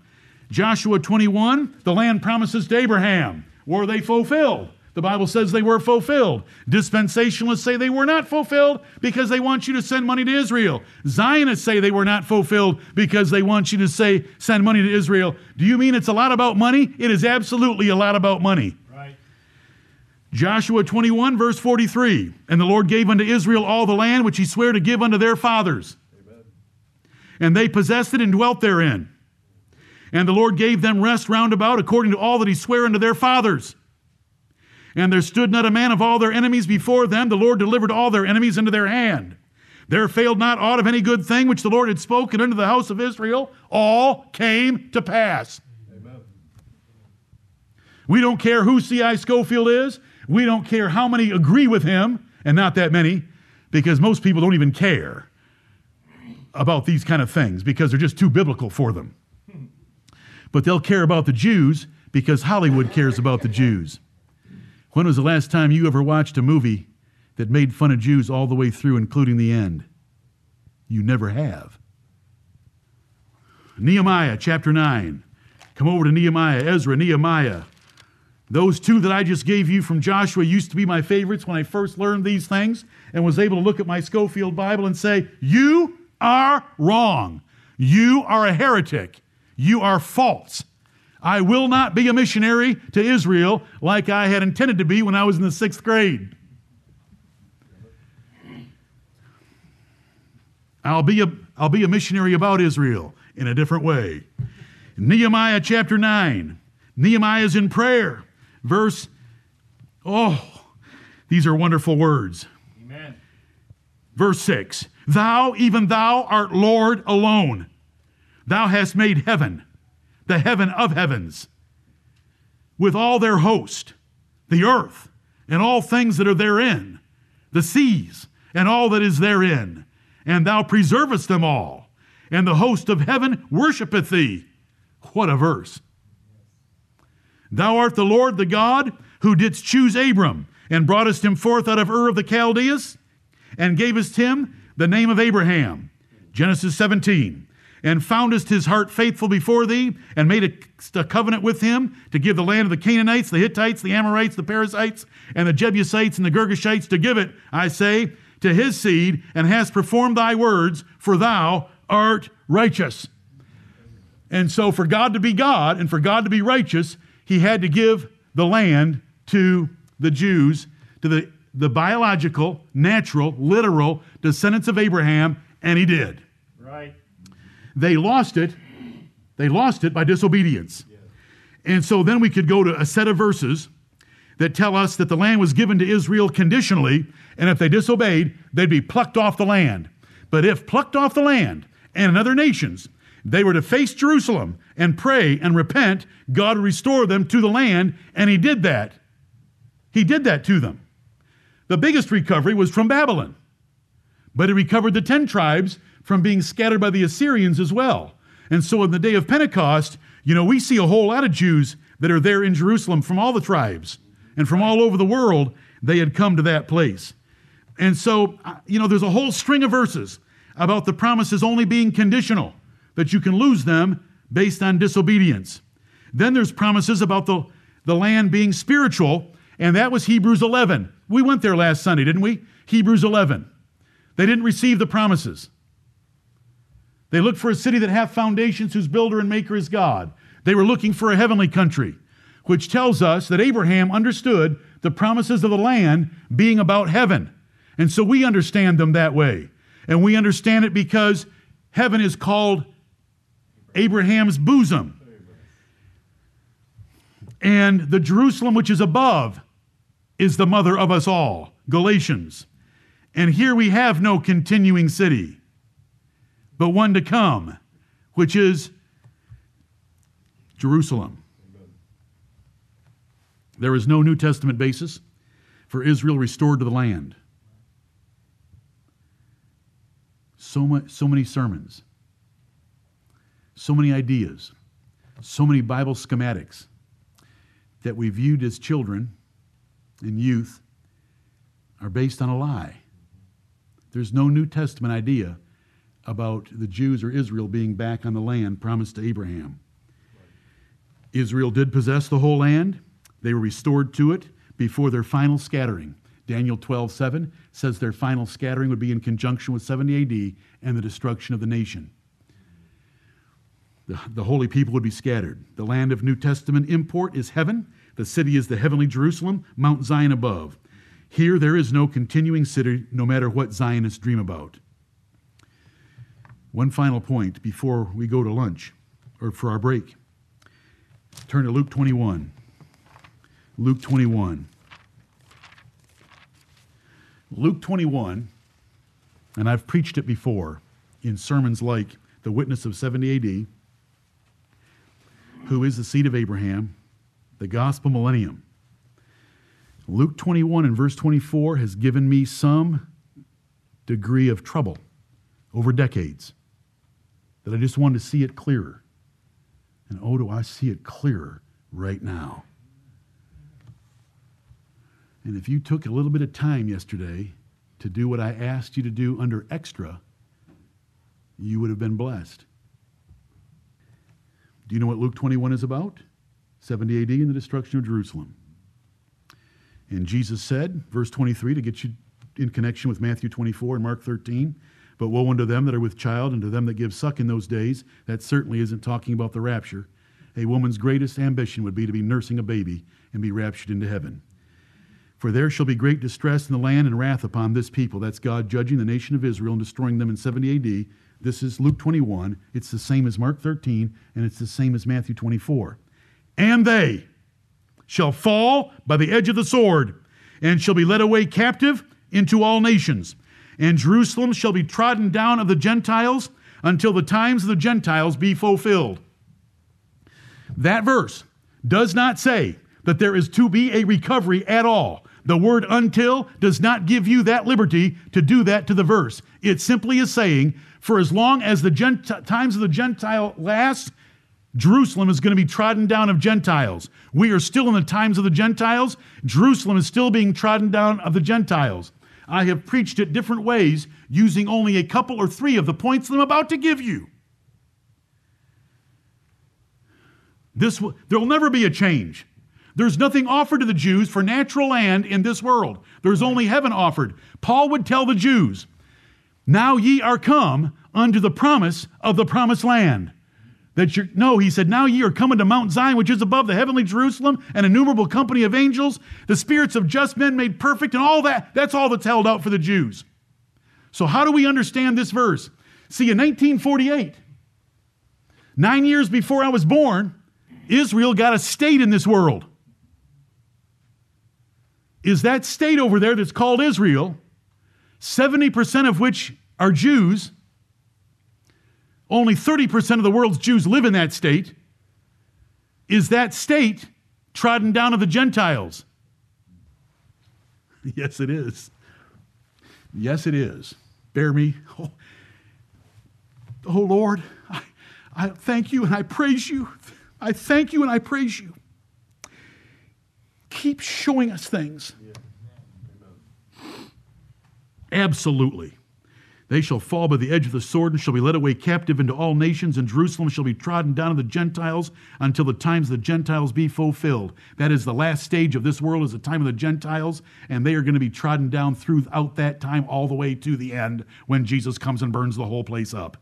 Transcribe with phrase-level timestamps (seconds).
[0.50, 3.44] Joshua 21, the land promises to Abraham.
[3.66, 4.68] Were they fulfilled?
[4.96, 6.44] The Bible says they were fulfilled.
[6.70, 10.82] Dispensationalists say they were not fulfilled because they want you to send money to Israel.
[11.06, 14.90] Zionists say they were not fulfilled because they want you to say send money to
[14.90, 15.36] Israel.
[15.58, 16.94] Do you mean it's a lot about money?
[16.98, 18.74] It is absolutely a lot about money.
[18.90, 19.14] Right.
[20.32, 22.32] Joshua 21, verse 43.
[22.48, 25.18] And the Lord gave unto Israel all the land which he sware to give unto
[25.18, 25.98] their fathers.
[27.38, 29.10] And they possessed it and dwelt therein.
[30.10, 32.98] And the Lord gave them rest round about according to all that he sware unto
[32.98, 33.76] their fathers.
[34.96, 37.28] And there stood not a man of all their enemies before them.
[37.28, 39.36] The Lord delivered all their enemies into their hand.
[39.88, 42.66] There failed not aught of any good thing which the Lord had spoken unto the
[42.66, 43.52] house of Israel.
[43.70, 45.60] All came to pass.
[45.94, 46.22] Amen.
[48.08, 49.16] We don't care who C.I.
[49.16, 50.00] Scofield is.
[50.28, 53.22] We don't care how many agree with him, and not that many,
[53.70, 55.30] because most people don't even care
[56.52, 59.14] about these kind of things because they're just too biblical for them.
[60.50, 64.00] But they'll care about the Jews because Hollywood cares about the Jews.
[64.96, 66.86] When was the last time you ever watched a movie
[67.34, 69.84] that made fun of Jews all the way through, including the end?
[70.88, 71.78] You never have.
[73.76, 75.22] Nehemiah chapter 9.
[75.74, 77.64] Come over to Nehemiah, Ezra, Nehemiah.
[78.48, 81.58] Those two that I just gave you from Joshua used to be my favorites when
[81.58, 84.96] I first learned these things and was able to look at my Scofield Bible and
[84.96, 87.42] say, You are wrong.
[87.76, 89.20] You are a heretic.
[89.56, 90.64] You are false.
[91.26, 95.16] I will not be a missionary to Israel like I had intended to be when
[95.16, 96.36] I was in the sixth grade.
[100.84, 104.22] I'll be a, I'll be a missionary about Israel in a different way.
[104.96, 106.60] Nehemiah chapter 9.
[106.96, 108.22] Nehemiah is in prayer.
[108.62, 109.08] Verse,
[110.04, 110.62] oh,
[111.28, 112.46] these are wonderful words.
[112.80, 113.20] Amen.
[114.14, 117.66] Verse 6 Thou, even thou, art Lord alone.
[118.46, 119.64] Thou hast made heaven,
[120.26, 121.48] the heaven of heavens,
[122.78, 123.94] with all their host,
[124.48, 125.08] the earth,
[125.48, 127.00] and all things that are therein,
[127.52, 129.84] the seas, and all that is therein.
[130.24, 131.88] And thou preservest them all,
[132.30, 134.46] and the host of heaven worshipeth thee.
[135.12, 135.80] What a verse.
[137.50, 141.78] Thou art the Lord, the God, who didst choose Abram, and broughtest him forth out
[141.78, 142.98] of Ur of the Chaldees,
[143.56, 145.90] and gavest him the name of Abraham.
[146.32, 147.45] Genesis 17.
[147.86, 152.18] And foundest his heart faithful before thee, and made a, a, covenant with him to
[152.18, 155.06] give the land of the Canaanites, the Hittites, the Amorites, the Perizzites,
[155.36, 159.46] and the Jebusites, and the Girgashites, to give it, I say, to his seed, and
[159.46, 163.06] hast performed thy words, for thou art righteous.
[164.32, 167.62] And so, for God to be God and for God to be righteous, he had
[167.62, 169.68] to give the land to
[170.00, 170.66] the Jews,
[171.02, 176.20] to the, the biological, natural, literal descendants of Abraham, and he did.
[176.58, 176.92] Right.
[177.76, 178.54] They lost it
[179.36, 180.84] They lost it by disobedience.
[181.64, 183.68] And so then we could go to a set of verses
[184.38, 187.06] that tell us that the land was given to Israel conditionally,
[187.36, 189.90] and if they disobeyed, they'd be plucked off the land.
[190.30, 192.88] But if plucked off the land and in other nations,
[193.24, 197.48] they were to face Jerusalem and pray and repent, God would restore them to the
[197.48, 198.92] land, and He did that.
[199.90, 200.86] He did that to them.
[201.68, 203.34] The biggest recovery was from Babylon,
[204.34, 208.12] but He recovered the 10 tribes from being scattered by the Assyrians as well.
[208.48, 211.32] And so in the day of Pentecost, you know, we see a whole lot of
[211.32, 213.98] Jews that are there in Jerusalem from all the tribes
[214.36, 215.52] and from all over the world.
[215.82, 217.12] They had come to that place.
[217.76, 220.20] And so, you know, there's a whole string of verses
[220.54, 222.54] about the promises only being conditional,
[222.94, 225.60] that you can lose them based on disobedience.
[226.14, 227.42] Then there's promises about the,
[227.84, 230.92] the land being spiritual, and that was Hebrews 11.
[231.08, 232.44] We went there last Sunday, didn't we?
[232.66, 233.50] Hebrews 11.
[234.14, 235.50] They didn't receive the promises.
[237.10, 240.12] They looked for a city that hath foundations, whose builder and maker is God.
[240.44, 241.96] They were looking for a heavenly country,
[242.44, 247.32] which tells us that Abraham understood the promises of the land being about heaven.
[247.78, 249.50] And so we understand them that way.
[249.88, 251.26] And we understand it because
[251.70, 252.64] heaven is called
[253.74, 255.00] Abraham's bosom.
[257.40, 259.40] And the Jerusalem which is above
[260.18, 261.52] is the mother of us all.
[261.68, 262.46] Galatians.
[263.14, 265.38] And here we have no continuing city,
[266.58, 267.58] but one to come,
[268.14, 268.70] which is
[270.56, 271.22] Jerusalem.
[273.58, 275.00] There is no New Testament basis
[275.68, 277.14] for Israel restored to the land.
[280.36, 281.82] So, much, so many sermons,
[283.54, 284.52] so many ideas,
[285.20, 286.66] so many Bible schematics
[287.82, 289.16] that we viewed as children
[290.02, 290.60] and youth
[291.80, 292.76] are based on a lie.
[293.92, 295.38] There's no New Testament idea
[296.06, 299.60] about the Jews or Israel being back on the land promised to Abraham.
[301.12, 302.80] Israel did possess the whole land.
[303.22, 304.26] They were restored to it
[304.56, 305.94] before their final scattering.
[306.26, 310.76] Daniel 12, 7 says their final scattering would be in conjunction with 70 AD and
[310.76, 311.90] the destruction of the nation.
[313.86, 315.44] The, the holy people would be scattered.
[315.54, 317.72] The land of New Testament import is heaven.
[317.94, 320.58] The city is the heavenly Jerusalem, Mount Zion above.
[321.08, 324.58] Here there is no continuing city, no matter what Zionists dream about.
[326.52, 328.72] One final point before we go to lunch
[329.20, 329.96] or for our break.
[331.28, 332.32] Turn to Luke 21.
[333.58, 334.48] Luke 21.
[337.30, 338.28] Luke 21,
[339.36, 340.62] and I've preached it before
[341.02, 343.46] in sermons like The Witness of 70 AD,
[345.48, 346.76] Who is the Seed of Abraham,
[347.38, 348.44] The Gospel Millennium.
[349.88, 352.86] Luke 21 and verse 24 has given me some
[353.86, 354.78] degree of trouble
[355.56, 356.34] over decades
[357.44, 358.84] that I just wanted to see it clearer.
[359.88, 361.42] And oh, do I see it clearer
[361.72, 362.44] right now.
[365.24, 367.32] And if you took a little bit of time yesterday
[367.78, 370.00] to do what I asked you to do under extra,
[371.38, 372.44] you would have been blessed.
[374.66, 376.00] Do you know what Luke 21 is about?
[376.60, 378.34] 70 AD and the destruction of Jerusalem.
[379.88, 381.92] And Jesus said, verse 23, to get you
[382.36, 384.54] in connection with Matthew 24 and Mark 13,
[384.98, 387.26] but woe unto them that are with child and to them that give suck in
[387.26, 387.84] those days.
[388.06, 389.88] That certainly isn't talking about the rapture.
[390.36, 393.88] A woman's greatest ambition would be to be nursing a baby and be raptured into
[393.88, 394.22] heaven.
[395.18, 398.00] For there shall be great distress in the land and wrath upon this people.
[398.00, 400.86] That's God judging the nation of Israel and destroying them in 70 AD.
[401.20, 402.38] This is Luke 21.
[402.52, 405.78] It's the same as Mark 13, and it's the same as Matthew 24.
[406.36, 407.06] And they
[407.86, 410.04] shall fall by the edge of the sword,
[410.42, 413.16] and shall be led away captive into all nations.
[413.58, 416.30] And Jerusalem shall be trodden down of the Gentiles
[416.62, 419.00] until the times of the Gentiles be fulfilled.
[420.56, 421.24] That verse
[421.66, 425.06] does not say that there is to be a recovery at all.
[425.24, 429.22] The word until does not give you that liberty to do that to the verse.
[429.42, 433.92] It simply is saying, for as long as the Gent- times of the Gentile last,
[434.54, 436.88] Jerusalem is going to be trodden down of Gentiles.
[437.12, 438.96] We are still in the times of the Gentiles.
[439.24, 441.92] Jerusalem is still being trodden down of the Gentiles.
[442.28, 446.08] I have preached it different ways using only a couple or three of the points
[446.08, 447.08] that I'm about to give you.
[450.54, 452.26] This there will never be a change.
[452.74, 455.78] There's nothing offered to the Jews for natural land in this world.
[456.02, 457.14] There's only heaven offered.
[457.40, 458.66] Paul would tell the Jews,
[459.46, 463.12] Now ye are come unto the promise of the promised land.
[463.76, 466.46] That you're, no, he said, Now ye are coming to Mount Zion, which is above
[466.46, 468.98] the heavenly Jerusalem, an innumerable company of angels,
[469.28, 471.54] the spirits of just men made perfect, and all that.
[471.54, 473.04] That's all that's held out for the Jews.
[473.92, 475.50] So, how do we understand this verse?
[475.88, 477.14] See, in 1948,
[478.56, 480.14] Nine years before I was born,
[480.68, 482.46] Israel got a state in this world.
[485.04, 487.16] Is that state over there that's called Israel,
[488.00, 490.32] 70% of which are Jews,
[492.08, 494.54] only 30% of the world's Jews live in that state,
[495.88, 496.86] is that state
[497.34, 498.84] trodden down of the Gentiles?
[500.94, 501.72] Yes, it is.
[502.94, 503.74] Yes, it is.
[504.14, 504.54] Bear me.
[504.78, 504.92] Oh,
[506.66, 507.62] oh Lord, I,
[508.14, 509.66] I thank you and I praise you.
[510.20, 511.54] I thank you and I praise you.
[513.50, 514.92] Keep showing us things.
[517.90, 518.78] Absolutely.
[519.48, 522.00] They shall fall by the edge of the sword and shall be led away captive
[522.00, 524.90] into all nations, and Jerusalem shall be trodden down of the Gentiles
[525.20, 527.32] until the times of the Gentiles be fulfilled.
[527.56, 530.66] That is the last stage of this world, is the time of the Gentiles, and
[530.66, 533.72] they are going to be trodden down throughout that time all the way to the
[533.72, 536.16] end when Jesus comes and burns the whole place up.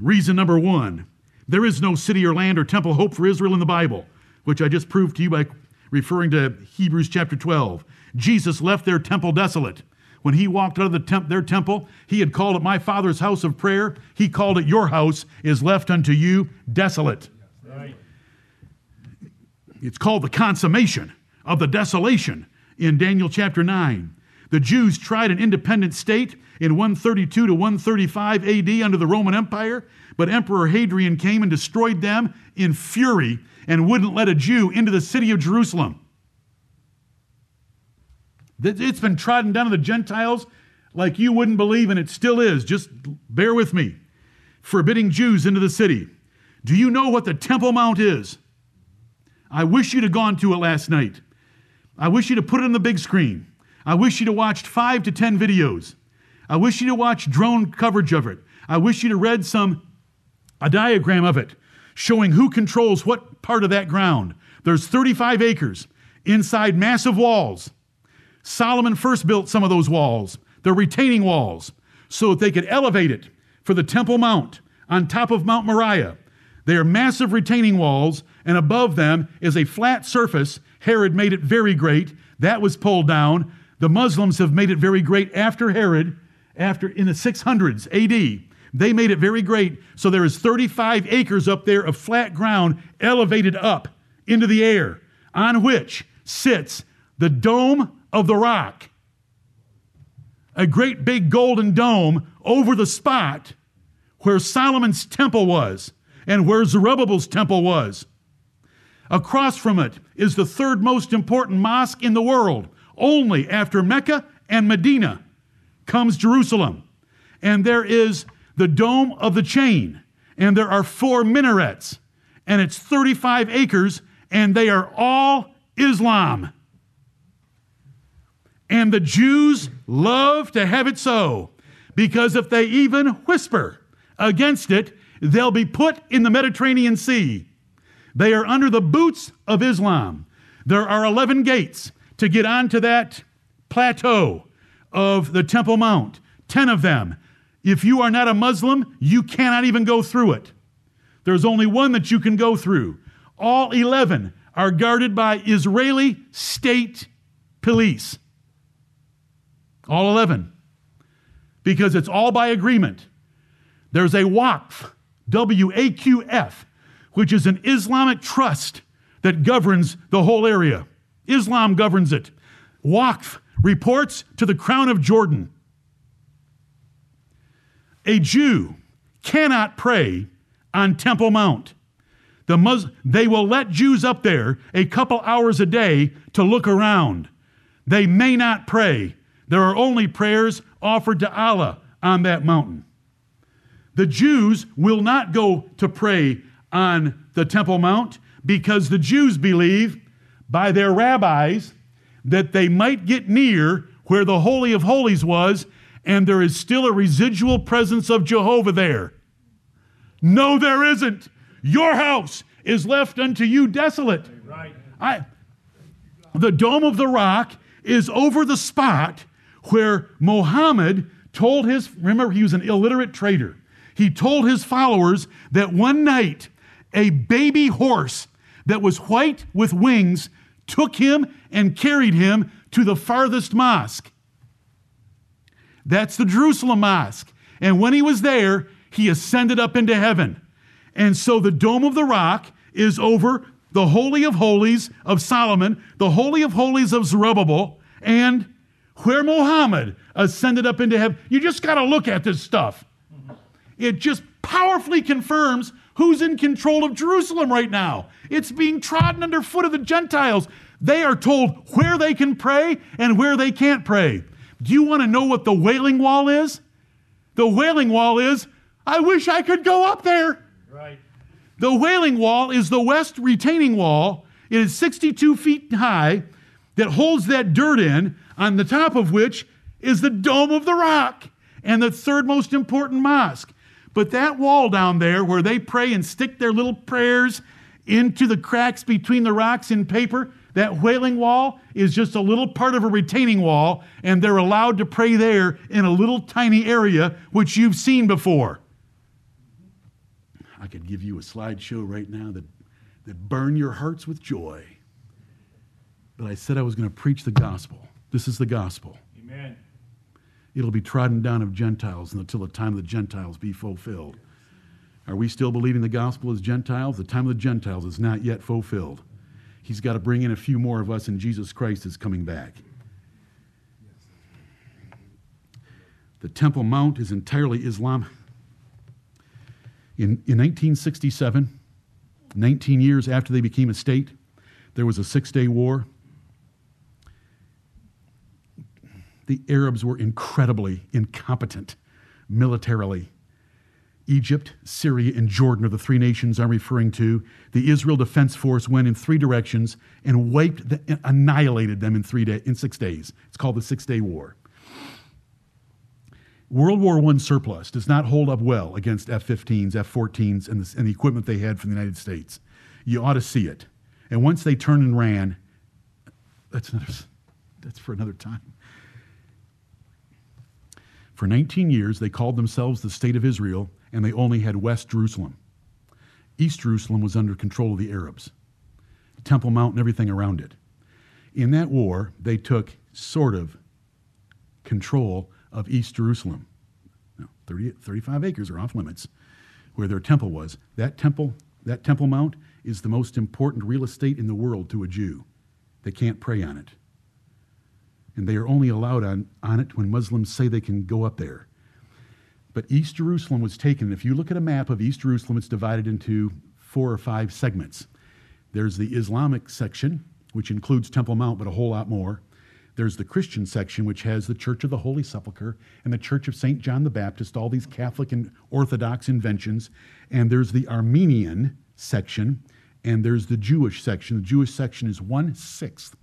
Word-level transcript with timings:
Reason 0.00 0.36
number 0.36 0.58
one 0.58 1.06
there 1.48 1.64
is 1.64 1.82
no 1.82 1.96
city 1.96 2.24
or 2.24 2.32
land 2.32 2.56
or 2.56 2.64
temple 2.64 2.94
hope 2.94 3.14
for 3.14 3.26
Israel 3.26 3.52
in 3.52 3.58
the 3.58 3.66
Bible, 3.66 4.06
which 4.44 4.62
I 4.62 4.68
just 4.68 4.88
proved 4.88 5.16
to 5.16 5.24
you 5.24 5.30
by 5.30 5.46
referring 5.90 6.30
to 6.30 6.56
Hebrews 6.72 7.08
chapter 7.08 7.34
12. 7.34 7.84
Jesus 8.14 8.60
left 8.60 8.84
their 8.84 9.00
temple 9.00 9.32
desolate. 9.32 9.82
When 10.22 10.34
he 10.34 10.48
walked 10.48 10.78
out 10.78 10.86
of 10.86 10.92
the 10.92 11.00
temp- 11.00 11.28
their 11.28 11.42
temple, 11.42 11.88
he 12.06 12.20
had 12.20 12.32
called 12.32 12.56
it 12.56 12.62
my 12.62 12.78
father's 12.78 13.20
house 13.20 13.44
of 13.44 13.58
prayer. 13.58 13.96
He 14.14 14.28
called 14.28 14.56
it 14.58 14.66
your 14.66 14.88
house 14.88 15.26
is 15.42 15.62
left 15.62 15.90
unto 15.90 16.12
you 16.12 16.48
desolate. 16.72 17.28
Right. 17.64 17.96
It's 19.80 19.98
called 19.98 20.22
the 20.22 20.30
consummation 20.30 21.12
of 21.44 21.58
the 21.58 21.66
desolation 21.66 22.46
in 22.78 22.98
Daniel 22.98 23.28
chapter 23.28 23.64
9. 23.64 24.14
The 24.50 24.60
Jews 24.60 24.98
tried 24.98 25.30
an 25.30 25.38
independent 25.38 25.94
state 25.94 26.36
in 26.60 26.76
132 26.76 27.46
to 27.46 27.54
135 27.54 28.46
AD 28.46 28.82
under 28.82 28.96
the 28.96 29.06
Roman 29.06 29.34
Empire, 29.34 29.84
but 30.16 30.28
Emperor 30.28 30.68
Hadrian 30.68 31.16
came 31.16 31.42
and 31.42 31.50
destroyed 31.50 32.00
them 32.00 32.34
in 32.54 32.72
fury 32.74 33.40
and 33.66 33.88
wouldn't 33.88 34.14
let 34.14 34.28
a 34.28 34.34
Jew 34.34 34.70
into 34.70 34.90
the 34.92 35.00
city 35.00 35.30
of 35.30 35.40
Jerusalem. 35.40 36.01
It's 38.62 39.00
been 39.00 39.16
trodden 39.16 39.52
down 39.52 39.66
to 39.66 39.70
the 39.70 39.78
Gentiles 39.78 40.46
like 40.94 41.18
you 41.18 41.32
wouldn't 41.32 41.56
believe, 41.56 41.90
and 41.90 41.98
it 41.98 42.10
still 42.10 42.40
is. 42.40 42.64
Just 42.64 42.88
bear 43.28 43.54
with 43.54 43.74
me. 43.74 43.96
Forbidding 44.60 45.10
Jews 45.10 45.46
into 45.46 45.60
the 45.60 45.70
city. 45.70 46.08
Do 46.64 46.76
you 46.76 46.90
know 46.90 47.08
what 47.08 47.24
the 47.24 47.34
Temple 47.34 47.72
Mount 47.72 47.98
is? 47.98 48.38
I 49.50 49.64
wish 49.64 49.92
you'd 49.92 50.04
have 50.04 50.12
gone 50.12 50.36
to 50.38 50.52
it 50.52 50.58
last 50.58 50.88
night. 50.88 51.20
I 51.98 52.08
wish 52.08 52.30
you'd 52.30 52.38
have 52.38 52.46
put 52.46 52.60
it 52.60 52.64
on 52.64 52.72
the 52.72 52.80
big 52.80 52.98
screen. 52.98 53.46
I 53.84 53.94
wish 53.94 54.20
you'd 54.20 54.28
have 54.28 54.36
watched 54.36 54.66
five 54.66 55.02
to 55.04 55.12
ten 55.12 55.38
videos. 55.38 55.94
I 56.48 56.56
wish 56.56 56.80
you'd 56.80 56.88
have 56.88 56.98
watched 56.98 57.30
drone 57.30 57.72
coverage 57.72 58.12
of 58.12 58.26
it. 58.26 58.38
I 58.68 58.78
wish 58.78 59.02
you'd 59.02 59.12
have 59.12 59.20
read 59.20 59.44
some 59.44 59.82
a 60.60 60.70
diagram 60.70 61.24
of 61.24 61.36
it 61.36 61.56
showing 61.94 62.32
who 62.32 62.48
controls 62.48 63.04
what 63.04 63.42
part 63.42 63.64
of 63.64 63.70
that 63.70 63.88
ground. 63.88 64.34
There's 64.64 64.86
35 64.86 65.42
acres 65.42 65.88
inside 66.24 66.76
massive 66.76 67.16
walls. 67.16 67.70
Solomon 68.42 68.94
first 68.94 69.26
built 69.26 69.48
some 69.48 69.62
of 69.62 69.70
those 69.70 69.88
walls, 69.88 70.38
the 70.62 70.72
retaining 70.72 71.24
walls, 71.24 71.72
so 72.08 72.30
that 72.30 72.40
they 72.40 72.50
could 72.50 72.66
elevate 72.68 73.10
it 73.10 73.28
for 73.62 73.74
the 73.74 73.82
Temple 73.82 74.18
Mount 74.18 74.60
on 74.88 75.08
top 75.08 75.30
of 75.30 75.46
Mount 75.46 75.66
Moriah. 75.66 76.16
They 76.64 76.76
are 76.76 76.84
massive 76.84 77.32
retaining 77.32 77.78
walls, 77.78 78.22
and 78.44 78.56
above 78.56 78.96
them 78.96 79.28
is 79.40 79.56
a 79.56 79.64
flat 79.64 80.06
surface. 80.06 80.60
Herod 80.80 81.14
made 81.14 81.32
it 81.32 81.40
very 81.40 81.74
great. 81.74 82.14
That 82.38 82.60
was 82.60 82.76
pulled 82.76 83.08
down. 83.08 83.52
The 83.78 83.88
Muslims 83.88 84.38
have 84.38 84.52
made 84.52 84.70
it 84.70 84.78
very 84.78 85.02
great 85.02 85.34
after 85.34 85.70
Herod, 85.70 86.16
after 86.56 86.88
in 86.88 87.06
the 87.06 87.12
600s 87.12 87.86
AD. 87.92 88.44
They 88.74 88.92
made 88.92 89.10
it 89.10 89.18
very 89.18 89.42
great. 89.42 89.80
So 89.96 90.08
there 90.08 90.24
is 90.24 90.38
35 90.38 91.06
acres 91.12 91.48
up 91.48 91.64
there 91.64 91.82
of 91.82 91.96
flat 91.96 92.32
ground 92.34 92.82
elevated 93.00 93.56
up 93.56 93.88
into 94.26 94.46
the 94.46 94.64
air, 94.64 95.00
on 95.34 95.62
which 95.62 96.04
sits 96.24 96.84
the 97.18 97.28
dome 97.28 98.01
of 98.12 98.26
the 98.26 98.36
rock. 98.36 98.90
A 100.54 100.66
great 100.66 101.04
big 101.04 101.30
golden 101.30 101.72
dome 101.72 102.30
over 102.44 102.74
the 102.74 102.86
spot 102.86 103.54
where 104.20 104.38
Solomon's 104.38 105.06
temple 105.06 105.46
was 105.46 105.92
and 106.26 106.46
where 106.46 106.64
Zerubbabel's 106.64 107.26
temple 107.26 107.62
was. 107.62 108.06
Across 109.10 109.58
from 109.58 109.78
it 109.78 109.94
is 110.16 110.36
the 110.36 110.46
third 110.46 110.82
most 110.82 111.12
important 111.12 111.58
mosque 111.58 112.02
in 112.02 112.14
the 112.14 112.22
world. 112.22 112.68
Only 112.96 113.48
after 113.48 113.82
Mecca 113.82 114.24
and 114.48 114.68
Medina 114.68 115.24
comes 115.86 116.16
Jerusalem. 116.16 116.84
And 117.40 117.64
there 117.64 117.84
is 117.84 118.24
the 118.56 118.68
dome 118.68 119.12
of 119.18 119.34
the 119.34 119.42
chain, 119.42 120.02
and 120.36 120.56
there 120.56 120.70
are 120.70 120.82
four 120.82 121.24
minarets, 121.24 121.98
and 122.46 122.60
it's 122.60 122.78
35 122.78 123.50
acres, 123.50 124.02
and 124.30 124.54
they 124.54 124.68
are 124.68 124.92
all 124.96 125.54
Islam. 125.76 126.52
And 128.72 128.90
the 128.90 129.00
Jews 129.00 129.68
love 129.86 130.50
to 130.52 130.64
have 130.64 130.86
it 130.86 130.96
so, 130.96 131.50
because 131.94 132.34
if 132.34 132.48
they 132.48 132.64
even 132.64 133.08
whisper 133.26 133.82
against 134.18 134.70
it, 134.70 134.96
they'll 135.20 135.50
be 135.50 135.66
put 135.66 135.98
in 136.08 136.22
the 136.22 136.30
Mediterranean 136.30 136.96
Sea. 136.96 137.50
They 138.14 138.32
are 138.32 138.46
under 138.46 138.70
the 138.70 138.80
boots 138.80 139.30
of 139.46 139.62
Islam. 139.62 140.24
There 140.64 140.88
are 140.88 141.04
11 141.04 141.42
gates 141.42 141.92
to 142.16 142.30
get 142.30 142.46
onto 142.46 142.80
that 142.80 143.22
plateau 143.68 144.48
of 144.90 145.34
the 145.34 145.44
Temple 145.44 145.76
Mount, 145.76 146.20
10 146.48 146.70
of 146.70 146.80
them. 146.80 147.18
If 147.62 147.84
you 147.84 148.00
are 148.00 148.10
not 148.10 148.26
a 148.26 148.32
Muslim, 148.32 148.96
you 148.98 149.22
cannot 149.22 149.66
even 149.66 149.84
go 149.84 150.02
through 150.02 150.32
it. 150.32 150.52
There's 151.24 151.44
only 151.44 151.66
one 151.66 151.92
that 151.92 152.10
you 152.10 152.18
can 152.18 152.36
go 152.36 152.56
through. 152.56 152.98
All 153.38 153.70
11 153.70 154.32
are 154.54 154.70
guarded 154.70 155.14
by 155.14 155.42
Israeli 155.44 156.16
state 156.30 157.08
police. 157.60 158.18
All 159.88 160.10
11. 160.10 160.52
Because 161.62 161.94
it's 161.94 162.08
all 162.08 162.32
by 162.32 162.48
agreement. 162.48 163.06
There's 163.92 164.14
a 164.14 164.22
Waqf, 164.22 164.92
W 165.28 165.70
A 165.74 165.90
Q 165.90 166.24
F, 166.28 166.66
which 167.12 167.32
is 167.32 167.46
an 167.46 167.60
Islamic 167.64 168.20
trust 168.20 168.82
that 169.22 169.42
governs 169.42 169.96
the 170.10 170.22
whole 170.24 170.46
area. 170.46 170.86
Islam 171.26 171.74
governs 171.74 172.12
it. 172.12 172.30
Waqf 172.84 173.38
reports 173.62 174.24
to 174.36 174.46
the 174.46 174.54
Crown 174.54 174.88
of 174.88 175.00
Jordan. 175.00 175.52
A 178.04 178.18
Jew 178.18 178.76
cannot 179.22 179.76
pray 179.76 180.26
on 180.74 180.96
Temple 180.96 181.30
Mount. 181.30 181.74
The 182.46 182.58
Mus- 182.58 182.86
they 183.04 183.28
will 183.28 183.46
let 183.46 183.70
Jews 183.70 184.04
up 184.04 184.24
there 184.24 184.58
a 184.74 184.84
couple 184.84 185.20
hours 185.20 185.60
a 185.60 185.66
day 185.66 186.12
to 186.32 186.42
look 186.42 186.66
around. 186.66 187.28
They 187.86 188.06
may 188.06 188.36
not 188.36 188.66
pray. 188.66 189.14
There 189.52 189.64
are 189.64 189.76
only 189.76 190.08
prayers 190.08 190.62
offered 190.80 191.20
to 191.20 191.30
Allah 191.30 191.78
on 192.02 192.22
that 192.22 192.42
mountain. 192.42 192.86
The 193.94 194.06
Jews 194.06 194.64
will 194.78 195.02
not 195.02 195.34
go 195.34 195.68
to 195.76 195.90
pray 195.90 196.40
on 196.72 197.26
the 197.34 197.44
Temple 197.44 197.76
Mount 197.76 198.18
because 198.46 198.88
the 198.88 198.98
Jews 198.98 199.36
believe 199.36 200.00
by 200.48 200.72
their 200.72 200.90
rabbis 200.90 201.74
that 202.24 202.54
they 202.54 202.70
might 202.70 203.04
get 203.04 203.28
near 203.28 203.90
where 204.06 204.24
the 204.24 204.40
Holy 204.40 204.72
of 204.72 204.84
Holies 204.84 205.22
was 205.22 205.66
and 206.02 206.26
there 206.26 206.40
is 206.40 206.58
still 206.58 206.86
a 206.86 206.92
residual 206.92 207.58
presence 207.58 208.08
of 208.08 208.24
Jehovah 208.24 208.72
there. 208.72 209.12
No, 210.22 210.58
there 210.58 210.82
isn't. 210.82 211.28
Your 211.60 211.94
house 211.94 212.42
is 212.64 212.86
left 212.86 213.18
unto 213.18 213.44
you 213.44 213.68
desolate. 213.68 214.30
I, 214.98 215.26
the 216.34 216.52
Dome 216.52 216.84
of 216.84 216.96
the 216.96 217.06
Rock 217.06 217.52
is 217.84 218.08
over 218.08 218.46
the 218.46 218.56
spot 218.56 219.26
where 219.64 220.08
Mohammed 220.18 221.10
told 221.32 221.66
his, 221.66 221.94
remember, 221.96 222.30
he 222.30 222.42
was 222.42 222.52
an 222.52 222.62
illiterate 222.62 223.12
trader. 223.12 223.56
He 223.94 224.10
told 224.10 224.48
his 224.48 224.64
followers 224.64 225.28
that 225.50 225.72
one 225.72 226.04
night 226.04 226.48
a 226.94 227.10
baby 227.10 227.68
horse 227.68 228.28
that 228.66 228.82
was 228.82 228.98
white 228.98 229.44
with 229.52 229.72
wings 229.72 230.28
took 230.66 230.96
him 230.96 231.34
and 231.50 231.76
carried 231.76 232.14
him 232.14 232.50
to 232.70 232.84
the 232.84 232.96
farthest 232.96 233.54
mosque. 233.54 234.10
That's 235.84 236.16
the 236.16 236.24
Jerusalem 236.24 236.80
mosque. 236.80 237.32
And 237.60 237.80
when 237.80 237.92
he 237.92 238.02
was 238.02 238.22
there, 238.22 238.68
he 238.90 239.08
ascended 239.08 239.58
up 239.58 239.76
into 239.76 239.94
heaven. 239.94 240.40
And 240.94 241.16
so 241.16 241.40
the 241.40 241.50
Dome 241.50 241.84
of 241.84 241.94
the 241.94 242.04
Rock 242.04 242.46
is 242.72 242.98
over 242.98 243.46
the 243.72 243.88
Holy 243.88 244.24
of 244.24 244.34
Holies 244.34 244.90
of 245.04 245.22
Solomon, 245.22 245.82
the 245.96 246.10
Holy 246.10 246.42
of 246.42 246.52
Holies 246.52 246.92
of 246.92 247.06
Zerubbabel, 247.06 247.80
and 248.02 248.51
where 248.96 249.22
Muhammad 249.22 249.96
ascended 250.14 250.66
up 250.66 250.80
into 250.80 250.98
heaven. 250.98 251.18
You 251.28 251.40
just 251.40 251.62
got 251.62 251.74
to 251.74 251.84
look 251.84 252.08
at 252.08 252.24
this 252.24 252.42
stuff. 252.42 252.84
It 253.78 253.98
just 253.98 254.22
powerfully 254.42 255.02
confirms 255.02 255.72
who's 255.94 256.22
in 256.22 256.36
control 256.36 256.84
of 256.84 256.94
Jerusalem 256.94 257.52
right 257.52 257.70
now. 257.70 258.08
It's 258.30 258.52
being 258.52 258.80
trodden 258.80 259.22
underfoot 259.22 259.64
of 259.64 259.72
the 259.72 259.78
Gentiles. 259.78 260.48
They 260.80 261.02
are 261.02 261.16
told 261.16 261.68
where 261.74 261.98
they 261.98 262.14
can 262.14 262.36
pray 262.36 262.78
and 262.98 263.18
where 263.18 263.36
they 263.36 263.52
can't 263.52 263.84
pray. 263.84 264.24
Do 264.60 264.72
you 264.72 264.84
want 264.84 265.02
to 265.02 265.06
know 265.06 265.24
what 265.24 265.44
the 265.44 265.52
Wailing 265.52 265.98
Wall 265.98 266.28
is? 266.28 266.60
The 267.34 267.48
Wailing 267.48 267.88
Wall 267.88 268.18
is, 268.18 268.46
I 268.86 269.00
wish 269.00 269.28
I 269.28 269.42
could 269.42 269.64
go 269.64 269.86
up 269.86 270.02
there. 270.02 270.44
Right. 270.70 270.98
The 271.58 271.74
Wailing 271.74 272.18
Wall 272.18 272.50
is 272.50 272.70
the 272.70 272.80
west 272.80 273.18
retaining 273.18 273.76
wall. 273.76 274.26
It 274.50 274.60
is 274.60 274.76
62 274.76 275.36
feet 275.36 275.72
high 275.72 276.24
that 276.76 276.88
holds 276.88 277.26
that 277.26 277.52
dirt 277.52 277.80
in, 277.80 278.16
on 278.36 278.56
the 278.56 278.64
top 278.64 278.96
of 278.96 279.12
which 279.12 279.46
is 279.80 280.00
the 280.00 280.10
Dome 280.10 280.50
of 280.50 280.64
the 280.64 280.74
Rock 280.74 281.28
and 281.62 281.82
the 281.82 281.90
third 281.90 282.26
most 282.26 282.52
important 282.52 283.02
mosque. 283.02 283.52
But 283.94 284.10
that 284.12 284.38
wall 284.38 284.68
down 284.68 284.98
there 284.98 285.24
where 285.24 285.42
they 285.42 285.58
pray 285.58 285.92
and 285.92 286.04
stick 286.04 286.38
their 286.38 286.52
little 286.52 286.74
prayers 286.74 287.42
into 287.86 288.26
the 288.26 288.36
cracks 288.36 288.84
between 288.84 289.24
the 289.24 289.32
rocks 289.32 289.70
in 289.70 289.84
paper, 289.84 290.32
that 290.54 290.80
wailing 290.80 291.16
wall 291.16 291.60
is 291.74 291.94
just 291.94 292.14
a 292.14 292.20
little 292.20 292.48
part 292.48 292.74
of 292.74 292.84
a 292.84 292.88
retaining 292.88 293.40
wall, 293.40 293.82
and 294.02 294.22
they're 294.22 294.36
allowed 294.36 294.78
to 294.78 294.86
pray 294.86 295.16
there 295.16 295.58
in 295.70 295.84
a 295.84 295.90
little 295.90 296.20
tiny 296.20 296.66
area, 296.66 297.16
which 297.32 297.56
you've 297.56 297.74
seen 297.74 298.06
before. 298.06 298.60
I 300.60 300.66
could 300.68 300.86
give 300.86 301.02
you 301.02 301.18
a 301.18 301.22
slideshow 301.22 301.82
right 301.86 302.08
now 302.08 302.30
that, 302.32 302.44
that 303.06 303.28
burn 303.28 303.56
your 303.56 303.72
hearts 303.72 304.06
with 304.06 304.22
joy. 304.22 304.64
But 306.16 306.26
I 306.26 306.34
said 306.34 306.56
I 306.56 306.62
was 306.62 306.74
going 306.74 306.88
to 306.88 306.94
preach 306.94 307.24
the 307.24 307.32
gospel. 307.32 307.78
This 308.12 308.28
is 308.28 308.38
the 308.38 308.46
gospel. 308.46 308.96
Amen. 309.18 309.56
It'll 310.54 310.70
be 310.70 310.82
trodden 310.82 311.22
down 311.22 311.40
of 311.40 311.52
Gentiles 311.52 312.12
until 312.12 312.40
the 312.40 312.48
time 312.48 312.68
of 312.68 312.76
the 312.76 312.82
Gentiles 312.82 313.38
be 313.38 313.52
fulfilled. 313.52 314.18
Are 315.08 315.16
we 315.16 315.28
still 315.28 315.50
believing 315.50 315.80
the 315.80 315.88
gospel 315.88 316.30
as 316.30 316.40
Gentiles? 316.40 316.98
The 316.98 317.04
time 317.04 317.26
of 317.26 317.34
the 317.34 317.40
Gentiles 317.40 317.86
is 317.86 317.98
not 317.98 318.22
yet 318.22 318.42
fulfilled. 318.42 319.02
He's 319.62 319.80
got 319.80 319.94
to 319.94 319.98
bring 319.98 320.22
in 320.22 320.30
a 320.30 320.36
few 320.36 320.58
more 320.58 320.80
of 320.80 320.90
us, 320.90 321.08
and 321.08 321.18
Jesus 321.18 321.52
Christ 321.52 321.86
is 321.86 321.96
coming 321.96 322.24
back. 322.24 322.56
The 326.20 326.28
Temple 326.28 326.62
Mount 326.62 326.98
is 326.98 327.10
entirely 327.10 327.60
Islam. 327.60 328.06
In, 329.96 330.22
in 330.26 330.38
1967, 330.38 331.58
19 332.34 332.80
years 332.80 333.08
after 333.08 333.32
they 333.32 333.40
became 333.40 333.70
a 333.70 333.74
state, 333.74 334.10
there 334.74 334.86
was 334.86 334.98
a 334.98 335.04
six 335.04 335.32
day 335.32 335.48
war. 335.48 335.86
The 339.32 339.40
Arabs 339.48 339.82
were 339.82 339.96
incredibly 339.96 340.82
incompetent 340.92 341.76
militarily. 342.28 343.08
Egypt, 344.06 344.52
Syria, 344.62 345.14
and 345.16 345.26
Jordan 345.26 345.64
are 345.64 345.70
the 345.70 345.78
three 345.78 345.96
nations 345.96 346.38
I'm 346.38 346.50
referring 346.50 346.90
to. 346.90 347.24
The 347.52 347.70
Israel 347.70 347.96
Defense 347.96 348.36
Force 348.36 348.68
went 348.68 348.88
in 348.88 348.94
three 348.94 349.16
directions 349.16 349.78
and 350.04 350.34
wiped, 350.34 350.68
the, 350.68 351.00
annihilated 351.04 351.80
them 351.80 351.96
in, 351.96 352.02
three 352.02 352.26
day, 352.26 352.42
in 352.44 352.54
six 352.54 352.76
days. 352.76 353.14
It's 353.28 353.38
called 353.38 353.54
the 353.54 353.62
Six 353.62 353.86
Day 353.86 354.02
War. 354.02 354.36
World 356.50 356.82
War 356.82 357.02
I 357.02 357.16
surplus 357.16 357.70
does 357.70 357.88
not 357.88 358.04
hold 358.04 358.28
up 358.28 358.42
well 358.42 358.76
against 358.76 359.08
F 359.08 359.26
15s, 359.26 359.74
F 359.74 359.90
14s, 359.90 360.46
and 360.46 360.62
the, 360.62 360.74
and 360.76 360.86
the 360.86 360.90
equipment 360.90 361.24
they 361.24 361.38
had 361.38 361.58
from 361.58 361.70
the 361.70 361.76
United 361.76 361.96
States. 361.96 362.38
You 362.84 363.02
ought 363.02 363.14
to 363.14 363.22
see 363.22 363.46
it. 363.46 363.64
And 364.10 364.22
once 364.22 364.44
they 364.44 364.54
turned 364.54 364.82
and 364.82 364.98
ran, 364.98 365.38
that's, 366.50 366.68
another, 366.68 366.92
that's 367.62 367.78
for 367.78 367.94
another 367.94 368.12
time. 368.12 368.42
For 371.22 371.28
19 371.28 371.70
years, 371.70 372.00
they 372.00 372.08
called 372.08 372.34
themselves 372.34 372.80
the 372.80 372.90
State 372.90 373.14
of 373.14 373.24
Israel, 373.24 373.70
and 373.92 374.04
they 374.04 374.10
only 374.10 374.40
had 374.40 374.56
West 374.56 374.88
Jerusalem. 374.88 375.36
East 376.36 376.58
Jerusalem 376.58 377.00
was 377.00 377.14
under 377.14 377.36
control 377.36 377.74
of 377.74 377.78
the 377.78 377.92
Arabs, 377.92 378.32
Temple 379.22 379.52
Mount 379.52 379.74
and 379.74 379.78
everything 379.78 380.10
around 380.10 380.40
it. 380.40 380.56
In 381.32 381.52
that 381.52 381.68
war, 381.68 382.12
they 382.18 382.36
took 382.36 382.76
sort 382.92 383.36
of 383.36 383.56
control 384.64 385.30
of 385.52 385.68
East 385.68 385.94
Jerusalem. 385.94 386.48
Now, 387.16 387.28
30, 387.46 387.70
35 387.70 388.24
acres 388.24 388.50
are 388.50 388.58
off 388.58 388.74
limits 388.74 389.06
where 389.76 389.86
their 389.86 390.00
temple 390.00 390.32
was. 390.32 390.58
That 390.74 390.98
temple, 390.98 391.34
that 391.64 391.84
Temple 391.84 392.08
Mount 392.08 392.34
is 392.64 392.82
the 392.82 392.88
most 392.88 393.16
important 393.16 393.62
real 393.62 393.84
estate 393.84 394.18
in 394.18 394.26
the 394.26 394.34
world 394.34 394.68
to 394.70 394.82
a 394.82 394.88
Jew. 394.88 395.24
They 395.84 395.92
can't 395.92 396.18
pray 396.18 396.42
on 396.42 396.56
it 396.58 396.70
and 398.16 398.28
they 398.28 398.36
are 398.36 398.46
only 398.46 398.68
allowed 398.68 399.04
on, 399.04 399.26
on 399.42 399.60
it 399.60 399.76
when 399.76 399.90
Muslims 399.90 400.32
say 400.32 400.48
they 400.48 400.60
can 400.60 400.84
go 400.84 401.04
up 401.04 401.16
there. 401.16 401.48
But 402.54 402.70
East 402.70 402.96
Jerusalem 402.96 403.40
was 403.40 403.56
taken. 403.56 403.92
If 403.92 404.04
you 404.04 404.14
look 404.14 404.30
at 404.30 404.36
a 404.36 404.40
map 404.40 404.68
of 404.68 404.80
East 404.80 405.00
Jerusalem, 405.00 405.38
it's 405.38 405.48
divided 405.48 405.86
into 405.86 406.30
four 406.58 406.92
or 406.92 406.98
five 406.98 407.32
segments. 407.32 407.86
There's 408.52 408.76
the 408.76 408.94
Islamic 408.94 409.48
section, 409.48 410.04
which 410.32 410.50
includes 410.50 410.90
Temple 410.90 411.14
Mount, 411.14 411.38
but 411.38 411.46
a 411.46 411.52
whole 411.52 411.70
lot 411.70 411.88
more. 411.88 412.20
There's 412.74 412.96
the 412.96 413.04
Christian 413.04 413.44
section, 413.44 413.84
which 413.84 414.02
has 414.02 414.26
the 414.26 414.34
Church 414.34 414.64
of 414.64 414.70
the 414.70 414.78
Holy 414.78 415.02
Sepulchre 415.02 415.58
and 415.84 415.92
the 415.92 415.98
Church 415.98 416.28
of 416.28 416.34
St. 416.34 416.58
John 416.58 416.84
the 416.84 416.90
Baptist, 416.90 417.36
all 417.36 417.50
these 417.50 417.66
Catholic 417.66 418.12
and 418.12 418.30
Orthodox 418.50 419.08
inventions. 419.08 419.70
And 420.10 420.30
there's 420.30 420.52
the 420.52 420.68
Armenian 420.68 421.58
section, 421.76 422.42
and 422.84 423.04
there's 423.04 423.26
the 423.26 423.36
Jewish 423.36 423.82
section. 423.82 424.18
The 424.18 424.22
Jewish 424.22 424.52
section 424.52 424.88
is 424.88 425.02
one 425.02 425.34
sixth 425.34 425.96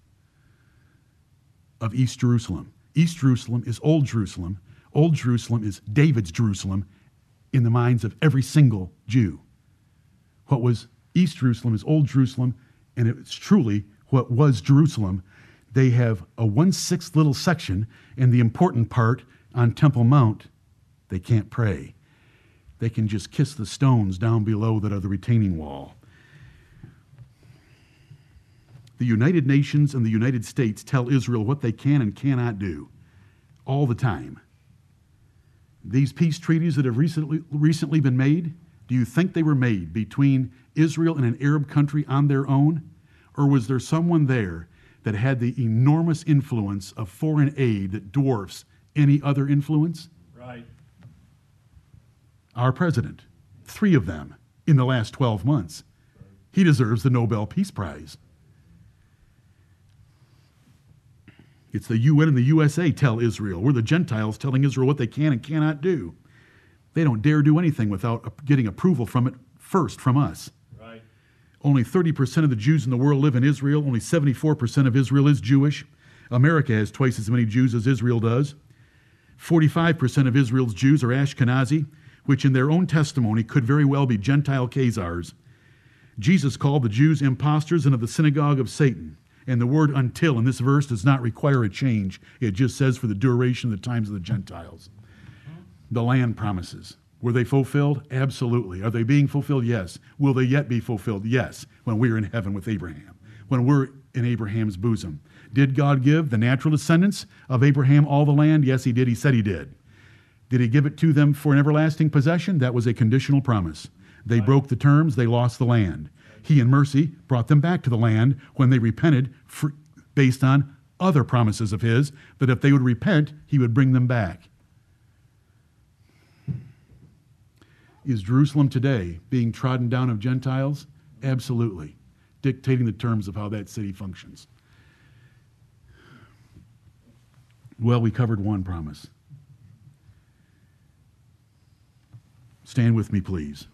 of 1.82 1.93
East 1.93 2.19
Jerusalem. 2.19 2.73
East 2.95 3.17
Jerusalem 3.17 3.63
is 3.65 3.80
Old 3.84 4.05
Jerusalem. 4.05 4.59
Old 4.93 5.13
Jerusalem 5.13 5.63
is 5.63 5.82
David's 5.91 6.32
Jerusalem 6.32 6.86
in 7.53 7.63
the 7.63 7.69
minds 7.69 8.03
of 8.03 8.15
every 8.21 8.41
single 8.41 8.91
Jew. 9.07 9.39
What 10.47 10.61
was 10.61 10.88
East 11.13 11.38
Jerusalem 11.38 11.75
is 11.75 11.84
Old 11.84 12.07
Jerusalem, 12.07 12.55
and 12.95 13.07
it's 13.07 13.36
truly 13.36 13.86
what 14.07 14.32
was 14.32 14.61
Jerusalem. 14.61 15.23
They 15.71 15.91
have 15.91 16.25
a 16.38 16.45
one 16.45 16.71
sixth 16.71 17.15
little 17.15 17.34
section, 17.34 17.88
and 18.17 18.32
the 18.32 18.39
important 18.39 18.89
part 18.89 19.23
on 19.53 19.73
Temple 19.73 20.03
Mount, 20.03 20.47
they 21.09 21.19
can't 21.19 21.49
pray. 21.49 21.95
They 22.80 22.89
can 22.89 23.07
just 23.07 23.32
kiss 23.32 23.53
the 23.53 23.65
stones 23.65 24.17
down 24.17 24.43
below 24.43 24.80
that 24.80 24.93
are 24.93 24.99
the 24.99 25.07
retaining 25.07 25.57
wall. 25.57 25.95
The 29.00 29.06
United 29.06 29.47
Nations 29.47 29.95
and 29.95 30.06
the 30.06 30.10
United 30.12 30.45
States 30.45 30.84
tell 30.84 31.10
Israel 31.10 31.45
what 31.45 31.62
they 31.62 31.72
can 31.72 32.02
and 32.02 32.14
cannot 32.14 32.60
do 32.60 32.89
all 33.66 33.88
the 33.88 33.95
time. 33.95 34.41
These 35.84 36.12
peace 36.12 36.38
treaties 36.38 36.76
that 36.76 36.84
have 36.84 36.97
recently, 36.97 37.41
recently 37.50 38.02
been 38.02 38.18
made, 38.18 38.54
do 38.88 38.95
you 38.95 39.06
think 39.06 39.34
they 39.34 39.43
were 39.43 39.56
made 39.56 39.93
between 39.93 40.52
Israel 40.76 41.16
and 41.16 41.26
an 41.26 41.38
Arab 41.41 41.70
country 41.70 42.06
on 42.08 42.28
their 42.28 42.45
own? 42.45 42.89
Or 43.38 43.47
was 43.47 43.68
there 43.68 43.80
someone 43.80 44.26
there 44.26 44.68
that 45.04 45.16
had 45.16 45.39
the 45.39 45.56
enormous 45.58 46.24
influence 46.24 46.91
of 46.91 47.08
foreign 47.08 47.54
aid 47.56 47.93
that 47.93 48.12
dwarfs 48.12 48.66
any 48.97 49.22
other 49.24 49.47
influence? 49.47 50.10
Right. 50.38 50.66
Our 52.54 52.74
president, 52.74 53.22
three 53.64 53.95
of 53.95 54.06
them 54.06 54.36
in 54.68 54.76
the 54.76 54.86
last 54.86 55.12
12 55.12 55.45
months. 55.45 55.84
He 56.52 56.66
deserves 56.66 57.04
the 57.04 57.10
Nobel 57.10 57.47
Peace 57.47 57.72
Prize. 57.72 58.18
It's 61.72 61.88
the 61.88 61.97
UN 61.97 62.30
and 62.30 62.38
the 62.38 62.43
USA 62.43 62.91
tell 62.91 63.20
Israel. 63.20 63.61
We're 63.61 63.74
the 63.74 63.82
Gentiles 63.82 64.38
telling 64.38 64.63
Israel 64.63 64.88
what 64.88 64.97
they 64.97 65.07
can 65.07 65.32
and 65.32 65.43
cannot 65.43 65.82
do. 65.82 66.15
They 66.93 67.03
don't 67.03 67.22
dare 67.22 67.41
do 67.41 67.59
anything 67.59 67.89
without 67.89 68.45
getting 68.45 68.67
approval 68.67 69.05
from 69.05 69.28
it 69.28 69.36
first 69.57 70.01
from 70.01 70.17
us. 70.17 70.49
Right. 70.80 71.01
Only 71.63 71.84
30% 71.84 72.43
of 72.43 72.49
the 72.49 72.55
Jews 72.55 72.86
in 72.86 72.91
the 72.91 72.97
world 72.97 73.22
live 73.22 73.36
in 73.36 73.43
Israel. 73.43 73.86
Only 73.86 73.99
74% 73.99 74.88
of 74.88 74.95
Israel 74.95 75.28
is 75.28 75.39
Jewish. 75.41 75.86
America 76.32 76.74
has 76.74 76.91
twice 76.91 77.20
as 77.20 77.30
many 77.30 77.45
Jews 77.45 77.76
as 77.76 77.86
Israel 77.86 78.20
does. 78.20 78.55
45% 79.39 80.28
of 80.28 80.36
Israel's 80.36 80.74
Jews 80.74 81.03
are 81.03 81.09
Ashkenazi, 81.09 81.86
which 82.26 82.45
in 82.45 82.53
their 82.53 82.70
own 82.70 82.88
testimony 82.88 83.43
could 83.43 83.63
very 83.63 83.86
well 83.86 84.05
be 84.05 84.17
Gentile 84.17 84.67
Khazars. 84.67 85.34
Jesus 86.17 86.57
called 86.57 86.84
the 86.84 86.89
Jews 86.89 87.22
impostors 87.22 87.86
and 87.86 87.95
of 87.95 88.01
the 88.01 88.07
synagogue 88.07 88.59
of 88.59 88.70
Satan. 88.70 89.17
And 89.50 89.60
the 89.60 89.66
word 89.66 89.89
until 89.89 90.38
in 90.38 90.45
this 90.45 90.60
verse 90.60 90.86
does 90.86 91.04
not 91.04 91.24
require 91.24 91.64
a 91.64 91.70
change. 91.70 92.22
It 92.39 92.52
just 92.52 92.78
says 92.78 93.00
for 93.00 93.08
the 93.08 93.16
duration 93.16 93.74
of 93.74 93.82
the 93.82 93.84
times 93.84 94.08
of 94.08 94.14
the 94.14 94.20
Gentiles. 94.20 94.91
The 95.89 96.04
land 96.04 96.38
promises. 96.38 96.97
Were 97.20 97.32
they 97.32 97.43
fulfilled? 97.43 98.04
Absolutely. 98.12 98.84
Are 98.84 98.91
they 98.91 99.02
being 99.02 99.28
fulfilled? 99.28 99.66
Yes. 99.66 99.97
Will 100.20 100.36
they 100.36 100.43
yet 100.43 100.70
be 100.70 100.80
fulfilled? 100.80 101.26
Yes, 101.26 101.66
when 101.84 101.97
we're 101.97 102.16
in 102.16 102.26
heaven 102.26 102.54
with 102.54 102.68
Abraham, 102.68 103.18
when 103.47 103.66
we're 103.66 103.88
in 104.14 104.24
Abraham's 104.24 104.78
bosom. 104.78 105.20
Did 105.52 105.74
God 105.74 106.04
give 106.04 106.30
the 106.30 106.38
natural 106.38 106.72
descendants 106.72 107.26
of 107.50 107.64
Abraham 107.64 108.08
all 108.08 108.26
the 108.26 108.32
land? 108.32 108.66
Yes, 108.66 108.84
he 108.84 108.91
did. 108.91 109.08
He 109.08 109.16
said 109.16 109.34
he 109.34 109.41
did. 109.41 109.74
Did 110.50 110.62
he 110.62 110.68
give 110.68 110.86
it 110.86 110.95
to 110.97 111.12
them 111.12 111.34
for 111.34 111.54
an 111.54 111.60
everlasting 111.60 112.12
possession? 112.12 112.60
That 112.60 112.76
was 112.76 112.86
a 112.86 112.93
conditional 112.93 113.41
promise. 113.41 113.89
They 114.28 114.41
broke 114.41 114.68
the 114.68 114.76
terms, 114.76 115.16
they 115.16 115.26
lost 115.26 115.58
the 115.58 115.66
land. 115.66 116.12
He, 116.42 116.60
in 116.60 116.68
mercy, 116.70 117.08
brought 117.28 117.48
them 117.48 117.62
back 117.62 117.84
to 117.84 117.90
the 117.90 117.98
land 117.98 118.40
when 118.56 118.70
they 118.70 118.80
repented 118.80 119.34
for, 119.46 119.74
based 120.16 120.44
on 120.44 120.76
other 121.00 121.24
promises 121.24 121.72
of 121.72 121.82
his, 121.82 122.12
that 122.40 122.50
if 122.50 122.62
they 122.62 122.72
would 122.72 122.82
repent, 122.82 123.34
he 123.46 123.58
would 123.58 123.74
bring 123.74 123.94
them 123.94 124.08
back. 124.08 124.50
Is 128.06 128.24
Jerusalem 128.24 128.70
today 128.70 129.20
being 129.30 129.52
trodden 129.52 129.90
down 129.90 130.10
of 130.10 130.20
Gentiles? 130.20 130.88
Absolutely, 131.22 131.96
dictating 132.42 132.86
the 132.86 132.92
terms 132.92 133.28
of 133.28 133.36
how 133.36 133.50
that 133.50 133.70
city 133.70 133.92
functions. 133.92 134.48
Well, 137.80 138.02
we 138.02 138.12
covered 138.12 138.42
one 138.42 138.64
promise. 138.64 139.08
Stand 142.64 142.96
with 142.96 143.12
me, 143.14 143.22
please. 143.22 143.68